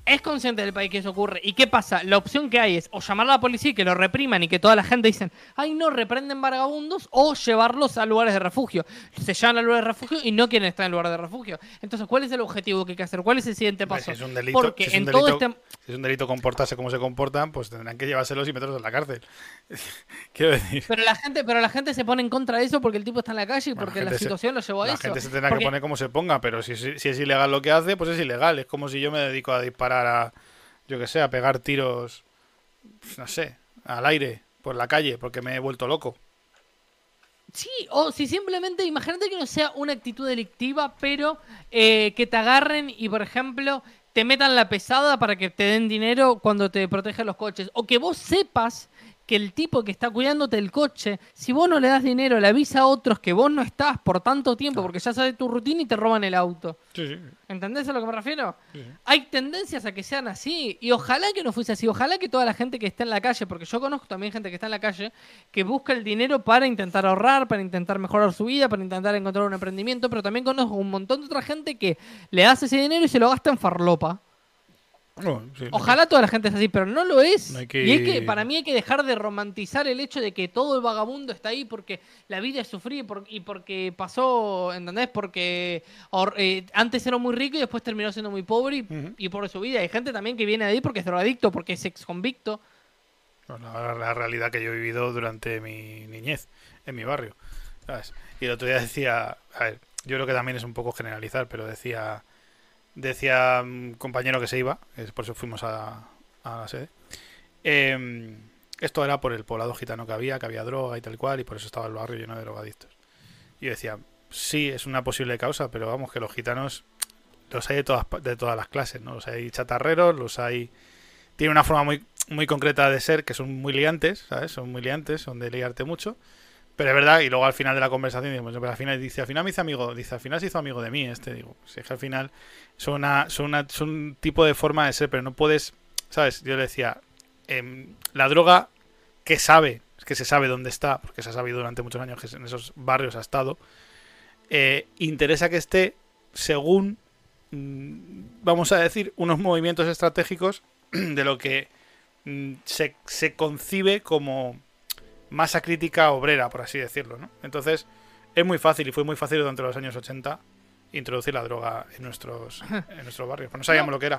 [0.06, 1.40] es consciente del país que eso ocurre.
[1.42, 2.02] ¿Y qué pasa?
[2.04, 4.48] La opción que hay es o llamar a la policía y que lo repriman y
[4.48, 8.86] que toda la gente dicen, ay no, reprenden vagabundos, o llevarlos a lugares de refugio.
[9.20, 11.58] Se llaman a lugares de refugio y no quieren estar en lugar de refugio.
[11.82, 13.22] Entonces, ¿cuál es el objetivo que hay que hacer?
[13.22, 14.04] ¿Cuál es el siguiente paso?
[14.04, 15.60] Si es un delito, Porque si es un en delito, todo este...
[15.84, 18.82] Si es un delito comportarse como se comportan, pues tendrán que llevárselos y meterlos en
[18.82, 19.20] la cárcel.
[20.32, 20.84] Quiero decir.
[20.86, 23.18] Pero la gente, pero la gente se pone en contra de eso porque el tipo
[23.20, 24.94] está en la calle y porque la, situación lo llevó a eso.
[24.94, 27.60] La gente se tendrá que poner como se ponga, pero si, si es ilegal lo
[27.60, 28.58] que hace, pues es ilegal.
[28.60, 30.32] Es como si yo me dedico a disparar a,
[30.88, 32.24] yo que sé, a pegar tiros,
[33.00, 36.16] pues, no sé, al aire, por la calle, porque me he vuelto loco.
[37.52, 41.38] Sí, o si simplemente, imagínate que no sea una actitud delictiva, pero
[41.70, 43.82] eh, que te agarren y, por ejemplo,
[44.12, 47.70] te metan la pesada para que te den dinero cuando te protegen los coches.
[47.72, 48.88] O que vos sepas
[49.26, 52.46] que el tipo que está cuidándote el coche, si vos no le das dinero, le
[52.46, 55.82] avisa a otros que vos no estás por tanto tiempo, porque ya sabe tu rutina
[55.82, 56.78] y te roban el auto.
[56.94, 57.18] Sí, sí.
[57.48, 58.56] ¿Entendés a lo que me refiero?
[59.04, 62.44] Hay tendencias a que sean así, y ojalá que no fuese así, ojalá que toda
[62.44, 64.72] la gente que está en la calle, porque yo conozco también gente que está en
[64.72, 65.12] la calle,
[65.50, 69.44] que busca el dinero para intentar ahorrar, para intentar mejorar su vida, para intentar encontrar
[69.46, 71.98] un emprendimiento, pero también conozco un montón de otra gente que
[72.30, 74.20] le hace ese dinero y se lo gasta en farlopa.
[75.70, 77.50] Ojalá toda la gente es así, pero no lo es.
[77.72, 80.76] Y es que para mí hay que dejar de romantizar el hecho de que todo
[80.76, 85.08] el vagabundo está ahí porque la vida es sufrir y, porque pasó, ¿entendés?
[85.08, 85.82] Porque
[86.36, 88.84] eh, antes era muy rico y después terminó siendo muy pobre
[89.16, 89.80] y, por su vida.
[89.80, 92.60] Hay gente también que viene de ahí porque es drogadicto, porque es ex convicto.
[93.48, 96.48] la, realidad que yo he vivido durante mi niñez
[96.84, 97.34] en mi barrio.
[98.38, 101.48] Y el otro día decía, a ver, yo creo que también es un poco generalizar,
[101.48, 102.22] pero decía
[102.96, 104.80] decía un compañero que se iba,
[105.14, 106.08] por eso fuimos a,
[106.44, 106.88] la sede.
[107.62, 108.38] Em,
[108.80, 111.44] esto era por el poblado gitano que había, que había droga y tal cual, y
[111.44, 112.90] por eso estaba el barrio lleno de drogadictos.
[113.60, 113.98] Y yo decía,
[114.30, 116.84] sí, es una posible causa, pero vamos, que los gitanos
[117.50, 119.14] los hay de todas, de todas las clases, ¿no?
[119.14, 120.70] Los hay chatarreros, los hay...
[121.36, 124.52] Tiene una forma muy, muy concreta de ser, que son muy liantes, ¿sabes?
[124.52, 126.16] Son muy liantes, son de liarte mucho.
[126.76, 129.22] Pero es verdad, y luego al final de la conversación decimos, pero al final dice,
[129.22, 131.56] al final me hizo amigo, dice, al final se hizo amigo de mí este, digo,
[131.64, 132.30] si es que al final
[132.76, 133.26] son una,
[133.80, 135.72] un tipo de forma de ser, pero no puedes,
[136.10, 136.42] ¿sabes?
[136.42, 137.00] Yo le decía,
[137.48, 138.68] em, la droga
[139.24, 142.20] que sabe, es que se sabe dónde está, porque se ha sabido durante muchos años
[142.20, 143.56] que en esos barrios ha estado,
[144.50, 145.96] eh, interesa que esté
[146.34, 146.98] según,
[147.52, 150.62] mm, vamos a decir, unos movimientos estratégicos
[150.92, 151.68] de lo que
[152.26, 154.60] mm, se, se concibe como
[155.30, 157.30] masa crítica obrera, por así decirlo, ¿no?
[157.42, 157.86] Entonces,
[158.34, 160.38] es muy fácil y fue muy fácil durante los años 80
[160.92, 163.50] introducir la droga en nuestros, en nuestros barrios.
[163.50, 164.18] Pues no sabíamos lo que era.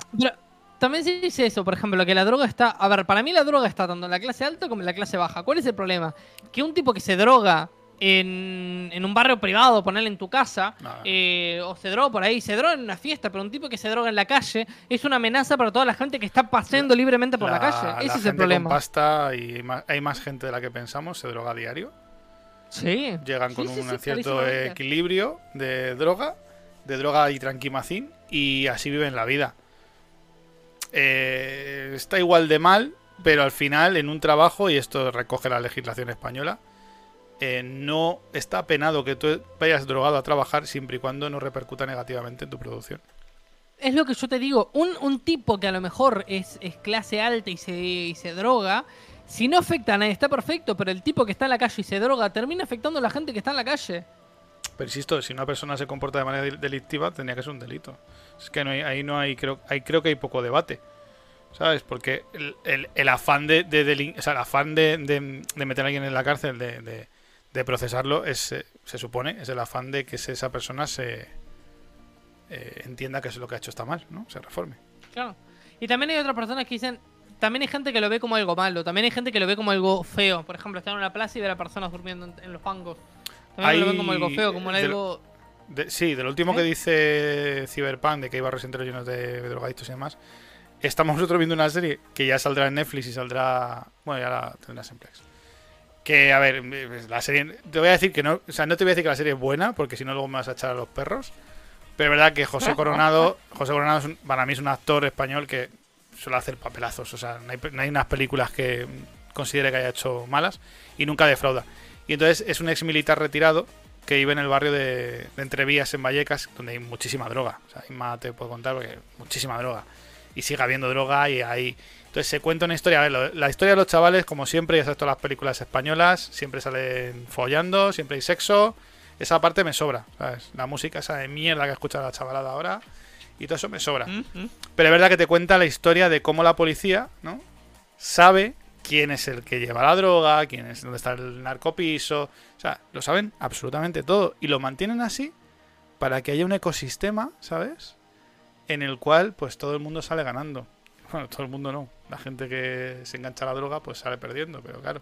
[0.78, 2.70] también se dice eso, por ejemplo, que la droga está...
[2.70, 4.94] A ver, para mí la droga está tanto en la clase alta como en la
[4.94, 5.42] clase baja.
[5.42, 6.14] ¿Cuál es el problema?
[6.52, 11.60] Que un tipo que se droga en, un barrio privado, ponerle en tu casa, eh,
[11.64, 13.88] o se droga por ahí, se droga en una fiesta, pero un tipo que se
[13.88, 17.38] droga en la calle es una amenaza para toda la gente que está paseando libremente
[17.38, 18.06] por la, calle.
[18.06, 18.68] Ese es el problema.
[18.68, 21.92] Con pasta y hay más gente de la que pensamos, se droga a diario.
[22.70, 23.16] Sí.
[23.24, 26.36] Llegan con un cierto equilibrio de droga,
[26.84, 29.54] de droga y tranquimacín, y así viven la vida.
[30.92, 35.60] Eh, está igual de mal, pero al final en un trabajo, y esto recoge la
[35.60, 36.58] legislación española,
[37.40, 41.86] eh, no está penado que tú vayas drogado a trabajar siempre y cuando no repercuta
[41.86, 43.00] negativamente en tu producción.
[43.78, 47.48] Es lo que yo te digo, un, tipo que a lo mejor es, clase alta
[47.50, 48.84] y se, y se droga,
[49.26, 51.74] si no afecta a nadie está perfecto, pero el tipo que está en la calle
[51.76, 54.04] y se droga termina afectando a la gente que está en la calle.
[54.76, 57.98] Pero insisto, si una persona se comporta de manera delictiva, tendría que ser un delito.
[58.38, 60.80] Es que no ahí no hay, creo, hay, creo que hay poco debate.
[61.52, 61.82] ¿Sabes?
[61.82, 62.24] Porque
[62.64, 67.08] el, afán de, o sea, el afán de, meter a alguien en la cárcel, de,
[67.52, 71.28] de procesarlo es, eh, se supone, es el afán de que esa persona se
[72.50, 74.26] eh, entienda que es lo que ha hecho está mal, ¿no?
[74.28, 74.76] Se reforme.
[75.12, 75.36] Claro.
[75.80, 76.98] Y también hay otras personas que dicen,
[77.38, 79.56] también hay gente que lo ve como algo malo, también hay gente que lo ve
[79.56, 80.44] como algo feo.
[80.44, 82.98] Por ejemplo, estar en una plaza y ver a personas durmiendo en, los bancos.
[83.54, 85.22] También lo ven como algo feo, como algo...
[85.88, 86.64] sí, de lo último que ¿Eh?
[86.64, 90.18] dice Cyberpunk, de que hay barrios enteros llenos de drogadictos y demás,
[90.80, 93.88] estamos nosotros viendo una serie que ya saldrá en Netflix y saldrá.
[94.04, 95.27] Bueno, ya la tendrás en Plex.
[96.08, 96.64] Que, a ver,
[97.10, 97.44] la serie.
[97.70, 98.40] Te voy a decir que no.
[98.48, 100.12] O sea, no te voy a decir que la serie es buena, porque si no,
[100.14, 101.32] luego me vas a echar a los perros.
[101.98, 103.36] Pero es verdad que José Coronado.
[103.50, 105.68] José Coronado es un- para mí es un actor español que
[106.18, 107.12] suele hacer papelazos.
[107.12, 108.86] O sea, no hay, no hay unas películas que
[109.34, 110.60] considere que haya hecho malas
[110.96, 111.64] y nunca defrauda.
[112.06, 113.66] Y entonces es un ex militar retirado
[114.06, 117.60] que vive en el barrio de, de Entrevías en Vallecas, donde hay muchísima droga.
[117.68, 119.84] O sea, Inma te puedo contar porque muchísima droga.
[120.34, 121.76] Y sigue habiendo droga y ahí.
[122.08, 122.98] Entonces se cuenta una historia.
[123.00, 125.60] A ver, lo- la historia de los chavales, como siempre, ya sabes, todas las películas
[125.60, 128.74] españolas, siempre salen follando, siempre hay sexo.
[129.18, 130.50] Esa parte me sobra, ¿sabes?
[130.54, 132.80] La música esa de mierda que escucha la chavalada ahora.
[133.38, 134.06] Y todo eso me sobra.
[134.06, 134.24] ¿Mm?
[134.34, 134.48] ¿Mm?
[134.74, 137.40] Pero es verdad que te cuenta la historia de cómo la policía, ¿no?
[137.96, 142.24] Sabe quién es el que lleva la droga, quién es dónde está el narcopiso.
[142.24, 144.34] O sea, lo saben absolutamente todo.
[144.40, 145.32] Y lo mantienen así
[145.98, 147.96] para que haya un ecosistema, ¿sabes?
[148.68, 150.66] En el cual, pues todo el mundo sale ganando.
[151.12, 151.88] Bueno, todo el mundo no.
[152.10, 155.00] La gente que se engancha a la droga, pues sale perdiendo, pero claro.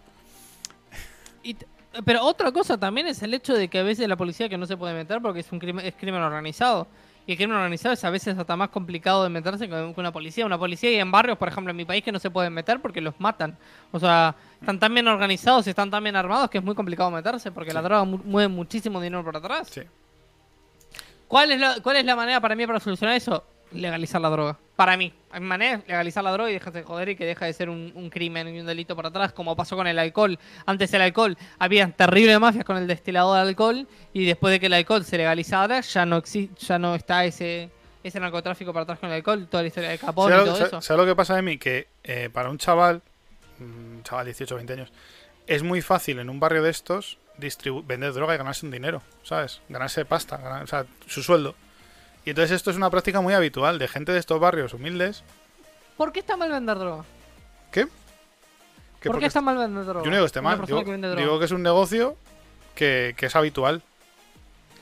[1.42, 1.56] Y
[2.04, 4.66] pero otra cosa también es el hecho de que a veces la policía que no
[4.66, 6.86] se puede meter porque es un crimen, es crimen organizado.
[7.26, 10.44] Y el crimen organizado es a veces hasta más complicado de meterse que una policía.
[10.46, 12.80] Una policía y en barrios, por ejemplo, en mi país que no se pueden meter
[12.80, 13.56] porque los matan.
[13.92, 17.10] O sea, están tan bien organizados y están tan bien armados que es muy complicado
[17.10, 19.68] meterse porque la droga mu- mueve muchísimo dinero por atrás.
[19.72, 19.80] Sí.
[21.26, 23.42] ¿Cuál es, la, ¿Cuál es la manera para mí para solucionar eso?
[23.72, 24.58] Legalizar la droga.
[24.76, 25.12] Para mí.
[25.32, 27.52] A mi manera es legalizar la droga y dejarse de joder y que deja de
[27.52, 30.38] ser un, un crimen y un delito por atrás, como pasó con el alcohol.
[30.66, 34.66] Antes el alcohol, había terribles mafias con el destilado de alcohol y después de que
[34.66, 37.70] el alcohol se legalizara, ya no exi- ya no está ese
[38.04, 40.60] ese narcotráfico para atrás con el alcohol, toda la historia de Capone y ¿Sabes, todo
[40.60, 40.80] lo- eso.
[40.82, 41.58] sabes lo que pasa de mí?
[41.58, 43.02] Que eh, para un chaval,
[43.58, 44.92] un chaval de 18 20 años,
[45.48, 47.18] es muy fácil en un barrio de estos
[47.84, 49.60] vender droga y ganarse un dinero, ¿sabes?
[49.68, 51.54] Ganarse pasta, ganar- o sea, su sueldo.
[52.26, 55.22] Y entonces esto es una práctica muy habitual de gente de estos barrios humildes.
[55.96, 57.04] ¿Por qué está mal vender droga?
[57.70, 57.86] ¿Qué?
[59.04, 60.04] ¿Por qué está mal vender droga?
[60.04, 62.16] Yo no digo que esté mal, digo, que digo que es un negocio
[62.74, 63.80] que, que es habitual.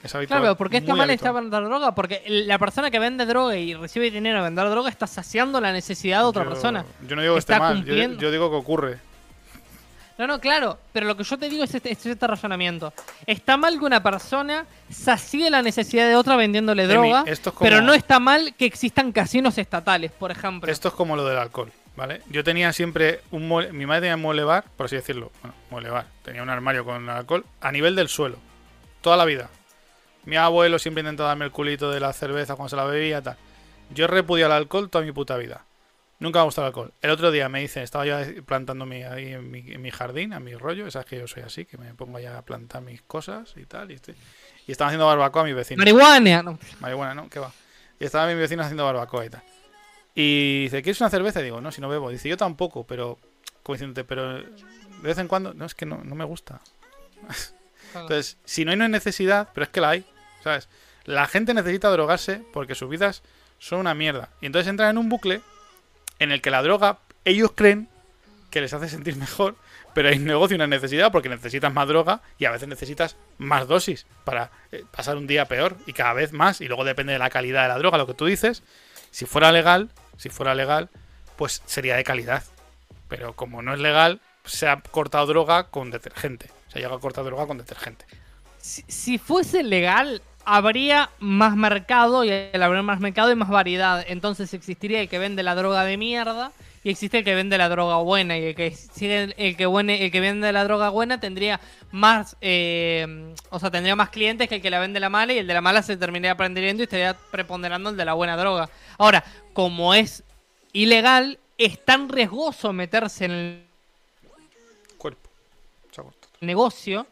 [0.03, 0.41] Es habitual.
[0.41, 1.95] Claro, pero ¿por qué está mal está vender droga?
[1.95, 5.71] Porque la persona que vende droga y recibe dinero de vender droga está saciando la
[5.71, 6.87] necesidad de otra Yo- persona.
[7.07, 8.99] Yo no digo que esté mal, yo digo que ocurre.
[10.17, 12.93] No, no, claro, pero lo que yo te digo es este, es este razonamiento.
[13.27, 17.57] Está mal que una persona sacie la necesidad de otra vendiéndole Emi, droga, esto es
[17.57, 20.71] como- pero no está mal que existan casinos estatales, por ejemplo.
[20.71, 22.23] Esto es como lo del alcohol, ¿vale?
[22.29, 25.57] Yo tenía siempre un mueble, mi madre tenía un mueble bar, por así decirlo, bueno,
[25.71, 28.37] mueble bar, tenía un armario con alcohol a nivel del suelo,
[29.01, 29.51] toda la vida.
[30.27, 33.37] Mi abuelo siempre intentaba darme el culito de la cerveza cuando se la bebía, tal.
[33.91, 35.63] Yo repudio el alcohol toda mi puta vida.
[36.25, 36.93] Nunca me ha gustado el alcohol.
[37.03, 40.33] El otro día me dice, estaba yo plantando mi, ahí en mi, en mi jardín,
[40.33, 43.03] a mi rollo, sabes que yo soy así, que me pongo ya a plantar mis
[43.03, 44.15] cosas y tal, y, estoy-
[44.67, 45.79] y estaban haciendo barbacoa a mi vecino.
[45.79, 46.43] Marihuana.
[46.43, 46.59] no.
[46.81, 47.29] Marihuana, ¿no?
[47.29, 47.53] ¿Qué va?
[48.01, 49.43] Y estaba mi vecino haciendo barbacoa y tal.
[50.15, 51.41] Y dice, ¿quieres una cerveza?
[51.41, 52.09] Y digo, no, si no bebo.
[52.09, 53.19] Dice, yo tampoco, pero...
[53.63, 54.47] Como diciéndote, pero de
[55.03, 55.53] vez en cuando...
[55.53, 56.61] No, es que no, no me gusta.
[57.95, 60.05] Entonces, si no hay, no hay necesidad, pero es que la hay,
[60.43, 60.69] ¿sabes?
[61.05, 63.23] La gente necesita drogarse porque sus vidas
[63.59, 64.31] son una mierda.
[64.41, 65.41] Y entonces entran en un bucle
[66.19, 67.89] en el que la droga, ellos creen
[68.51, 69.57] que les hace sentir mejor,
[69.95, 73.17] pero hay un negocio y una necesidad porque necesitas más droga y a veces necesitas
[73.39, 76.61] más dosis para eh, pasar un día peor y cada vez más.
[76.61, 78.63] Y luego depende de la calidad de la droga, lo que tú dices.
[79.11, 80.91] Si fuera legal, si fuera legal,
[81.37, 82.43] pues sería de calidad.
[83.09, 86.51] Pero como no es legal, se ha cortado droga con detergente.
[86.69, 88.05] Se ha llegado a cortar droga con detergente.
[88.59, 94.05] Si, si fuese legal, habría más mercado y al haber más mercado y más variedad.
[94.09, 96.53] Entonces existiría el que vende la droga de mierda
[96.83, 98.37] y existe el que vende la droga buena.
[98.39, 101.61] Y el que sigue el que buene- el que vende la droga buena tendría
[101.91, 105.39] más eh, o sea, tendría más clientes que el que la vende la mala y
[105.39, 108.69] el de la mala se terminaría aprendiendo y estaría preponderando el de la buena droga.
[108.99, 110.23] Ahora, como es
[110.73, 113.65] ilegal, es tan riesgoso meterse en el
[114.99, 115.31] Cuerpo.
[116.41, 117.07] Negocio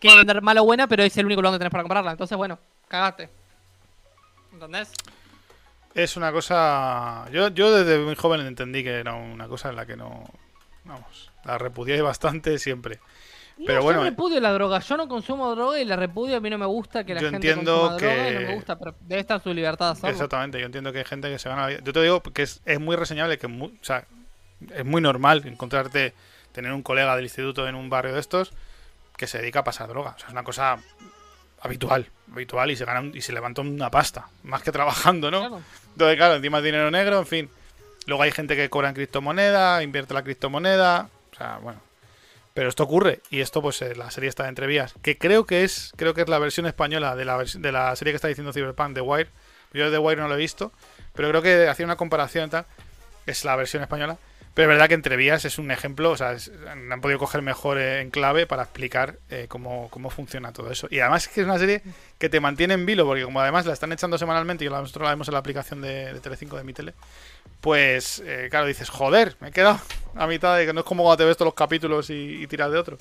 [0.00, 2.10] que vender mala o buena, pero es el único lugar que tenés para comprarla.
[2.12, 2.58] Entonces, bueno,
[2.88, 3.28] cagate.
[4.52, 4.90] ¿Entendés?
[5.94, 7.26] Es una cosa.
[7.32, 10.24] Yo, yo desde muy joven entendí que era una cosa en la que no.
[10.84, 12.98] Vamos, la repudié bastante siempre.
[13.66, 14.78] Pero No, bueno, yo repudio la droga.
[14.78, 16.36] Yo no consumo droga y la repudio.
[16.36, 18.46] A mí no me gusta que la Yo gente entiendo consuma droga y no que-
[18.46, 20.08] me gusta, pero debe estar su libertad de.
[20.08, 21.80] Exactamente, yo entiendo que hay gente que se gana la vida.
[21.84, 24.06] Yo te digo que es, es muy reseñable, que mu- o sea,
[24.74, 26.14] es muy normal encontrarte,
[26.52, 28.52] tener un colega del instituto en un barrio de estos
[29.20, 30.14] que se dedica a pasar droga.
[30.16, 30.78] O sea, es una cosa
[31.60, 35.40] habitual, habitual y se gana un- y se levanta una pasta, más que trabajando, ¿no?
[35.40, 35.62] Claro.
[35.92, 37.50] Entonces, claro, encima es dinero negro, en fin.
[38.06, 41.80] Luego hay gente que cobra en criptomoneda, invierte la criptomoneda, o sea, bueno.
[42.54, 45.62] Pero esto ocurre y esto pues eh, la serie está de entrevías, que creo que
[45.64, 48.52] es creo que es la versión española de la de la serie que está diciendo
[48.52, 49.30] Cyberpunk The Wire.
[49.72, 50.72] Yo The Wire no lo he visto,
[51.14, 52.66] pero creo que hacía una comparación y tal
[53.26, 54.16] es la versión española.
[54.54, 56.36] Pero es verdad que Entrevías es un ejemplo, o sea,
[56.90, 60.88] han podido coger mejor en clave para explicar eh, cómo, funciona todo eso.
[60.90, 61.82] Y además es que es una serie
[62.18, 65.10] que te mantiene en vilo, porque como además la están echando semanalmente y nosotros la
[65.10, 66.94] vemos en la aplicación de, de Telecinco de mi tele,
[67.60, 69.80] pues eh, claro, dices, joder, me he quedado
[70.16, 72.72] a mitad de que no es como cuando te ves todos los capítulos y, tiras
[72.72, 72.98] de otro.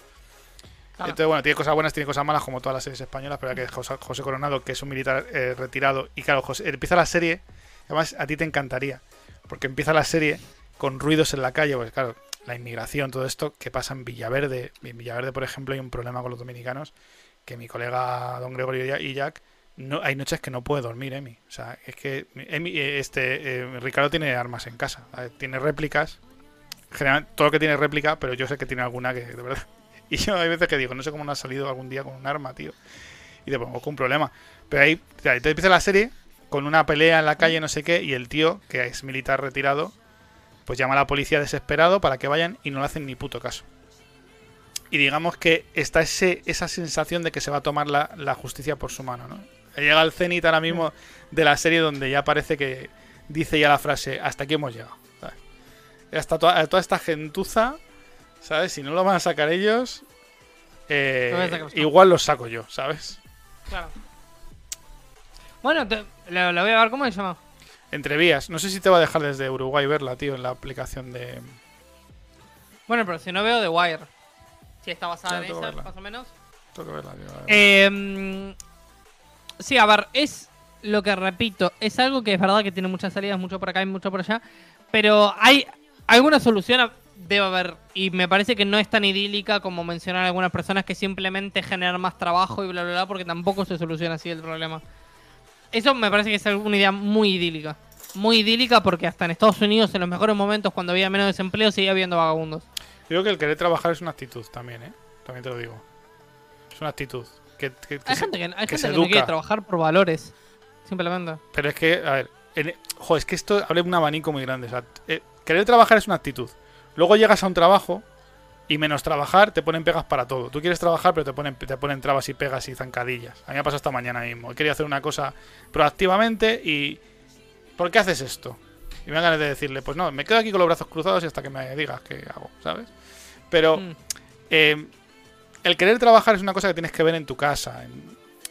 [1.00, 3.68] Entonces, bueno, tiene cosas buenas, tiene cosas malas, como todas las series españolas, pero que
[3.70, 7.42] José, José Coronado, que es un militar eh, retirado, y claro, José, empieza la serie,
[7.86, 9.02] además a ti te encantaría,
[9.48, 10.40] porque empieza la serie
[10.80, 12.16] con ruidos en la calle, pues claro,
[12.48, 14.72] la inmigración, todo esto que pasa en Villaverde.
[14.82, 16.96] En Villaverde, por ejemplo, hay un problema con los dominicanos
[17.46, 19.44] que mi colega don Gregorio y Jack
[19.80, 21.38] no, hay noches que no puede dormir, Emi.
[21.48, 25.08] O sea, es que eh, este, eh, Ricardo tiene armas en casa,
[25.38, 26.20] tiene réplicas.
[26.92, 29.66] Generalmente, todo lo que tiene réplica, pero yo sé que tiene alguna que, de verdad.
[30.12, 32.16] Y yo hay veces que digo, no sé cómo no ha salido algún día con
[32.16, 32.74] un arma, tío.
[33.46, 34.32] Y te pongo con un problema.
[34.68, 36.10] Pero ahí, te empieza la serie
[36.50, 39.40] con una pelea en la calle, no sé qué, y el tío, que es militar
[39.40, 39.94] retirado,
[40.70, 43.40] pues llama a la policía desesperado para que vayan y no le hacen ni puto
[43.40, 43.64] caso.
[44.92, 48.76] Y digamos que está ese, esa sensación de que se va a tomar la, justicia
[48.76, 49.40] por su mano, ¿no?
[49.76, 50.94] Llega al cenit ahora mismo
[51.32, 52.92] de la serie donde ya parece que
[53.30, 54.96] dice ya la frase, hasta aquí hemos llegado.
[56.12, 57.78] Hasta toda, toda esta gentuza,
[58.40, 58.72] ¿sabes?
[58.72, 60.04] Si no lo van a sacar ellos,
[60.88, 63.18] eh, igual los saco yo, ¿sabes?
[63.70, 63.90] Claro.
[65.64, 65.88] Bueno,
[66.30, 67.38] lo, voy a ver cómo se llama.
[67.92, 68.50] Entrevías.
[68.50, 71.42] No sé si te va a dejar desde Uruguay verla, tío, en la aplicación de.
[72.88, 74.06] Bueno, pero si no veo The Wire.
[74.84, 76.28] Si está basada en esa, más o menos.
[76.74, 77.26] Tengo que verla, tío.
[77.48, 78.56] Eh,
[79.60, 80.50] sí, a ver, es
[80.82, 81.72] lo que repito.
[81.80, 84.22] Es algo que es verdad que tiene muchas salidas, mucho por acá y mucho por
[84.22, 84.42] allá.
[84.92, 85.66] Pero hay
[86.08, 87.76] alguna solución, debe haber.
[87.94, 92.00] Y me parece que no es tan idílica como mencionar algunas personas que simplemente generan
[92.00, 94.82] más trabajo y bla, bla, bla, porque tampoco se soluciona así el problema.
[95.72, 97.78] Eso me parece que es una idea muy idílica.
[98.16, 101.72] Muy idílica porque hasta en Estados Unidos, en los mejores momentos, cuando había menos desempleo,
[101.72, 102.64] seguía habiendo vagabundos.
[103.08, 104.94] Creo que el querer trabajar es una actitud también, ¿eh?
[105.26, 105.82] También te lo digo.
[106.72, 107.26] Es una actitud.
[107.58, 107.74] Que,
[108.06, 110.34] hay gente que, hay gente que no quiere trabajar por valores.
[110.88, 111.36] Simplemente.
[111.54, 114.70] Pero es que, a ver, es que esto abre un abanico muy grande.
[115.08, 116.50] Eh, querer trabajar es una actitud.
[116.96, 118.02] Luego llegas a un trabajo
[118.70, 120.52] y menos trabajar, te ponen pegas para todo.
[120.52, 123.44] Tú quieres trabajar, pero te ponen, te ponen trabas y pegas y zancadillas.
[123.48, 124.54] A mí me ha pasado esta mañana mismo.
[124.54, 125.34] Quería hacer una cosa
[125.72, 127.00] proactivamente y...
[127.76, 128.58] ¿Por qué haces esto?
[129.06, 131.24] Y me dan ganas de decirle, pues no, me quedo aquí con los brazos cruzados
[131.24, 132.88] y hasta que me digas qué hago, ¿sabes?
[133.50, 133.96] Pero mm.
[134.50, 134.86] eh,
[135.64, 137.88] el querer trabajar es una cosa que tienes que ver en tu casa,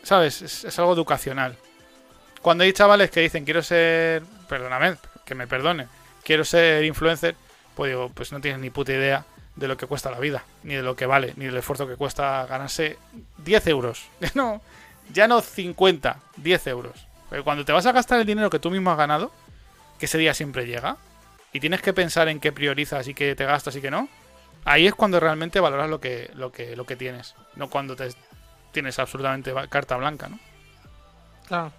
[0.02, 0.42] ¿sabes?
[0.42, 1.56] Es, es, algo educacional.
[2.42, 4.96] Cuando hay chavales que dicen, quiero ser, perdóname,
[5.26, 5.86] que me perdone,
[6.24, 7.36] quiero ser influencer,
[7.76, 9.26] pues digo, pues no tienes ni puta idea
[9.58, 11.96] de lo que cuesta la vida, ni de lo que vale, ni del esfuerzo que
[11.96, 12.98] cuesta ganarse
[13.38, 14.08] 10 euros.
[14.34, 14.60] No,
[15.12, 17.06] ya no 50, 10 euros.
[17.44, 19.32] Cuando te vas a gastar el dinero que tú mismo has ganado,
[19.98, 20.96] que ese día siempre llega,
[21.52, 24.08] y tienes que pensar en qué priorizas y qué te gastas y qué no,
[24.64, 28.10] ahí es cuando realmente valoras lo que, lo que, lo que tienes, no cuando te
[28.70, 30.38] tienes absolutamente carta blanca, ¿no?
[31.46, 31.72] Claro.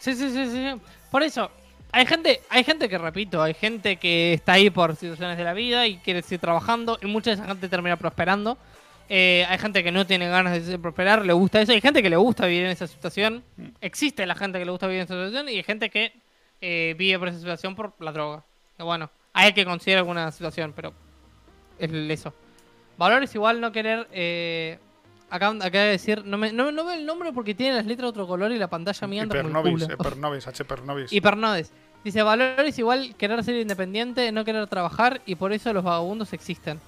[0.00, 0.80] Sí, sí, sí, sí.
[1.10, 1.50] Por eso,
[1.94, 5.52] hay gente, hay gente que, repito, hay gente que está ahí por situaciones de la
[5.52, 8.58] vida y quiere seguir trabajando y mucha de esa gente termina prosperando.
[9.08, 11.70] Eh, hay gente que no tiene ganas de prosperar, le gusta eso.
[11.70, 13.44] Hay gente que le gusta vivir en esa situación.
[13.80, 16.12] Existe la gente que le gusta vivir en esa situación y hay gente que
[16.60, 18.42] eh, vive por esa situación por la droga.
[18.78, 20.92] bueno, hay que considerar alguna situación, pero
[21.78, 22.34] es eso.
[22.98, 24.78] Valores igual no querer eh,
[25.34, 28.06] Acá, acá de decir, no me, no, no veo el nombre porque tiene las letras
[28.06, 30.64] de otro color y la pantalla mía anda Hipernovis, Hipernovis, H.
[31.10, 31.72] Hipernovis.
[32.04, 36.78] Dice, valores igual querer ser independiente, no querer trabajar y por eso los vagabundos existen.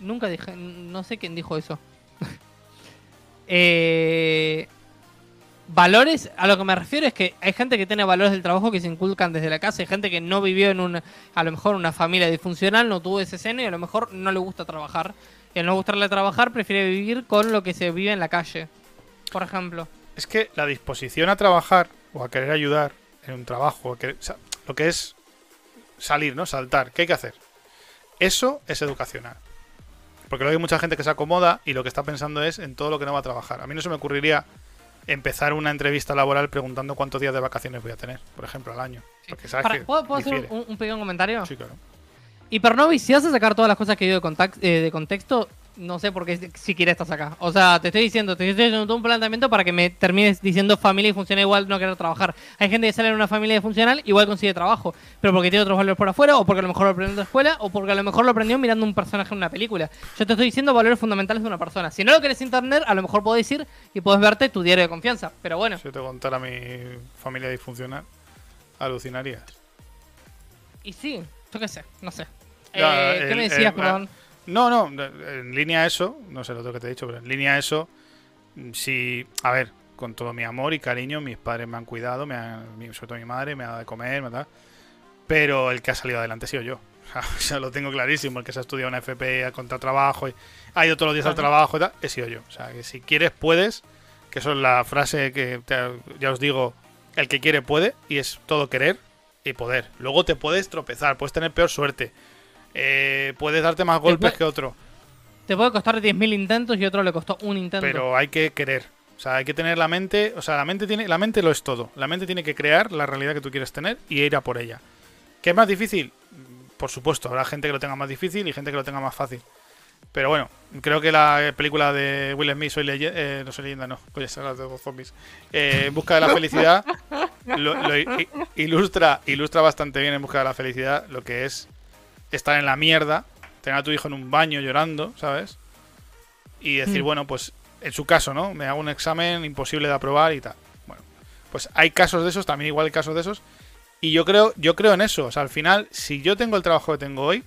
[0.00, 1.78] Nunca dije, no sé quién dijo eso.
[3.46, 4.66] eh,
[5.68, 8.70] valores, a lo que me refiero es que hay gente que tiene valores del trabajo
[8.70, 11.02] que se inculcan desde la casa, hay gente que no vivió en una,
[11.34, 14.32] a lo mejor una familia disfuncional, no tuvo ese seno y a lo mejor no
[14.32, 15.14] le gusta trabajar
[15.54, 18.68] y al no gustarle trabajar, prefiere vivir con lo que se vive en la calle,
[19.30, 19.88] por ejemplo.
[20.16, 22.92] Es que la disposición a trabajar o a querer ayudar
[23.26, 23.96] en un trabajo,
[24.66, 25.14] lo que es
[25.98, 26.46] salir, ¿no?
[26.46, 27.34] Saltar, ¿qué hay que hacer?
[28.20, 29.36] Eso es educacional.
[30.28, 32.74] Porque luego hay mucha gente que se acomoda y lo que está pensando es en
[32.74, 33.60] todo lo que no va a trabajar.
[33.60, 34.44] A mí no se me ocurriría
[35.06, 38.80] empezar una entrevista laboral preguntando cuántos días de vacaciones voy a tener, por ejemplo, al
[38.80, 39.02] año.
[39.86, 41.44] ¿Puedo, hacer un, pequeño comentario?
[41.46, 41.74] Sí, claro.
[42.50, 45.98] Hypernovis, si vas a sacar todas las cosas que dio de, eh, de contexto, no
[45.98, 47.36] sé por qué siquiera estás acá.
[47.40, 50.40] O sea, te estoy diciendo, te estoy haciendo todo un planteamiento para que me termines
[50.40, 52.34] diciendo familia y funcional igual no querer trabajar.
[52.58, 55.76] Hay gente que sale en una familia funcional igual consigue trabajo, pero porque tiene otros
[55.76, 57.92] valores por afuera, o porque a lo mejor lo aprendió en la escuela, o porque
[57.92, 59.90] a lo mejor lo aprendió mirando un personaje en una película.
[60.18, 61.90] Yo te estoy diciendo valores fundamentales de una persona.
[61.90, 64.82] Si no lo quieres internet, a lo mejor puedo decir y puedes verte tu diario
[64.84, 65.32] de confianza.
[65.42, 65.76] Pero bueno.
[65.78, 66.50] Si yo te contara mi
[67.22, 68.04] familia disfuncional,
[68.78, 69.42] alucinarías.
[70.82, 71.22] Y sí,
[71.52, 72.26] yo qué sé, no sé.
[72.74, 74.08] Ya, Eh, ¿Qué el- me decías, el- perdón?
[74.46, 77.18] No, no, en línea a eso, no sé lo otro que te he dicho, pero
[77.18, 77.88] en línea a eso,
[78.72, 82.34] si, a ver, con todo mi amor y cariño, mis padres me han cuidado, me
[82.34, 84.48] han, sobre todo mi madre, me ha dado de comer, me ha dado-
[85.26, 86.80] pero el que ha salido adelante he sido yo.
[87.36, 90.28] O sea, lo tengo clarísimo, el que se ha estudiado una FP, ha contado trabajo,
[90.28, 90.34] y
[90.74, 92.40] ha ido todos los días al trabajo y tal, he sido yo.
[92.48, 93.82] O sea, que si quieres, puedes,
[94.30, 96.74] que eso es la frase que te- ya os digo,
[97.16, 98.98] el que quiere puede, y es todo querer
[99.44, 99.88] y poder.
[99.98, 102.12] Luego te puedes tropezar, puedes tener peor suerte,
[102.74, 104.74] eh, puedes darte más golpes puede- que otro,
[105.46, 107.86] Te puede costar 10.000 intentos y otro le costó un intento.
[107.86, 108.84] pero hay que querer.
[109.16, 111.50] O sea, hay que tener la mente, o sea, la mente tiene, la mente lo
[111.50, 111.90] es todo.
[111.94, 114.58] La mente tiene que crear la realidad que tú quieres tener y ir a por
[114.58, 114.80] ella.
[115.40, 116.12] ¿Qué es más difícil?
[116.76, 119.14] Por supuesto, habrá gente que lo tenga más difícil y gente que lo tenga más
[119.14, 119.40] fácil.
[120.10, 120.48] Pero bueno,
[120.80, 124.40] creo que la película de Will Smith, soy leyenda, eh, no soy leyenda, no, se
[124.40, 125.14] habla de los zombies.
[125.52, 126.84] Eh, en busca de la felicidad,
[127.56, 127.74] lo,
[128.56, 131.68] ilustra, ilustra bastante bien en busca de la felicidad lo que es
[132.36, 133.24] estar en la mierda,
[133.62, 135.58] tener a tu hijo en un baño llorando, ¿sabes?
[136.60, 137.04] Y decir, Mm.
[137.04, 138.54] bueno, pues en su caso, ¿no?
[138.54, 140.54] Me hago un examen imposible de aprobar y tal.
[140.86, 141.02] Bueno,
[141.52, 143.42] pues hay casos de esos, también igual hay casos de esos.
[144.00, 145.26] Y yo creo, yo creo en eso.
[145.26, 147.42] O sea, al final, si yo tengo el trabajo que tengo hoy,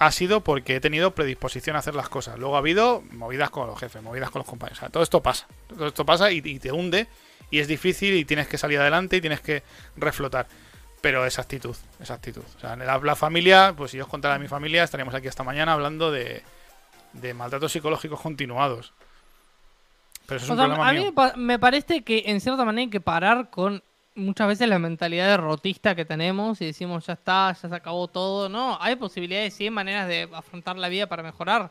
[0.00, 2.38] ha sido porque he tenido predisposición a hacer las cosas.
[2.38, 4.78] Luego ha habido movidas con los jefes, movidas con los compañeros.
[4.78, 5.46] O sea, todo esto pasa.
[5.68, 7.06] Todo esto pasa y, y te hunde.
[7.50, 9.62] Y es difícil y tienes que salir adelante y tienes que
[9.96, 10.46] reflotar.
[11.04, 12.42] Pero esa actitud, esa actitud.
[12.56, 15.28] O sea, la, la familia, pues si yo os contara de mi familia, estaríamos aquí
[15.28, 16.42] esta mañana hablando de,
[17.12, 18.94] de maltratos psicológicos continuados.
[20.26, 21.08] Pero eso es O un sea, problema a mí mío.
[21.10, 23.82] me pa- me parece que en cierta manera hay que parar con
[24.14, 28.48] muchas veces la mentalidad derrotista que tenemos y decimos ya está, ya se acabó todo.
[28.48, 31.70] No, hay posibilidades y hay maneras de afrontar la vida para mejorar.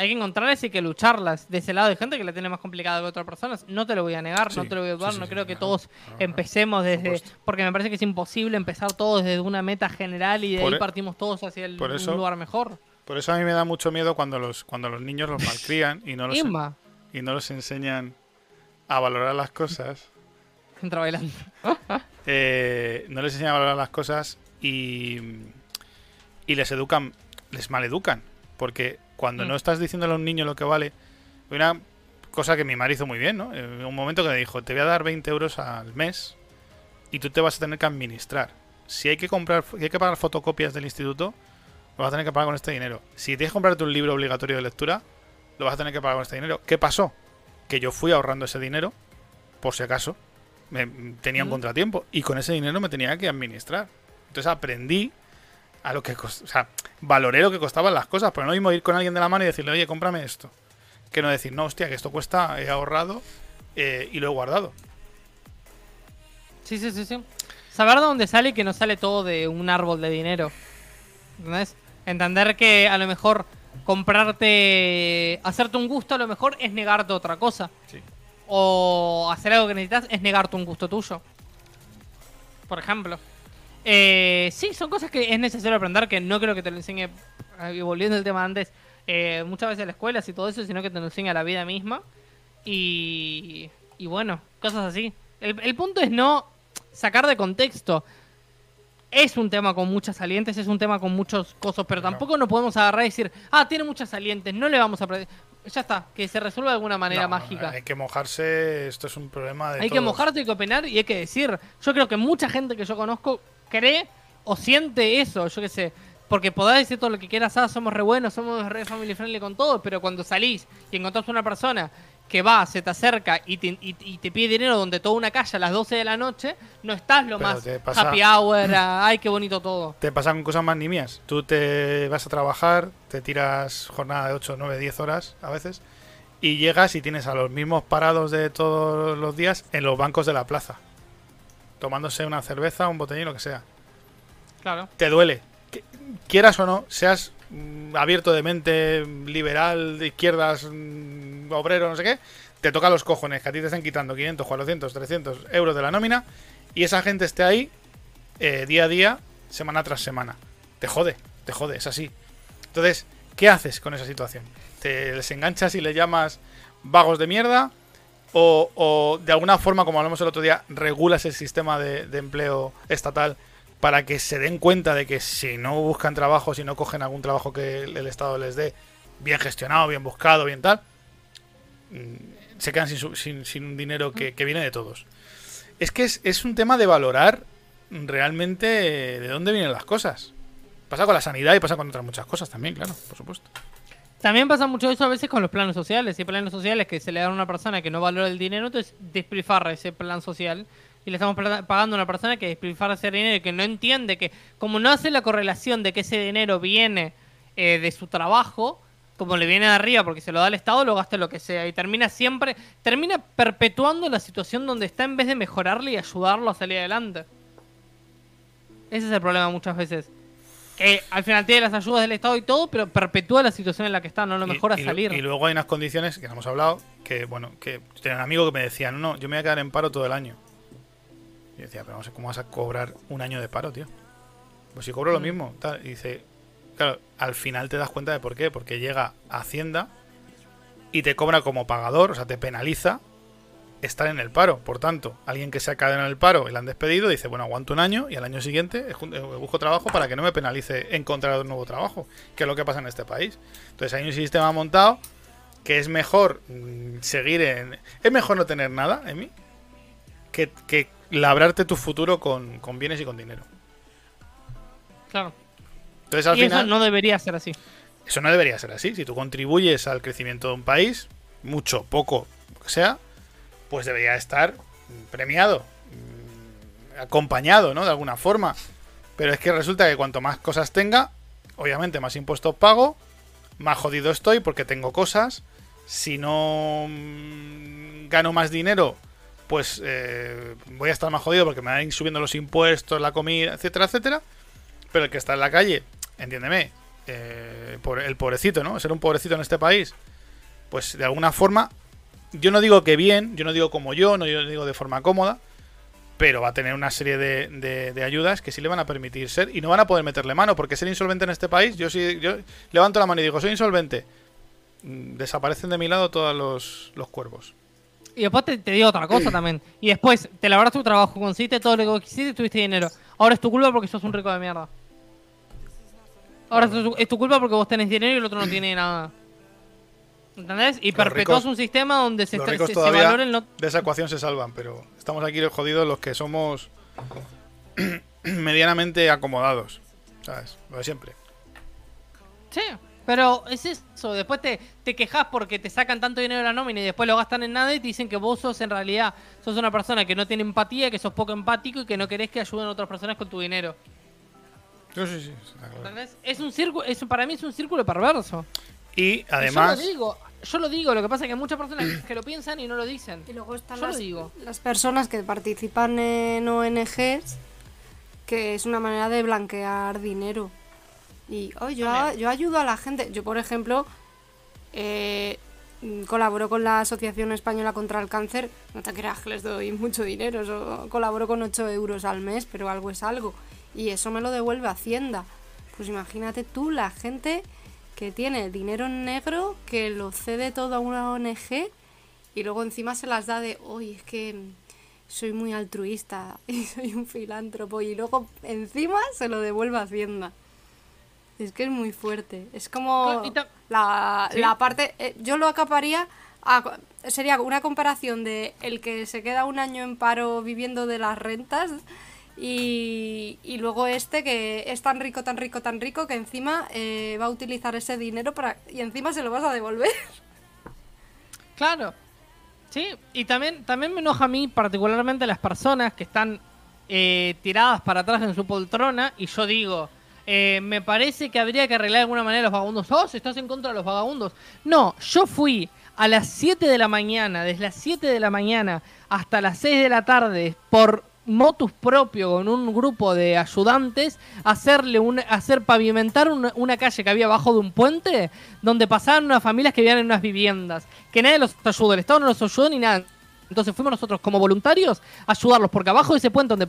[0.00, 1.50] Hay que encontrarlas y hay que lucharlas.
[1.50, 3.64] De ese lado hay gente que la tiene más complicada que otras personas.
[3.68, 5.12] No te lo voy a negar, no Sí, te lo voy a dudar.
[5.12, 7.02] sí, no sí, creo que claro, todos claro, empecemos desde...
[7.16, 7.30] supuesto.
[7.44, 10.72] Porque me parece que es imposible empezar todos desde una meta general y de Por
[10.72, 12.78] ahí e- partimos todos hacia el, por un eso- lugar mejor.
[13.04, 16.00] Por eso a mí me da mucho miedo cuando los, cuando los niños los malcrían
[16.06, 16.76] y no los, Inma,
[17.12, 18.14] y no los enseñan
[18.86, 20.08] a valorar las cosas.
[20.82, 21.32] entra bailando.
[22.26, 25.18] eh, no les enseñan a valorar las cosas y,
[26.46, 27.12] y les educan,
[27.50, 28.22] les maleducan.
[28.56, 29.48] Porque cuando Mm.
[29.48, 30.92] no estás diciéndole a un niño lo que vale,
[31.50, 31.78] una
[32.30, 33.54] cosa que mi madre hizo muy bien, ¿no?
[33.54, 36.36] En un momento que me dijo, te voy a dar 20 euros al mes
[37.10, 38.50] y tú te vas a tener que administrar.
[38.86, 41.34] Si hay que comprar, si hay que pagar fotocopias del instituto,
[41.98, 43.02] lo vas a tener que pagar con este dinero.
[43.16, 45.02] Si tienes que comprarte un libro obligatorio de lectura,
[45.58, 46.60] lo vas a tener que pagar con este dinero.
[46.64, 47.12] ¿Qué pasó?
[47.68, 48.92] Que yo fui ahorrando ese dinero,
[49.60, 50.16] por si acaso,
[50.70, 50.86] me,
[51.20, 51.52] tenía un Mm.
[51.52, 53.88] contratiempo y con ese dinero me tenía que administrar.
[54.28, 55.10] Entonces aprendí
[55.82, 56.68] a lo que cos- o sea,
[57.00, 59.44] valoré lo que costaban las cosas, pero no mismo ir con alguien de la mano
[59.44, 60.50] y decirle, oye, cómprame esto.
[61.12, 63.22] Que no decir, no, hostia, que esto cuesta, he ahorrado
[63.76, 64.72] eh, y lo he guardado.
[66.64, 67.22] Sí, sí, sí, sí.
[67.72, 70.50] Saber de dónde sale y que no sale todo de un árbol de dinero.
[71.38, 71.74] ¿Entendés?
[72.04, 73.46] Entender que a lo mejor
[73.84, 77.70] comprarte, hacerte un gusto a lo mejor es negarte otra cosa.
[77.86, 78.02] Sí.
[78.48, 81.22] O hacer algo que necesitas es negarte un gusto tuyo.
[82.68, 83.18] Por ejemplo.
[83.90, 87.08] Eh, sí, son cosas que es necesario aprender, que no creo que te lo enseñe,
[87.62, 88.70] eh, volviendo al tema antes,
[89.06, 91.64] eh, muchas veces la escuela y todo eso, sino que te lo enseña la vida
[91.64, 92.02] misma.
[92.66, 95.14] Y, y bueno, cosas así.
[95.40, 96.44] El, el punto es no
[96.92, 98.04] sacar de contexto.
[99.10, 102.46] Es un tema con muchas salientes, es un tema con muchos cosas, pero tampoco no
[102.46, 105.06] podemos agarrar y decir, ah, tiene muchas salientes, no le vamos a...
[105.06, 105.26] pre-".
[105.64, 107.70] Ya está, que se resuelva de alguna manera No, mágica.
[107.70, 110.98] Hay que mojarse, esto es un problema de Hay que mojarte, hay que opinar y
[110.98, 111.58] hay que decir.
[111.80, 114.08] Yo creo que mucha gente que yo conozco cree
[114.44, 115.92] o siente eso, yo qué sé.
[116.28, 119.40] Porque podás decir todo lo que quieras, ah, somos re buenos, somos re family friendly
[119.40, 121.90] con todo, pero cuando salís y encontrás una persona
[122.28, 125.30] que va, se te acerca y te, y- y te pide dinero donde toda una
[125.30, 128.70] calle a las 12 de la noche, no estás lo Pero más pasa- happy hour,
[128.76, 129.94] ay, qué bonito todo.
[130.00, 131.22] Te pasan cosas más nimias.
[131.24, 135.80] Tú te vas a trabajar, te tiras jornada de 8, 9, 10 horas a veces
[136.42, 140.26] y llegas y tienes a los mismos parados de todos los días en los bancos
[140.26, 140.78] de la plaza.
[141.78, 143.62] Tomándose una cerveza, un botellín, lo que sea.
[144.62, 144.88] Claro.
[144.96, 145.40] Te duele.
[145.70, 145.84] Que-
[146.26, 152.02] Quieras o no, seas mm, abierto de mente, liberal, de izquierdas, mm, obrero, no sé
[152.02, 152.18] qué,
[152.60, 155.82] te toca los cojones que a ti te están quitando 500, 400, 300 euros de
[155.82, 156.24] la nómina
[156.74, 157.70] y esa gente esté ahí
[158.40, 159.18] eh, día a día,
[159.50, 160.36] semana tras semana.
[160.78, 162.10] Te jode, te jode, es así.
[162.66, 163.06] Entonces,
[163.36, 164.44] ¿qué haces con esa situación?
[164.80, 166.38] ¿Te les enganchas y le llamas
[166.82, 167.70] vagos de mierda?
[168.32, 173.36] O, de alguna forma, como hablamos el otro día, regulas el sistema de, empleo estatal
[173.80, 177.22] para que se den cuenta de que si no buscan trabajo, si no cogen algún
[177.22, 178.74] trabajo que el, Estado les dé,
[179.20, 180.80] bien gestionado, bien buscado, bien tal,
[181.90, 185.06] mm, se quedan sin, un dinero que, que viene de todos.
[185.78, 187.44] Es que es, es un tema de valorar
[187.90, 190.32] realmente de dónde vienen las cosas.
[190.88, 193.50] Pasa con la sanidad y pasa con otras muchas cosas también, claro, por supuesto.
[194.20, 196.18] También pasa mucho eso a veces con los planos sociales.
[196.18, 198.66] Hay planos sociales que se le dan a una persona que no valora el dinero,
[198.66, 200.66] entonces despilfarra ese plan social.
[201.04, 204.18] Y le estamos pagando a una persona que despilfarra ese dinero y que no entiende
[204.18, 207.12] que, como no hace la correlación de que ese dinero viene
[207.56, 208.82] eh, de su trabajo,
[209.16, 211.38] como le viene de arriba porque se lo da el Estado, lo gasta lo que
[211.38, 211.66] sea.
[211.68, 216.50] Y termina siempre, termina perpetuando la situación donde está en vez de mejorarle y ayudarlo
[216.50, 217.24] a salir adelante.
[218.90, 220.10] Ese es el problema muchas veces
[220.78, 223.92] que al final tiene las ayudas del Estado y todo, pero perpetúa la situación en
[223.92, 225.12] la que está, no lo mejora salir.
[225.12, 228.52] Y luego hay unas condiciones que hemos hablado, que bueno, que tenía un amigo que
[228.52, 230.36] me decía, no, no, yo me voy a quedar en paro todo el año.
[231.58, 233.86] Y decía, pero no sé cómo vas a cobrar un año de paro, tío.
[234.74, 235.22] Pues si cobro lo mm.
[235.24, 235.54] mismo.
[235.58, 235.84] Tal.
[235.84, 236.22] Y dice,
[236.76, 239.88] claro, al final te das cuenta de por qué, porque llega Hacienda
[240.92, 243.00] y te cobra como pagador, o sea, te penaliza
[243.82, 244.58] estar en el paro.
[244.58, 247.28] Por tanto, alguien que se ha quedado en el paro y le han despedido dice,
[247.28, 250.32] bueno, aguanto un año y al año siguiente eh, busco trabajo para que no me
[250.32, 252.06] penalice encontrar un nuevo trabajo,
[252.36, 253.38] que es lo que pasa en este país.
[253.70, 254.98] Entonces hay un sistema montado
[255.64, 257.78] que es mejor mm, seguir en...
[258.02, 259.30] Es mejor no tener nada, en mí,
[260.32, 263.42] que, que labrarte tu futuro con, bienes y con dinero.
[265.10, 265.32] Claro.
[266.04, 267.52] Entonces, al y final, eso no debería ser así.
[268.06, 268.94] Eso no debería ser así.
[268.94, 271.08] Si tú contribuyes al crecimiento de un país,
[271.42, 272.98] mucho, poco, lo que sea,
[273.68, 274.54] pues debería estar
[275.10, 277.84] premiado, mm, acompañado, ¿no?
[277.84, 278.54] De alguna forma.
[279.16, 281.10] Pero es que resulta que cuanto más cosas tenga,
[281.56, 282.96] obviamente más impuestos pago,
[283.58, 285.42] más jodido estoy porque tengo cosas.
[285.86, 288.96] Si no mm, gano más dinero,
[289.48, 293.00] pues eh, voy a estar más jodido porque me van a ir subiendo los impuestos,
[293.00, 294.22] la comida, etcétera, etcétera.
[294.92, 295.82] Pero el que está en la calle,
[296.18, 296.70] entiéndeme,
[297.06, 298.78] eh, el pobrecito, ¿no?
[298.78, 299.94] Ser un pobrecito en este país,
[300.70, 301.70] pues de alguna forma
[302.32, 305.00] yo no digo que bien, yo no digo como yo, no yo digo de forma
[305.02, 305.38] cómoda,
[306.18, 309.54] pero va a tener una serie de, ayudas que sí le van a permitir ser
[309.54, 312.18] y no van a poder meterle mano, porque ser insolvente en este país, yo sí,
[312.20, 312.36] yo
[312.72, 314.04] levanto la mano y digo, soy insolvente,
[314.82, 317.54] mm, desaparecen de mi lado todos los, cuervos.
[318.16, 319.62] Y después te, digo otra cosa también.
[319.80, 322.88] Y después te labras tu trabajo, consiste todo lo que quisiste y tuviste dinero.
[323.16, 324.68] Ahora es tu culpa porque sos un rico de mierda.
[326.50, 326.68] Ahora
[326.98, 329.12] es tu culpa porque vos tenés dinero y el otro no tiene nada.
[330.38, 330.78] ¿Entendés?
[330.80, 334.84] Y perpetuas un sistema donde se, se, se valoren De esa ecuación se salvan, pero
[334.96, 336.70] estamos aquí jodidos los que somos
[338.22, 339.80] medianamente acomodados.
[340.22, 340.56] ¿Sabes?
[340.70, 341.12] Lo de siempre.
[342.50, 342.60] Sí,
[343.04, 344.12] pero es eso.
[344.12, 347.16] Después te, te quejas porque te sacan tanto dinero de la nómina y después lo
[347.16, 350.14] gastan en nada y te dicen que vos sos en realidad sos una persona que
[350.14, 352.88] no tiene empatía, que sos poco empático y que no querés que ayuden a otras
[352.88, 353.74] personas con tu dinero.
[354.94, 355.32] Sí, sí, sí.
[356.22, 358.44] Es un círculo, eso para mí es un círculo perverso.
[358.94, 359.78] Y además.
[359.78, 362.14] yo lo digo, yo lo digo, lo que pasa es que hay muchas personas que
[362.14, 363.24] lo piensan y no lo dicen.
[363.26, 363.98] Y luego están las,
[364.44, 367.36] las personas que participan en ONGs,
[368.26, 370.50] que es una manera de blanquear dinero.
[371.28, 373.10] Y oh, yo, yo ayudo a la gente.
[373.12, 373.84] Yo, por ejemplo,
[374.72, 375.38] eh,
[376.06, 378.50] colaboro con la Asociación Española contra el Cáncer.
[378.74, 380.42] No te creas que les doy mucho dinero.
[380.44, 383.34] Yo colaboro con 8 euros al mes, pero algo es algo.
[383.74, 385.24] Y eso me lo devuelve Hacienda.
[385.76, 387.42] Pues imagínate tú, la gente
[387.98, 391.68] que tiene dinero en negro, que lo cede todo a una ONG
[392.32, 394.40] y luego encima se las da de, oye, es que
[395.08, 400.32] soy muy altruista y soy un filántropo y luego encima se lo devuelve a Hacienda.
[401.40, 402.46] Es que es muy fuerte.
[402.52, 403.20] Es como
[403.68, 404.94] la, la parte...
[405.00, 406.06] Eh, yo lo acaparía...
[407.08, 411.18] sería una comparación de el que se queda un año en paro viviendo de las
[411.18, 411.72] rentas
[412.40, 417.26] y, luego este que es tan rico, tan rico, tan rico que encima eh, va
[417.26, 419.90] a utilizar ese dinero para y encima se lo vas a devolver.
[421.56, 421.92] Claro.
[422.70, 426.38] Sí, y también, también me enoja a mí particularmente las personas que están
[426.88, 429.88] eh, tiradas para atrás en su poltrona y yo digo,
[430.26, 432.92] eh, me parece que habría que arreglar de alguna manera los vagabundos.
[432.92, 434.32] Oh, estás en contra de los vagabundos.
[434.62, 438.82] No, yo fui a las 7 de la mañana, desde las 7 de la mañana
[439.08, 444.98] hasta las 6 de la tarde, por motus propio con un grupo de ayudantes hacerle
[444.98, 448.30] un, hacer pavimentar una, calle que había abajo de un puente
[448.62, 452.20] donde pasaban unas familias que vivían en unas viviendas que nadie los ayudó el estado
[452.20, 453.04] no los ayudó ni nada.
[453.48, 456.68] Entonces fuimos nosotros como voluntarios a ayudarlos porque abajo de ese puente donde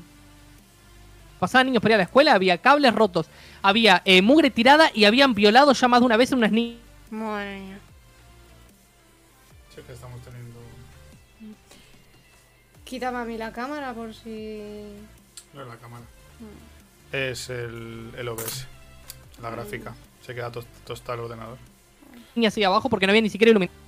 [1.40, 3.27] pasaban niños para ir a la escuela había cables rotos
[3.61, 6.80] había eh, mugre tirada y habían violado ya más de una vez a unas niñas
[12.90, 14.95] Quítame a mí la cámara por si.
[15.53, 16.03] No es la cámara.
[16.40, 17.16] Mm.
[17.16, 18.66] Es el, el OBS.
[19.44, 19.94] La gráfica.
[20.26, 20.52] Se queda
[20.86, 21.57] tostar el ordenador.
[22.36, 23.80] Y así abajo porque no había ni siquiera iluminación.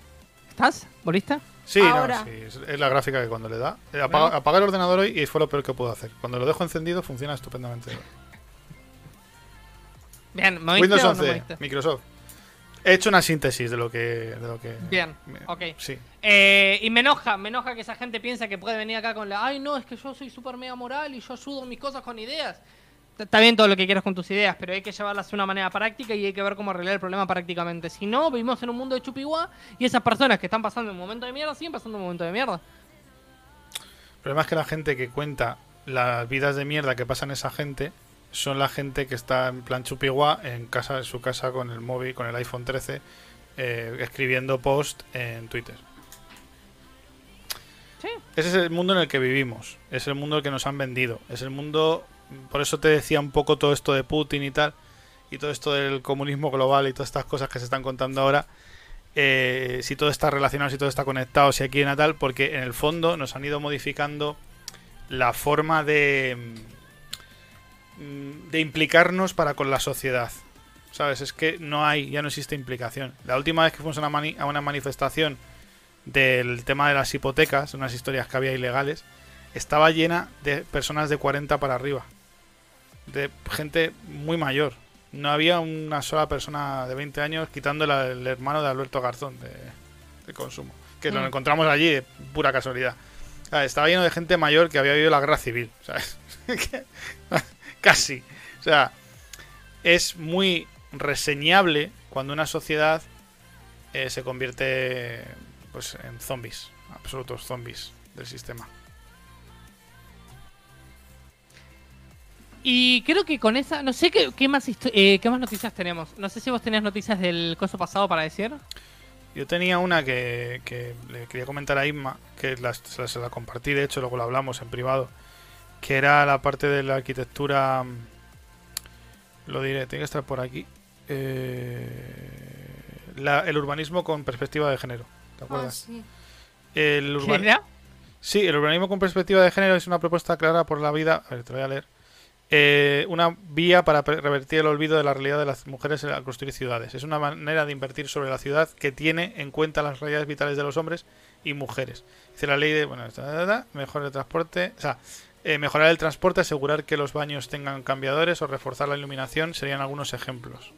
[0.49, 0.85] ¿Estás?
[1.03, 1.39] ¿Volviste?
[1.65, 2.19] Sí, Ahora.
[2.19, 3.77] no, sí, es, es la gráfica que cuando le da.
[3.93, 6.11] eh, Apaga, apaga el ordenador hoy y fue lo peor que puedo hacer.
[6.21, 7.97] Cuando lo dejo encendido funciona estupendamente.
[10.33, 11.57] Bien, ¿me oíste Windows o no 11, me oíste?
[11.59, 12.01] Microsoft.
[12.83, 13.97] He hecho una síntesis de lo que.
[13.99, 15.75] De lo que Bien, me- ok.
[15.77, 15.97] Sí.
[16.21, 19.29] Eh, y me enoja, me enoja que esa gente piensa que puede venir acá con
[19.29, 22.01] la, ay no, es que yo soy súper mega moral y yo ayudo mis cosas
[22.01, 22.61] con ideas.
[23.19, 25.45] Está bien todo lo que quieras con tus ideas, pero hay que llevarlas de una
[25.45, 27.89] manera práctica y hay que ver cómo arreglar el problema prácticamente.
[27.89, 30.97] Si no, vivimos en un mundo de chupiguá y esas personas que están pasando un
[30.97, 32.59] momento de mierda siguen pasando un momento de mierda.
[34.15, 37.49] El problema es que la gente que cuenta las vidas de mierda que pasan esa
[37.51, 37.91] gente
[38.31, 41.81] son la gente que está en plan chupigua en casa en su casa con el
[41.81, 43.01] móvil, con el iPhone 13,
[43.57, 45.75] eh, escribiendo post en Twitter.
[48.01, 48.07] Sí.
[48.35, 50.77] Ese es el mundo en el que vivimos, es el mundo el que nos han
[50.77, 52.05] vendido, es el mundo,
[52.49, 54.73] por eso te decía un poco todo esto de Putin y tal,
[55.29, 58.47] y todo esto del comunismo global y todas estas cosas que se están contando ahora,
[59.15, 62.63] eh, si todo está relacionado, si todo está conectado, si aquí en tal, porque en
[62.63, 64.37] el fondo nos han ido modificando
[65.09, 66.55] la forma de
[68.51, 70.31] de implicarnos para con la sociedad.
[70.91, 71.21] ¿Sabes?
[71.21, 73.13] Es que no hay, ya no existe implicación.
[73.25, 75.37] La última vez que fuimos a una, mani- a una manifestación
[76.05, 79.05] del tema de las hipotecas, unas historias que había ilegales,
[79.53, 82.03] estaba llena de personas de 40 para arriba.
[83.05, 84.73] De gente muy mayor.
[85.13, 89.49] No había una sola persona de 20 años quitando el, hermano de Alberto Garzón de,
[90.27, 90.73] de consumo.
[91.01, 91.25] Que lo Mm.
[91.27, 92.01] encontramos allí de
[92.33, 92.95] pura casualidad.
[93.51, 95.69] Estaba lleno de gente mayor que había vivido la guerra civil.
[95.85, 96.17] ¿sabes?
[97.81, 98.23] Casi.
[98.59, 98.91] O sea,
[99.83, 103.01] es muy reseñable cuando una sociedad
[103.93, 105.23] eh, se convierte
[105.71, 108.67] pues en zombies, absolutos zombies del sistema.
[112.63, 116.09] Y creo que con esa, no sé qué, qué más eh, qué más noticias tenemos.
[116.17, 118.51] No sé si vos tenías noticias del coso pasado para decir.
[119.33, 123.29] Yo tenía una que, que le quería comentar a Isma, que la, se la- la
[123.29, 125.09] compartí, de hecho, luego lo hablamos en privado,
[125.81, 127.83] que era la parte de la arquitectura.
[129.47, 130.65] Lo diré, tiene que estar por aquí.
[131.09, 131.87] Eh,
[133.17, 135.03] la- el urbanismo con perspectiva de género.
[135.37, 135.75] ¿Te Ah, acuerdas?
[135.87, 136.03] sí.
[136.75, 137.61] El ¿Qué urban- era?
[138.21, 141.23] Sí, el urbanismo con perspectiva de género es una propuesta clara por la vida.
[141.29, 141.85] A ver, te lo voy a leer.
[142.53, 146.53] Eh, una vía para revertir el olvido de la realidad de las mujeres al construir
[146.53, 146.93] ciudades.
[146.93, 150.57] Es una manera de invertir sobre la ciudad que tiene en cuenta las realidades vitales
[150.57, 151.05] de los hombres
[151.45, 152.03] y mujeres.
[152.33, 153.05] Dice la ley de, bueno,
[153.73, 154.97] mejor el transporte, o sea,
[155.43, 159.81] eh, mejorar el transporte, asegurar que los baños tengan cambiadores o reforzar la iluminación serían
[159.81, 160.73] algunos ejemplos.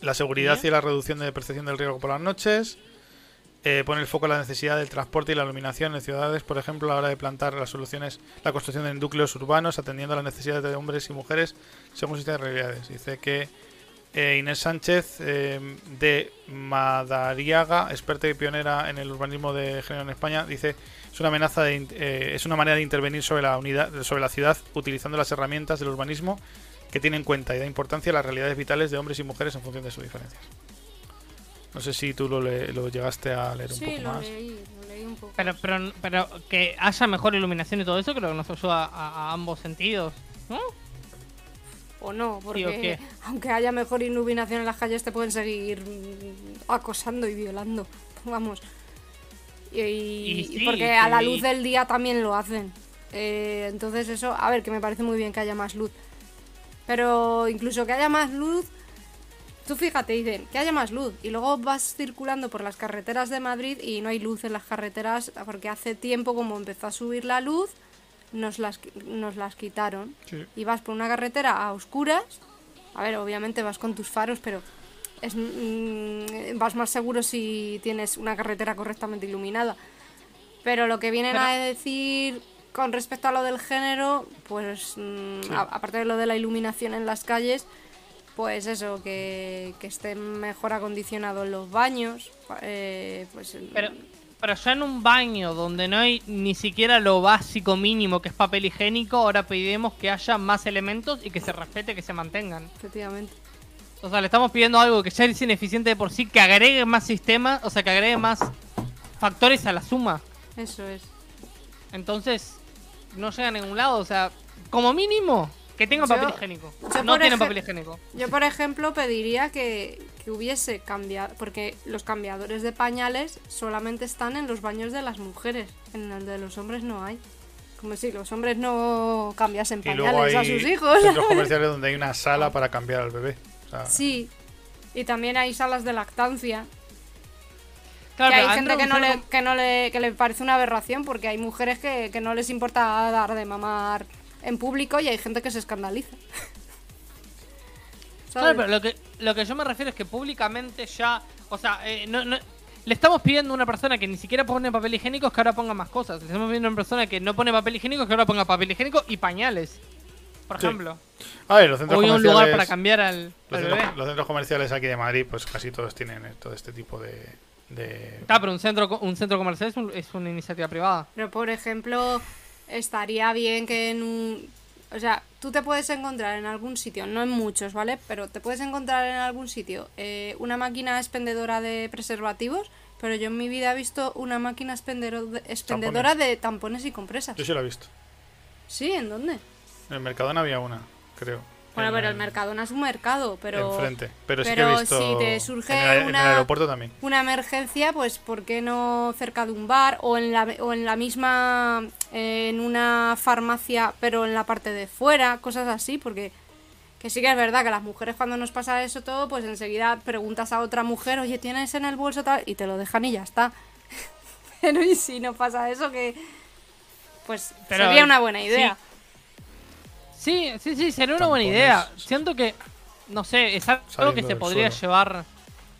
[0.00, 2.78] La seguridad y la reducción de percepción del riesgo por las noches.
[3.64, 6.58] Eh, pone el foco en la necesidad del transporte y la iluminación en ciudades, por
[6.58, 10.16] ejemplo, a la hora de plantar las soluciones, la construcción de núcleos urbanos, atendiendo a
[10.16, 11.56] las necesidades de hombres y mujeres
[11.92, 12.88] según de realidades.
[12.88, 13.48] Dice que
[14.14, 15.60] eh, Inés Sánchez eh,
[15.98, 20.74] de Madariaga, experta y pionera en el urbanismo de género en España, dice
[21.12, 24.28] es una amenaza de, eh, es una manera de intervenir sobre la unidad, sobre la
[24.28, 26.38] ciudad utilizando las herramientas del urbanismo
[26.90, 29.54] que tiene en cuenta y da importancia a las realidades vitales de hombres y mujeres
[29.54, 30.40] en función de sus diferencias.
[31.74, 34.22] No sé si tú lo, le- lo llegaste a leer un Sí, poco lo más.
[34.22, 35.32] leí, lo leí un poco.
[35.36, 39.28] Pero, pero, pero que haya mejor iluminación y todo eso creo que nos ayuda a,
[39.28, 40.14] a ambos sentidos.
[40.48, 40.58] ¿No?
[42.00, 47.26] O no, porque aunque haya mejor iluminación en las calles te pueden seguir mm, acosando
[47.28, 47.86] y violando.
[48.24, 48.60] Vamos.
[49.72, 52.72] Y, y- sí, y porque a la luz del día también lo hacen.
[53.12, 55.90] Eh, entonces eso, a ver, que me parece muy bien que haya más luz.
[56.86, 58.64] Pero incluso que haya más luz,
[59.66, 61.12] tú fíjate, dicen que haya más luz.
[61.22, 64.62] Y luego vas circulando por las carreteras de Madrid y no hay luz en las
[64.64, 67.70] carreteras porque hace tiempo como empezó a subir la luz,
[68.32, 70.14] nos las, nos las quitaron.
[70.26, 70.44] Sí.
[70.56, 72.24] Y vas por una carretera a oscuras.
[72.94, 74.62] A ver, obviamente vas con tus faros, pero
[75.22, 79.76] es, mm, vas más seguro si tienes una carretera correctamente iluminada.
[80.64, 82.42] Pero lo que vienen Pero- a decir
[82.72, 86.94] con respecto a lo del género, pues mm, a- aparte de lo de la iluminación
[86.94, 87.66] en las calles,
[88.36, 92.30] pues eso, que, que esté mejor acondicionado en los baños.
[92.62, 93.90] eh, pues Pero,
[94.40, 98.34] pero ya en un baño donde no hay ni siquiera lo básico mínimo que es
[98.34, 102.70] papel higiénico, ahora pedimos que haya más elementos y que se respete, que se mantengan.
[102.76, 103.32] Efectivamente.
[104.00, 106.84] O sea, le estamos pidiendo algo que ya es ineficiente de por sí, que agregue
[106.84, 108.38] más sistemas, o sea, que agregue más
[109.18, 110.20] factores a la suma.
[110.56, 111.02] Eso es.
[111.92, 112.58] Entonces,
[113.16, 113.98] no llega a ningún lado.
[113.98, 114.30] O sea,
[114.70, 116.72] como mínimo, que tenga Yo- papel higiénico.
[116.94, 117.98] yo No tienen papel higiénico.
[118.14, 124.36] Yo, por ejemplo, pediría que, que hubiese cambiado, porque los cambiadores de pañales solamente están
[124.36, 127.18] en los baños de las mujeres, en el de los hombres no hay.
[127.80, 131.00] Como si los hombres no cambiasen Y luego pañales hay a sus hijos.
[131.00, 133.36] centros comerciales donde hay una sala para cambiar al bebé.
[133.66, 134.28] O sea, Sí,
[134.94, 136.64] y también hay salas de lactancia.
[138.16, 141.28] que hay gente que no, le, que no le, que le parece una aberración porque
[141.28, 142.82] hay mujeres que, que no les importa
[143.12, 144.06] dar de mamar
[144.42, 146.16] en público y hay gente que se escandaliza.
[148.32, 151.22] Claro, pero lo que, lo que yo me refiero es que públicamente ya.
[151.48, 152.36] O sea, eh, no, no,
[152.84, 155.74] le estamos pidiendo a una persona que ni siquiera pone papel higiénico que ahora ponga
[155.74, 156.20] más cosas.
[156.20, 158.70] Le estamos pidiendo a una persona que no pone papel higiénico que ahora ponga papel
[158.70, 159.80] higiénico y pañales.
[160.46, 160.66] Por Sí.
[160.66, 160.98] ejemplo.
[161.48, 162.32] A ver, los centros O un comerciales.
[162.32, 163.96] lugar para cambiar al, Los al centros, bebé.
[163.96, 167.26] los centros comerciales aquí de Madrid, pues casi todos tienen eh, todo este tipo de.
[167.70, 171.06] de- Ah, pero un centro, un centro comercial es, un- es una iniciativa privada.
[171.14, 172.20] Pero por ejemplo,
[172.68, 174.48] estaría bien que en un...
[174.90, 177.98] O sea, tú te puedes encontrar en algún sitio, no en muchos, ¿vale?
[178.08, 182.70] Pero te puedes encontrar en algún sitio eh, una máquina expendedora de preservativos,
[183.00, 187.36] pero yo en mi vida he visto una máquina expendedora de tampones y compresas.
[187.36, 187.86] Yo sí lo he visto.
[188.66, 189.34] Sí, ¿en dónde?
[189.88, 190.80] En el Mercadona había una,
[191.18, 191.40] creo.
[191.78, 193.72] Bueno, En pero el Mercadona es un mercado, pero...
[193.74, 194.10] Enfrente.
[194.26, 194.98] Pero, sí que he visto.
[194.98, 196.92] si te surge en el, en el una- aeropuerto también.
[197.00, 200.84] una emergencia, pues ¿por qué no cerca de un bar o en la, o en
[200.84, 205.98] la misma, en una farmacia, pero en la parte de fuera, cosas así?
[205.98, 206.32] Porque
[206.98, 210.00] que sí que es verdad que las mujeres cuando nos pasa eso todo, pues enseguida
[210.04, 212.42] preguntas a otra mujer, oye, ¿tienes en el bolso tal?
[212.44, 213.52] Y te lo dejan y ya está.
[214.60, 216.14] pero y si no pasa eso, que
[217.26, 218.74] pues Pero, sería una buena idea.
[218.74, 218.87] Sí,
[220.18, 221.88] sí, sí, sería una buena idea.
[221.96, 222.54] Siento que,
[223.08, 224.80] no sé, es algo que se podría suelo.
[224.94, 225.24] llevar.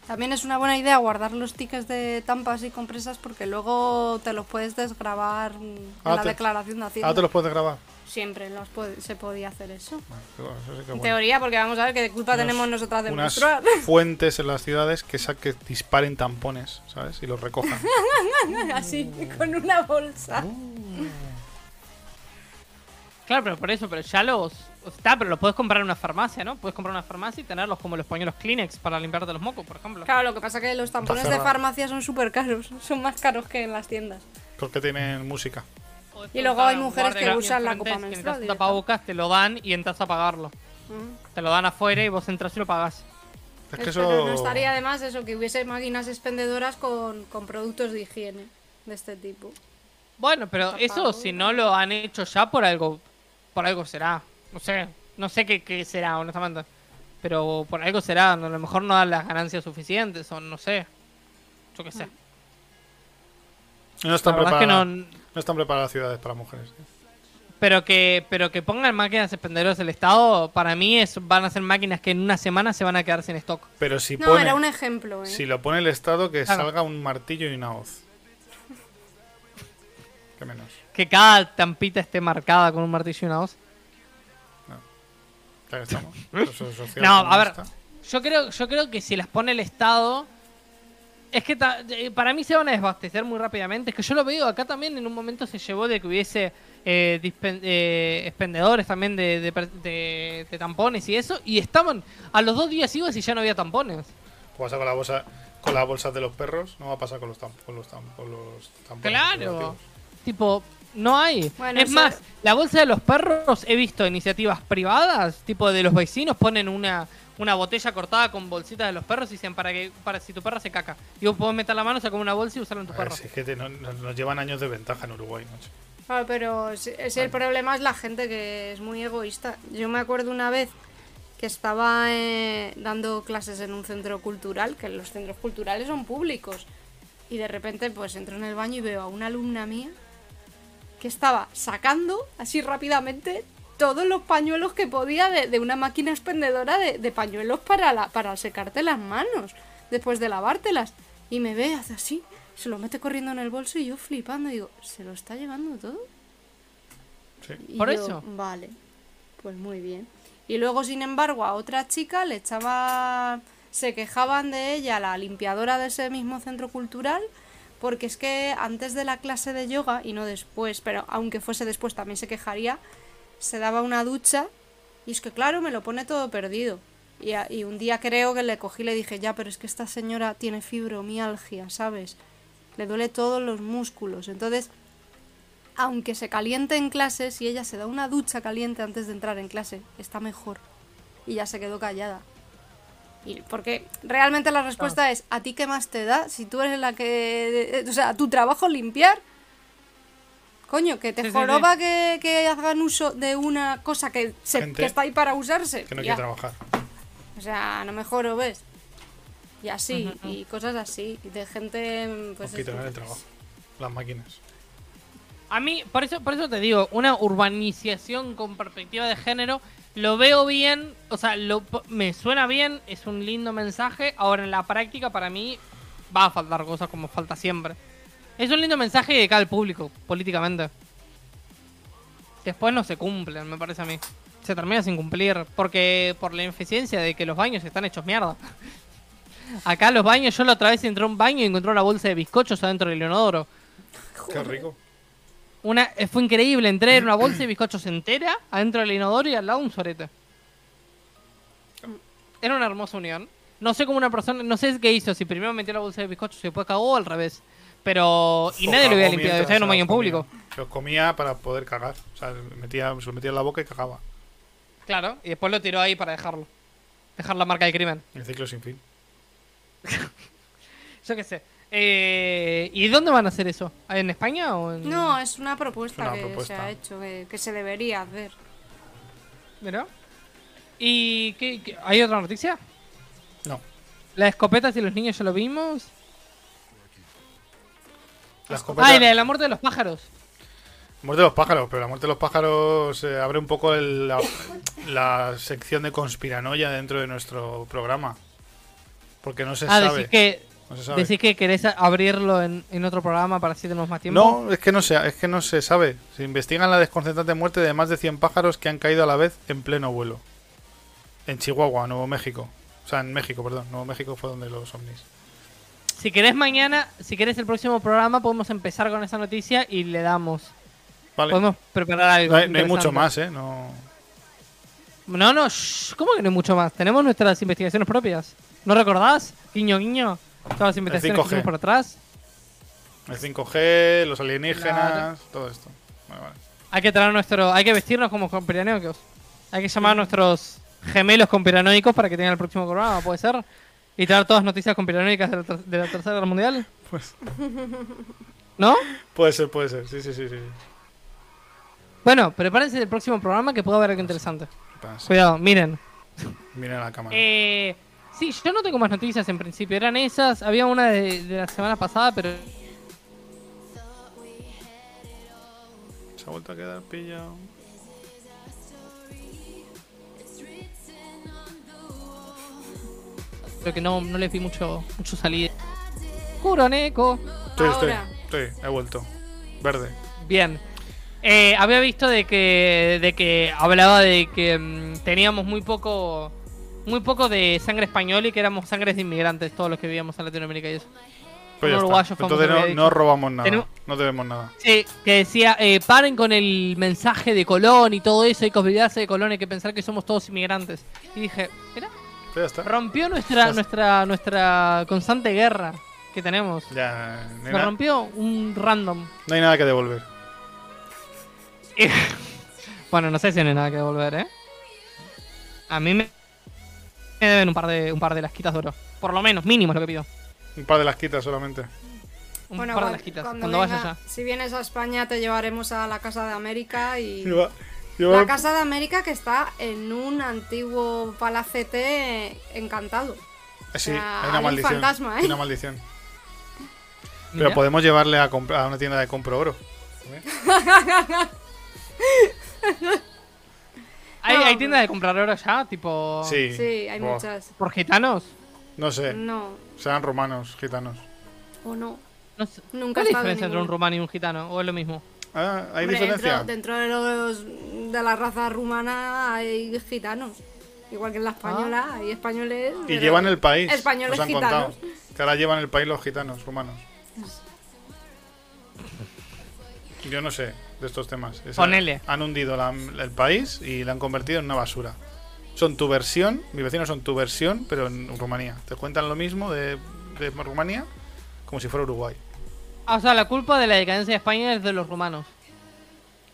[0.06, 4.32] También es una buena idea guardar los tickets de tampas y compresas porque luego te
[4.32, 7.09] los puedes desgrabar en Ah, la te- declaración de Hacienda.
[7.10, 7.77] Ah, te los puedes grabar.
[8.06, 10.01] Siempre los puede- se podía hacer eso.
[10.39, 11.02] Bueno, eso sí que En bueno.
[11.02, 13.62] teoría, porque vamos a ver qué culpa Unos- tenemos nosotras de unas menstruar.
[13.85, 17.23] fuentes en las ciudades que, sa- que disparen tampones, ¿sabes?
[17.23, 17.78] Y los recojan.
[18.74, 20.43] Así, con una bolsa.
[23.29, 24.55] Claro, pero por eso, pero ya los.
[24.87, 26.57] Está, pero los puedes comprar en una farmacia, ¿no?
[26.57, 29.67] Puedes comprar en una farmacia y tenerlos como los pañuelos Kleenex para limpiarte los mocos,
[29.67, 30.07] por ejemplo.
[30.07, 32.71] Claro, lo que pasa es que los tampones de farmacia son súper caros.
[32.81, 34.23] Son más caros que en las tiendas.
[34.59, 35.63] Porque tienen música.
[36.33, 38.11] Y luego hay mujeres que usan la copa menstrual.
[38.13, 38.47] directamente.
[38.47, 40.49] tapabocas, te lo dan y entras a pagarlo.
[40.89, 41.35] Mm.
[41.35, 43.05] Te lo dan afuera y vos entras y lo pagas.
[43.73, 47.93] Es que Pero no estaría de más eso, que hubiese máquinas expendedoras con, con productos
[47.93, 48.47] de higiene
[48.87, 49.53] de este tipo.
[50.17, 52.99] Bueno, pero eso si no lo han hecho ya por algo,
[53.55, 54.23] por algo será.
[54.53, 56.65] No sé, no sé qué, qué será, honestamente.
[57.23, 60.87] Pero por algo será, a lo mejor no dan las ganancias suficientes o no sé.
[61.77, 62.09] Yo qué sé.
[64.05, 65.05] No están, verdad es que preparadas, no-
[65.35, 66.73] no están preparadas las ciudades para mujeres.
[67.59, 71.62] Pero que, pero que pongan máquinas expendedoras del Estado, para mí es, van a ser
[71.62, 73.66] máquinas que en una semana se van a quedar sin stock.
[73.81, 74.43] Pero si No, pone.
[74.43, 75.27] era un ejemplo, ¿eh?
[75.27, 76.62] Si lo pone el Estado, que Claro.
[76.62, 78.03] salga un martillo y una hoz.
[80.39, 80.69] ¿Qué menos?
[80.99, 83.55] Que cada tampita esté marcada con un martillo y una hoz.
[85.70, 86.12] Estamos.
[86.57, 87.53] Social No, a ver,
[88.11, 90.27] yo creo, yo creo que si las pone el Estado,
[91.31, 93.91] es que ta- eh, para mí se van a desbastecer muy rápidamente.
[93.91, 96.53] Es que yo lo veo acá también en un momento se llevó de que hubiese
[96.85, 102.03] eh, dispen- eh, expendedores también de, de per- de- de tampones y eso, y estaban
[102.33, 104.05] a los dos días ibas y ya no había tampones.
[104.05, 105.25] ¿Qué pasa con la bolsa,
[105.61, 106.75] con las bolsas de los perros?
[106.81, 109.16] No va a pasar con los, tam- con los, tam- con los tampones.
[109.16, 109.77] Claro.
[110.25, 110.62] Tipo,
[110.99, 111.51] no hay.
[111.57, 115.95] Bueno, es más, la bolsa de los perros he visto iniciativas privadas, tipo de los
[115.95, 117.07] vecinos ponen una,
[117.39, 120.43] una botella cortada con bolsitas de los perros y dicen para que para si tu
[120.43, 120.97] perro se caca.
[121.20, 123.09] Y vos podés meter la mano, sacar una bolsa y usarla en tu A ver,
[123.09, 123.16] perro.
[123.16, 125.69] si es que te- no- no- nos llevan años de ventaja en Uruguay, macho.
[126.07, 129.57] Claro, pero si, si el problema es la gente que es muy egoísta.
[129.73, 130.69] Yo me acuerdo una vez
[131.39, 136.66] que estaba eh, dando clases en un centro cultural, que los centros culturales son públicos.
[137.31, 139.91] Y de repente pues entro en el baño y veo a una alumna mía
[141.01, 143.45] que estaba sacando así rápidamente
[143.77, 148.09] todos los pañuelos que podía de, de una máquina expendedora de, de pañuelos para, la,
[148.09, 149.55] para secarte las manos
[149.91, 150.93] después de lavártelas.
[151.31, 152.23] Y me ve, hace así,
[152.57, 155.77] se lo mete corriendo en el bolso y yo flipando, digo, ¿se lo está llevando
[155.79, 156.01] todo?
[157.47, 157.55] Sí.
[157.69, 158.23] Y Por yo, eso.
[158.27, 158.70] Vale,
[159.43, 160.09] pues muy bien.
[160.49, 163.41] Y luego, sin embargo, a otra chica le echaba.
[163.70, 167.23] Se quejaban de ella, la limpiadora de ese mismo centro cultural,
[167.81, 171.65] porque es que antes de la clase de yoga, y no después, pero aunque fuese
[171.65, 172.79] después también se quejaría,
[173.39, 174.47] se daba una ducha
[175.07, 176.81] y es que, claro, me lo pone todo perdido.
[177.21, 179.59] Y, a- y un día creo que le cogí y le dije, ya, pero es
[179.59, 182.17] que esta señora tiene fibromialgia, ¿sabes?
[182.77, 184.29] Le duele todos los músculos.
[184.29, 184.71] Entonces,
[185.77, 189.39] aunque se caliente en clase, si ella se da una ducha caliente antes de entrar
[189.39, 190.59] en clase, está mejor.
[191.27, 192.21] Y ya se quedó callada.
[193.29, 196.29] Y porque realmente la respuesta es, ¿a ti qué más te da?
[196.29, 197.85] Si tú eres la que...
[197.89, 199.19] O sea, tu trabajo es limpiar.
[200.71, 204.61] Coño, que te Sí, sí, joroba Que, que hagan uso de una cosa que, se-
[204.61, 205.85] Gente que está ahí para usarse.
[205.85, 206.15] Que no Ya.
[206.15, 206.53] quiere trabajar.
[207.37, 208.61] O sea, no me jorobes.
[209.63, 211.19] Y así, y cosas así.
[211.25, 212.35] y De gente.
[212.37, 212.71] Pues, eso.
[212.83, 213.19] el trabajo.
[213.81, 214.27] Las máquinas.
[215.51, 219.61] A mí, por eso, por eso te digo, una urbanización con perspectiva de género,
[219.94, 224.15] lo veo bien, o sea, lo, me suena bien, es un lindo mensaje.
[224.16, 225.59] Ahora en la práctica para mí
[226.16, 227.74] va a faltar cosas como falta siempre.
[228.36, 230.70] Es un lindo mensaje de cara al público, políticamente.
[232.44, 233.98] Después no se cumplen, me parece a mí.
[234.44, 238.36] Se termina sin cumplir, porque por la ineficiencia de que los baños están hechos mierda.
[239.65, 242.09] Acá los baños, yo la otra vez entré a un baño y encontré una bolsa
[242.09, 243.47] de bizcochos adentro del inodoro.
[244.32, 244.77] Qué rico.
[245.63, 249.35] Una, eh, fue increíble, entré en una bolsa de bizcochos entera adentro del inodoro y
[249.35, 250.09] al lado un sorete.
[252.41, 253.29] Era una hermosa unión.
[253.61, 256.07] No sé cómo una persona, no sé qué hizo, si primero metió la bolsa de
[256.07, 257.43] bizcochos y después cagó o al revés.
[257.83, 258.53] Pero.
[258.59, 260.27] Y O nadie lo había limpiado, estaba en un baño público.
[260.57, 261.95] Los comía para poder cagar.
[262.15, 263.99] O sea, metía, se lo metía en la boca y cagaba.
[264.87, 266.47] Claro, y después lo tiró ahí para dejarlo.
[267.17, 268.03] Dejar la marca del crimen.
[268.15, 268.79] El ciclo sin fin.
[271.07, 271.43] Yo qué sé.
[271.70, 273.70] Eh, ¿Y dónde van a hacer eso?
[273.90, 274.89] ¿En España o en.?
[274.89, 276.57] No, es una propuesta Es una que propuesta.
[276.57, 278.32] se ha hecho, que, que se debería hacer.
[279.61, 279.86] Mira.
[280.78, 282.59] ¿Y qué, qué- hay otra noticia?
[283.45, 283.61] No.
[284.16, 285.89] ¿Las escopetas y los niños ya lo vimos?
[288.49, 290.01] La escopeta- Ah, y la de la muerte de los pájaros.
[291.03, 294.09] Muerte de los pájaros, pero la muerte de los pájaros eh, abre un poco el-
[294.09, 294.19] la,
[294.86, 298.16] la sección de conspiranoia dentro de nuestro programa.
[299.20, 299.99] Porque no se ah, sabe.
[299.99, 301.03] decís que, No se sabe.
[301.03, 304.20] decís que querés abrirlo en, en otro programa para así tenemos más tiempo.
[304.20, 305.97] No, es que no, se, es que no se sabe.
[306.16, 309.16] Se investigan la desconcertante muerte de más de 100 pájaros que han caído a la
[309.16, 310.20] vez en pleno vuelo.
[311.27, 312.49] En Chihuahua, Nuevo México.
[312.85, 313.66] O sea, en México, perdón.
[313.70, 315.03] Nuevo México fue donde los ovnis.
[316.01, 320.01] Si querés mañana, si querés el próximo programa, podemos empezar con esa noticia y le
[320.03, 320.43] damos.
[321.16, 321.31] Vale.
[321.32, 322.32] Podemos preparar algo.
[322.32, 323.31] No hay, no hay mucho más, ¿eh?
[323.31, 323.73] No...
[325.09, 326.73] No, no, shh, ¿cómo que no hay mucho más?
[326.73, 328.35] Tenemos nuestras investigaciones propias.
[328.65, 329.32] ¿No recordás?
[329.55, 330.19] Guiño, guiño.
[330.57, 331.27] Todas las investigaciones que 5G.
[331.27, 331.97] hicimos por atrás.
[333.09, 335.70] El 5G, los alienígenas, todo esto.
[336.09, 336.35] Vale, vale.
[336.70, 337.53] Hay que traer nuestro.
[337.53, 338.97] Hay que vestirnos como conspiranoicos.
[339.51, 340.59] Hay que llamar a nuestros
[340.93, 343.43] gemelos conspiranoicos para que tengan el próximo programa, ¿puede ser?
[343.97, 346.66] Y traer todas noticias conspiranoicas de la, ter- de la Tercera Guerra Mundial.
[346.91, 347.15] Pues,
[348.59, 348.77] ¿No?
[349.15, 349.89] puede ser, puede ser.
[349.89, 350.29] Sí, sí, sí.
[350.29, 350.37] sí.
[352.05, 354.47] Bueno, prepárense del próximo programa que puede haber algo interesante.
[354.81, 355.07] Pasa.
[355.07, 355.79] Cuidado, miren.
[356.55, 357.15] Mira la cámara.
[357.19, 357.75] Eh,
[358.19, 359.77] sí, yo no tengo más noticias en principio.
[359.77, 360.43] Eran esas.
[360.43, 362.31] Había una de, de la semana pasada, pero.
[366.16, 367.36] Se ha vuelto a quedar pillado.
[373.62, 375.51] Creo que no, no les vi mucho, mucho salida.
[376.43, 377.19] Curoneco.
[377.51, 378.11] Estoy, estoy, Ahora.
[378.24, 378.49] estoy.
[378.62, 379.05] He vuelto.
[379.62, 379.90] Verde.
[380.28, 380.61] Bien.
[381.23, 386.31] Eh, había visto de que, de que hablaba de que mm, teníamos muy poco
[386.89, 390.19] muy poco de sangre española y que éramos sangres de inmigrantes todos los que vivíamos
[390.19, 390.86] en Latinoamérica y eso.
[391.60, 393.44] Pues Un uruguayo Entonces no, robamos nada.
[393.44, 394.52] Tenemos- No debemos nada.
[394.59, 398.59] Sí, que decía, eh, paren con el mensaje de Colón y todo eso, hay que
[398.60, 400.85] olvidarse de Colón, hay que pensar que somos todos inmigrantes.
[401.16, 401.89] Y dije, mira,
[402.36, 402.62] Ya está.
[402.62, 405.73] rompió nuestra, nuestra, nuestra constante guerra
[406.15, 406.62] que tenemos.
[406.70, 409.05] Ya, no na- rompió un random.
[409.27, 410.02] no hay nada que devolver.
[412.90, 414.27] Bueno, no sé si no hay nada que devolver, ¿eh?
[415.69, 416.09] A mí me,
[417.20, 418.74] un par de un par de lasquitas de oro.
[419.01, 420.07] Por lo menos, mínimo es lo que pido.
[420.57, 421.62] Un par de las quitas solamente.
[422.49, 423.24] Un Bueno, par de lasquitas.
[423.24, 424.01] cuando, Cuando, vaya venga- allá.
[424.07, 427.24] si vienes a España te llevaremos a la Casa de América y...
[427.24, 427.51] Lleva-
[427.99, 433.15] lleva- La Casa de América que está en un antiguo palacete encantado.
[433.74, 434.73] Sí, o sea, hay una hay un maldición.
[434.73, 435.19] fantasma, ¿eh?
[435.20, 435.74] Hay una maldición.
[437.35, 437.45] Mira.
[437.47, 439.55] Pero podemos llevarle a, compra- a una tienda de compro oro.
[444.29, 445.65] ¿Hay, No, hay tiendas de comprar oro ya?
[445.65, 446.23] Tipo.
[446.29, 446.53] Sí.
[446.55, 447.51] Sí, hay muchas.
[447.57, 448.25] ¿Por gitanos?
[448.77, 449.15] No sé.
[449.15, 450.97] No, Serán romanos, gitanos.
[451.65, 451.99] o no.
[452.37, 452.63] No sé.
[452.73, 454.51] Nunca ¿Cuál es la diferencia entre un rumano y un gitano?
[454.53, 455.03] ¿O es lo mismo?
[455.35, 456.43] Ah, ¿hay Hombre, diferencia?
[456.45, 460.33] Dentro, dentro de los de la raza rumana hay gitanos.
[460.91, 462.75] Igual que en la española hay españoles.
[462.87, 463.71] Y llevan el país.
[463.73, 464.75] Españoles nos han gitanos.
[464.75, 464.93] contado.
[465.17, 466.75] Que ahora llevan el país los gitanos rumanos.
[470.09, 471.43] Yo no sé de estos temas.
[471.57, 472.01] Ponele.
[472.07, 474.95] Han hundido la- el país y la han convertido en una basura.
[475.55, 478.57] Son tu versión, mis vecinos son tu versión, pero en Rumanía.
[478.67, 479.77] Te cuentan lo mismo de,
[480.21, 480.85] de Rumanía
[481.47, 482.15] como si fuera Uruguay.
[482.87, 485.27] Ah, o sea, la culpa de la decadencia de España es de los rumanos.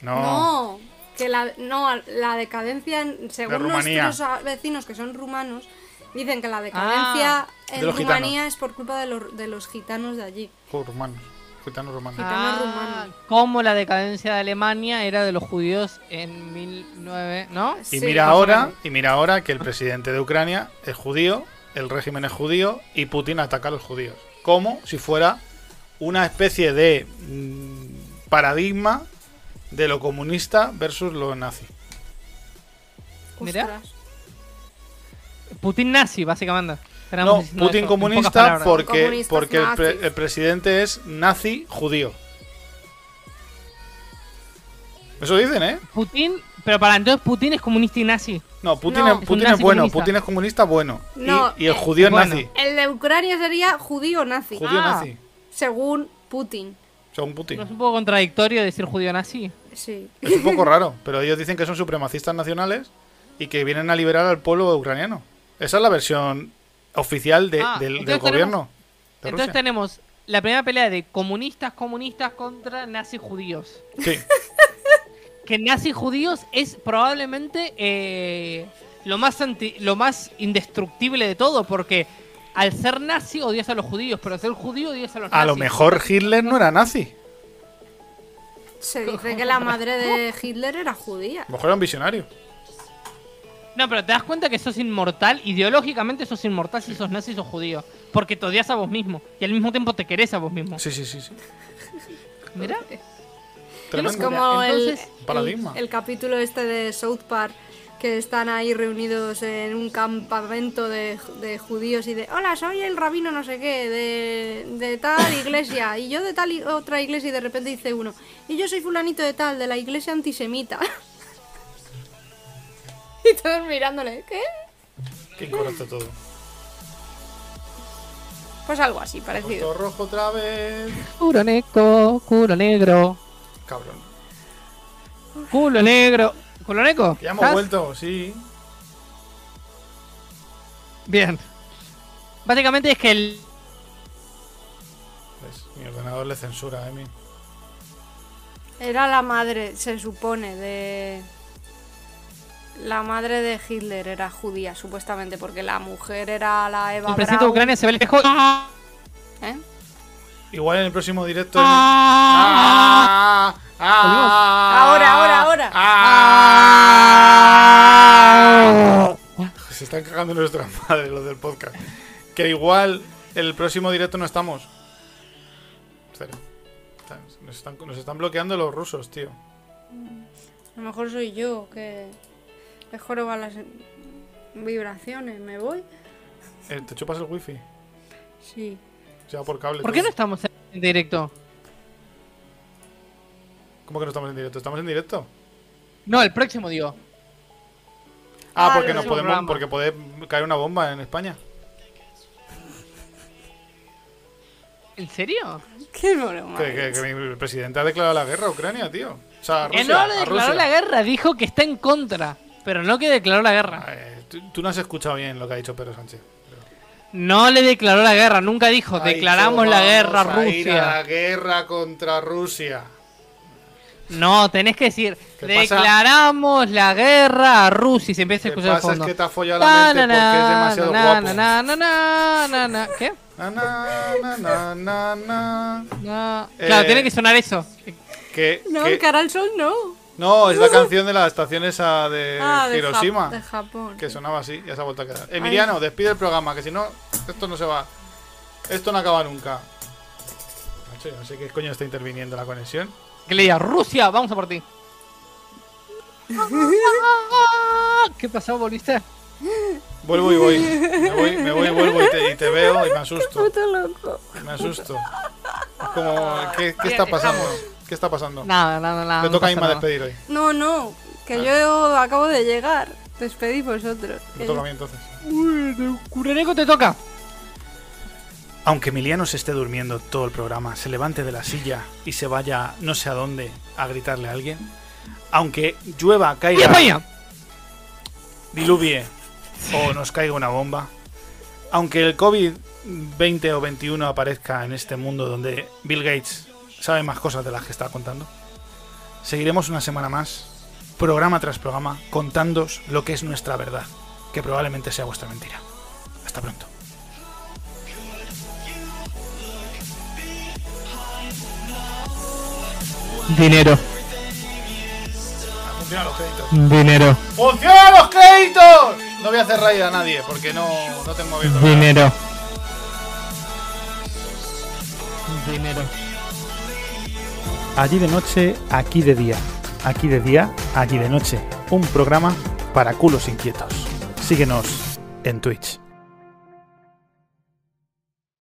[0.03, 0.21] No.
[0.21, 0.81] No,
[1.16, 4.05] que la, no, la decadencia, en- según Rumanía.
[4.05, 5.65] nuestros vecinos que son rumanos,
[6.15, 7.47] dicen que la decadencia Ah.
[7.71, 8.47] De en Rumanía gitanos.
[8.53, 10.51] es por culpa de los, de los gitanos de allí.
[10.71, 11.19] Oh, rumanos.
[11.65, 12.16] Gitanos rumanos.
[12.16, 13.07] Gitanos Ah.
[13.28, 17.77] Como la decadencia de Alemania era de los judíos en 1009, ¿no?
[17.81, 21.91] Y Sí, mira ahora, y mira ahora que el presidente de Ucrania es judío el
[21.91, 24.15] régimen es judío y Putin ataca a los judíos.
[24.43, 25.41] Como si fuera
[25.99, 29.03] una especie de mm, paradigma
[29.70, 31.66] de lo comunista versus lo nazi.
[33.41, 33.81] Mira.
[35.61, 36.81] Putin nazi, básicamente.
[37.23, 40.03] No, Putin comunista porque, porque el, pre- nazis.
[40.05, 42.12] el presidente es nazi judío.
[45.20, 45.78] Eso dicen, ¿eh?
[45.93, 46.35] Putin,
[46.65, 48.43] pero para entonces Putin es comunista y nazi.
[48.62, 49.20] No, Putin, No.
[49.20, 49.99] es, Putin es bueno, comunista.
[49.99, 51.01] Putin es comunista bueno.
[51.16, 52.35] Y- No, y, el judío es bueno.
[52.35, 52.49] nazi.
[52.57, 54.57] El de Ucrania sería judío nazi.
[54.57, 54.97] Judío Ah.
[54.97, 55.16] nazi.
[55.53, 56.77] Según Putin.
[57.15, 57.59] Según Putin.
[57.59, 59.51] ¿No es un poco contradictorio decir judío nazi?
[59.73, 60.09] Sí.
[60.20, 62.91] Es un poco raro, pero ellos dicen que son supremacistas nacionales
[63.39, 65.23] y que vienen a liberar al pueblo ucraniano.
[65.61, 66.53] Esa es la versión
[66.95, 68.69] oficial de- Ah, del, gobierno
[69.23, 73.81] de Entonces tenemos la primera pelea de comunistas comunistas contra nazis judíos.
[73.99, 74.19] Sí,
[75.47, 78.66] Que nazis judíos es probablemente eh,
[79.05, 82.07] lo, más anti- lo más indestructible de todo, porque
[82.55, 85.37] al ser nazi odias a los judíos, pero al ser judío odias a los a
[85.37, 85.47] nazis.
[85.49, 87.12] lo mejor Hitler no era nazi.
[88.81, 91.43] Se dice que la madre de Hitler era judía.
[91.43, 92.27] A lo mejor era un visionario.
[93.77, 97.37] No, pero te das cuenta que sos inmortal, ideológicamente sos inmortal si sos nazi o
[97.37, 97.85] sos judío.
[98.13, 100.79] Porque te odias a vos mismo y al mismo tiempo te querés a vos mismo.
[100.79, 101.21] Sí, sí, sí.
[101.21, 101.31] sí.
[102.55, 102.79] Mira.
[103.93, 105.73] Es como el, Entonces, el- paradigma.
[105.77, 107.55] el capítulo este de South Park
[108.01, 112.97] que están ahí reunidos en un campamento de, de judíos y de hola soy el
[112.97, 117.29] rabino no sé qué de, de tal iglesia y yo de tal i- otra iglesia
[117.29, 118.13] y de repente dice uno
[118.49, 120.81] y yo soy fulanito de tal de la iglesia antisemita
[123.31, 124.41] y todos mirándole ¿qué?
[125.39, 126.07] Qué incorrecto todo.
[128.67, 130.93] pues algo así parecido Punto rojo otra vez.
[131.19, 133.17] Culo negro, culo negro,
[133.67, 133.97] Cabrón.
[135.51, 136.33] culo negro.
[136.65, 137.17] ¿Culo negro?
[137.19, 137.53] Que ya hemos ¿Estás?
[137.53, 138.35] vuelto, sí.
[141.07, 141.39] Bien.
[142.47, 143.41] Básicamente es que el.
[145.43, 147.05] Ves, Mi ordenador le censura, Emi.
[148.81, 151.23] era la madre se supone de
[152.83, 157.45] la madre de Hitler era judía supuestamente porque la mujer era la Eva El presidente
[157.45, 157.51] de.
[157.51, 158.23] Ucrania se ve lejos.
[159.43, 159.57] ¿Eh?
[160.53, 161.61] Igual en el próximo directo.
[161.63, 163.55] Ah.
[163.57, 163.57] ¡Ah!
[163.78, 164.83] ¡Ah!
[164.83, 165.70] Ahora, ahora, ahora.
[165.75, 166.65] ¡Ah!
[169.70, 171.75] Se están cagando en nuestras madres los del podcast.
[172.35, 173.03] Que igual
[173.35, 174.67] el próximo directo no estamos.
[176.17, 176.33] Cero.
[177.43, 179.31] Nos están, nos están bloqueando los rusos, tío.
[180.77, 182.09] A lo mejor soy yo que
[182.94, 183.52] le joroba las
[184.55, 185.40] vibraciones.
[185.40, 185.82] ¿Me voy?
[186.70, 187.58] Eh, ¿Te chupas el wifi?
[188.40, 188.78] Sí.
[189.34, 189.82] Va por cable.
[189.82, 190.39] ¿Por qué no estamos
[190.73, 191.28] en directo?
[193.84, 194.58] ¿Cómo que no estamos en directo?
[194.58, 195.26] ¿Estamos en directo?
[196.06, 196.94] No, el próximo digo.
[198.55, 199.48] Ah, Ah, porque el no próximo podemos, programa.
[199.48, 201.34] porque puede caer una bomba en España.
[204.97, 205.60] ¿En serio?
[205.92, 206.56] Qué broma.
[206.56, 209.18] Que, que- que mi presidente ha declarado la guerra a Ucrania, tío.
[209.40, 209.94] O sea, a Que Rusia.
[209.94, 210.55] no le a declaró Rusia.
[210.55, 212.36] la guerra, dijo que está en contra.
[212.65, 213.84] Pero no que declaró la guerra.
[213.89, 216.20] Eh, tú, tú no has escuchado bien lo que ha dicho Pedro Sánchez.
[217.12, 220.49] No le declaró la guerra, nunca dijo, Ha declaramos dicho, la guerra a "Vamos a
[220.49, 221.02] ir a la Rusia.
[221.05, 222.83] guerra contra Rusia.
[224.09, 225.76] No, tenés que decir, ¿Qué pasa?
[225.76, 229.07] declaramos la guerra a Rusia y se empieza a Lo que escuchar pasa es fondo.
[229.07, 231.20] que te ha follado la mente porque es demasiado na, guapo.
[231.23, 232.89] na, na, na, na, na, na.
[232.99, 233.12] ¿Qué?
[233.39, 236.49] Na, na, na, na, na, na.
[236.59, 237.65] Eh, Claro, tiene que sonar eso.
[238.34, 239.73] Que, No, que- cara al sol no.
[240.17, 243.28] No, es la canción de la estación esa de ah, de, Hiroshima.
[243.28, 243.97] Jap- de Japón.
[243.97, 245.28] Que sonaba así, ya se ha vuelto a quedar.
[245.31, 246.86] Emiliano, despide el programa, que si no,
[247.28, 247.86] esto no se va.
[248.68, 249.60] Esto no acaba nunca.
[250.93, 252.89] Macho, yo no sé qué coño está interviniendo la conexión.
[253.28, 254.62] Que le diga, Rusia, vamos a por ti.
[258.18, 258.59] ¿Qué pasó?
[258.59, 259.02] ¿Volviste?
[260.05, 260.59] Vuelvo y voy.
[260.59, 263.44] Me voy, me voy, vuelvo y te, y te veo y me asusto.
[263.44, 264.20] Puto loco.
[264.44, 264.97] Me asusto.
[264.97, 267.43] Es como, ¿qué, está pasando?
[267.89, 268.45] ¿Qué está pasando?
[268.45, 269.23] Nada, nada, nada.
[269.23, 270.13] No toca a Inma despedir hoy.
[270.29, 270.95] No, no.
[271.27, 272.89] Que yo acabo de llegar.
[273.19, 274.21] Despedid vosotros.
[274.37, 274.99] Me toca a mí entonces.
[275.25, 276.97] Uy, Cureneco te toca.
[278.67, 282.27] Aunque Emiliano se esté durmiendo todo el programa, se levante de la silla y se
[282.27, 284.59] vaya no sé a dónde a gritarle a alguien.
[285.31, 287.01] Aunque llueva, ¡Y caiga, España!
[288.53, 289.05] diluvie
[289.75, 290.89] o nos caiga una bomba.
[291.73, 296.47] Aunque el COVID-20 o 21 aparezca en este mundo donde Bill Gates
[296.85, 298.27] sabe más cosas de las que está contando.
[299.23, 300.45] Seguiremos una semana más,
[300.99, 303.87] programa tras programa, contándoos lo que es nuestra verdad,
[304.35, 305.59] que probablemente sea vuestra mentira.
[306.27, 306.67] Hasta pronto.
[313.39, 313.79] Dinero.
[315.79, 316.51] Funcionan los créditos.
[316.51, 317.17] Dinero.
[317.35, 318.97] ¡Funcionan los créditos!
[319.23, 320.69] No voy a hacer raid a nadie porque no,
[321.07, 321.61] no tengo abierto.
[321.61, 322.13] Dinero.
[325.51, 326.03] Dinero.
[327.77, 329.36] Allí de noche, aquí de día.
[329.85, 331.41] Aquí de día, allí de noche.
[331.70, 332.33] Un programa
[332.73, 333.73] para culos inquietos.
[334.23, 335.84] Síguenos en Twitch.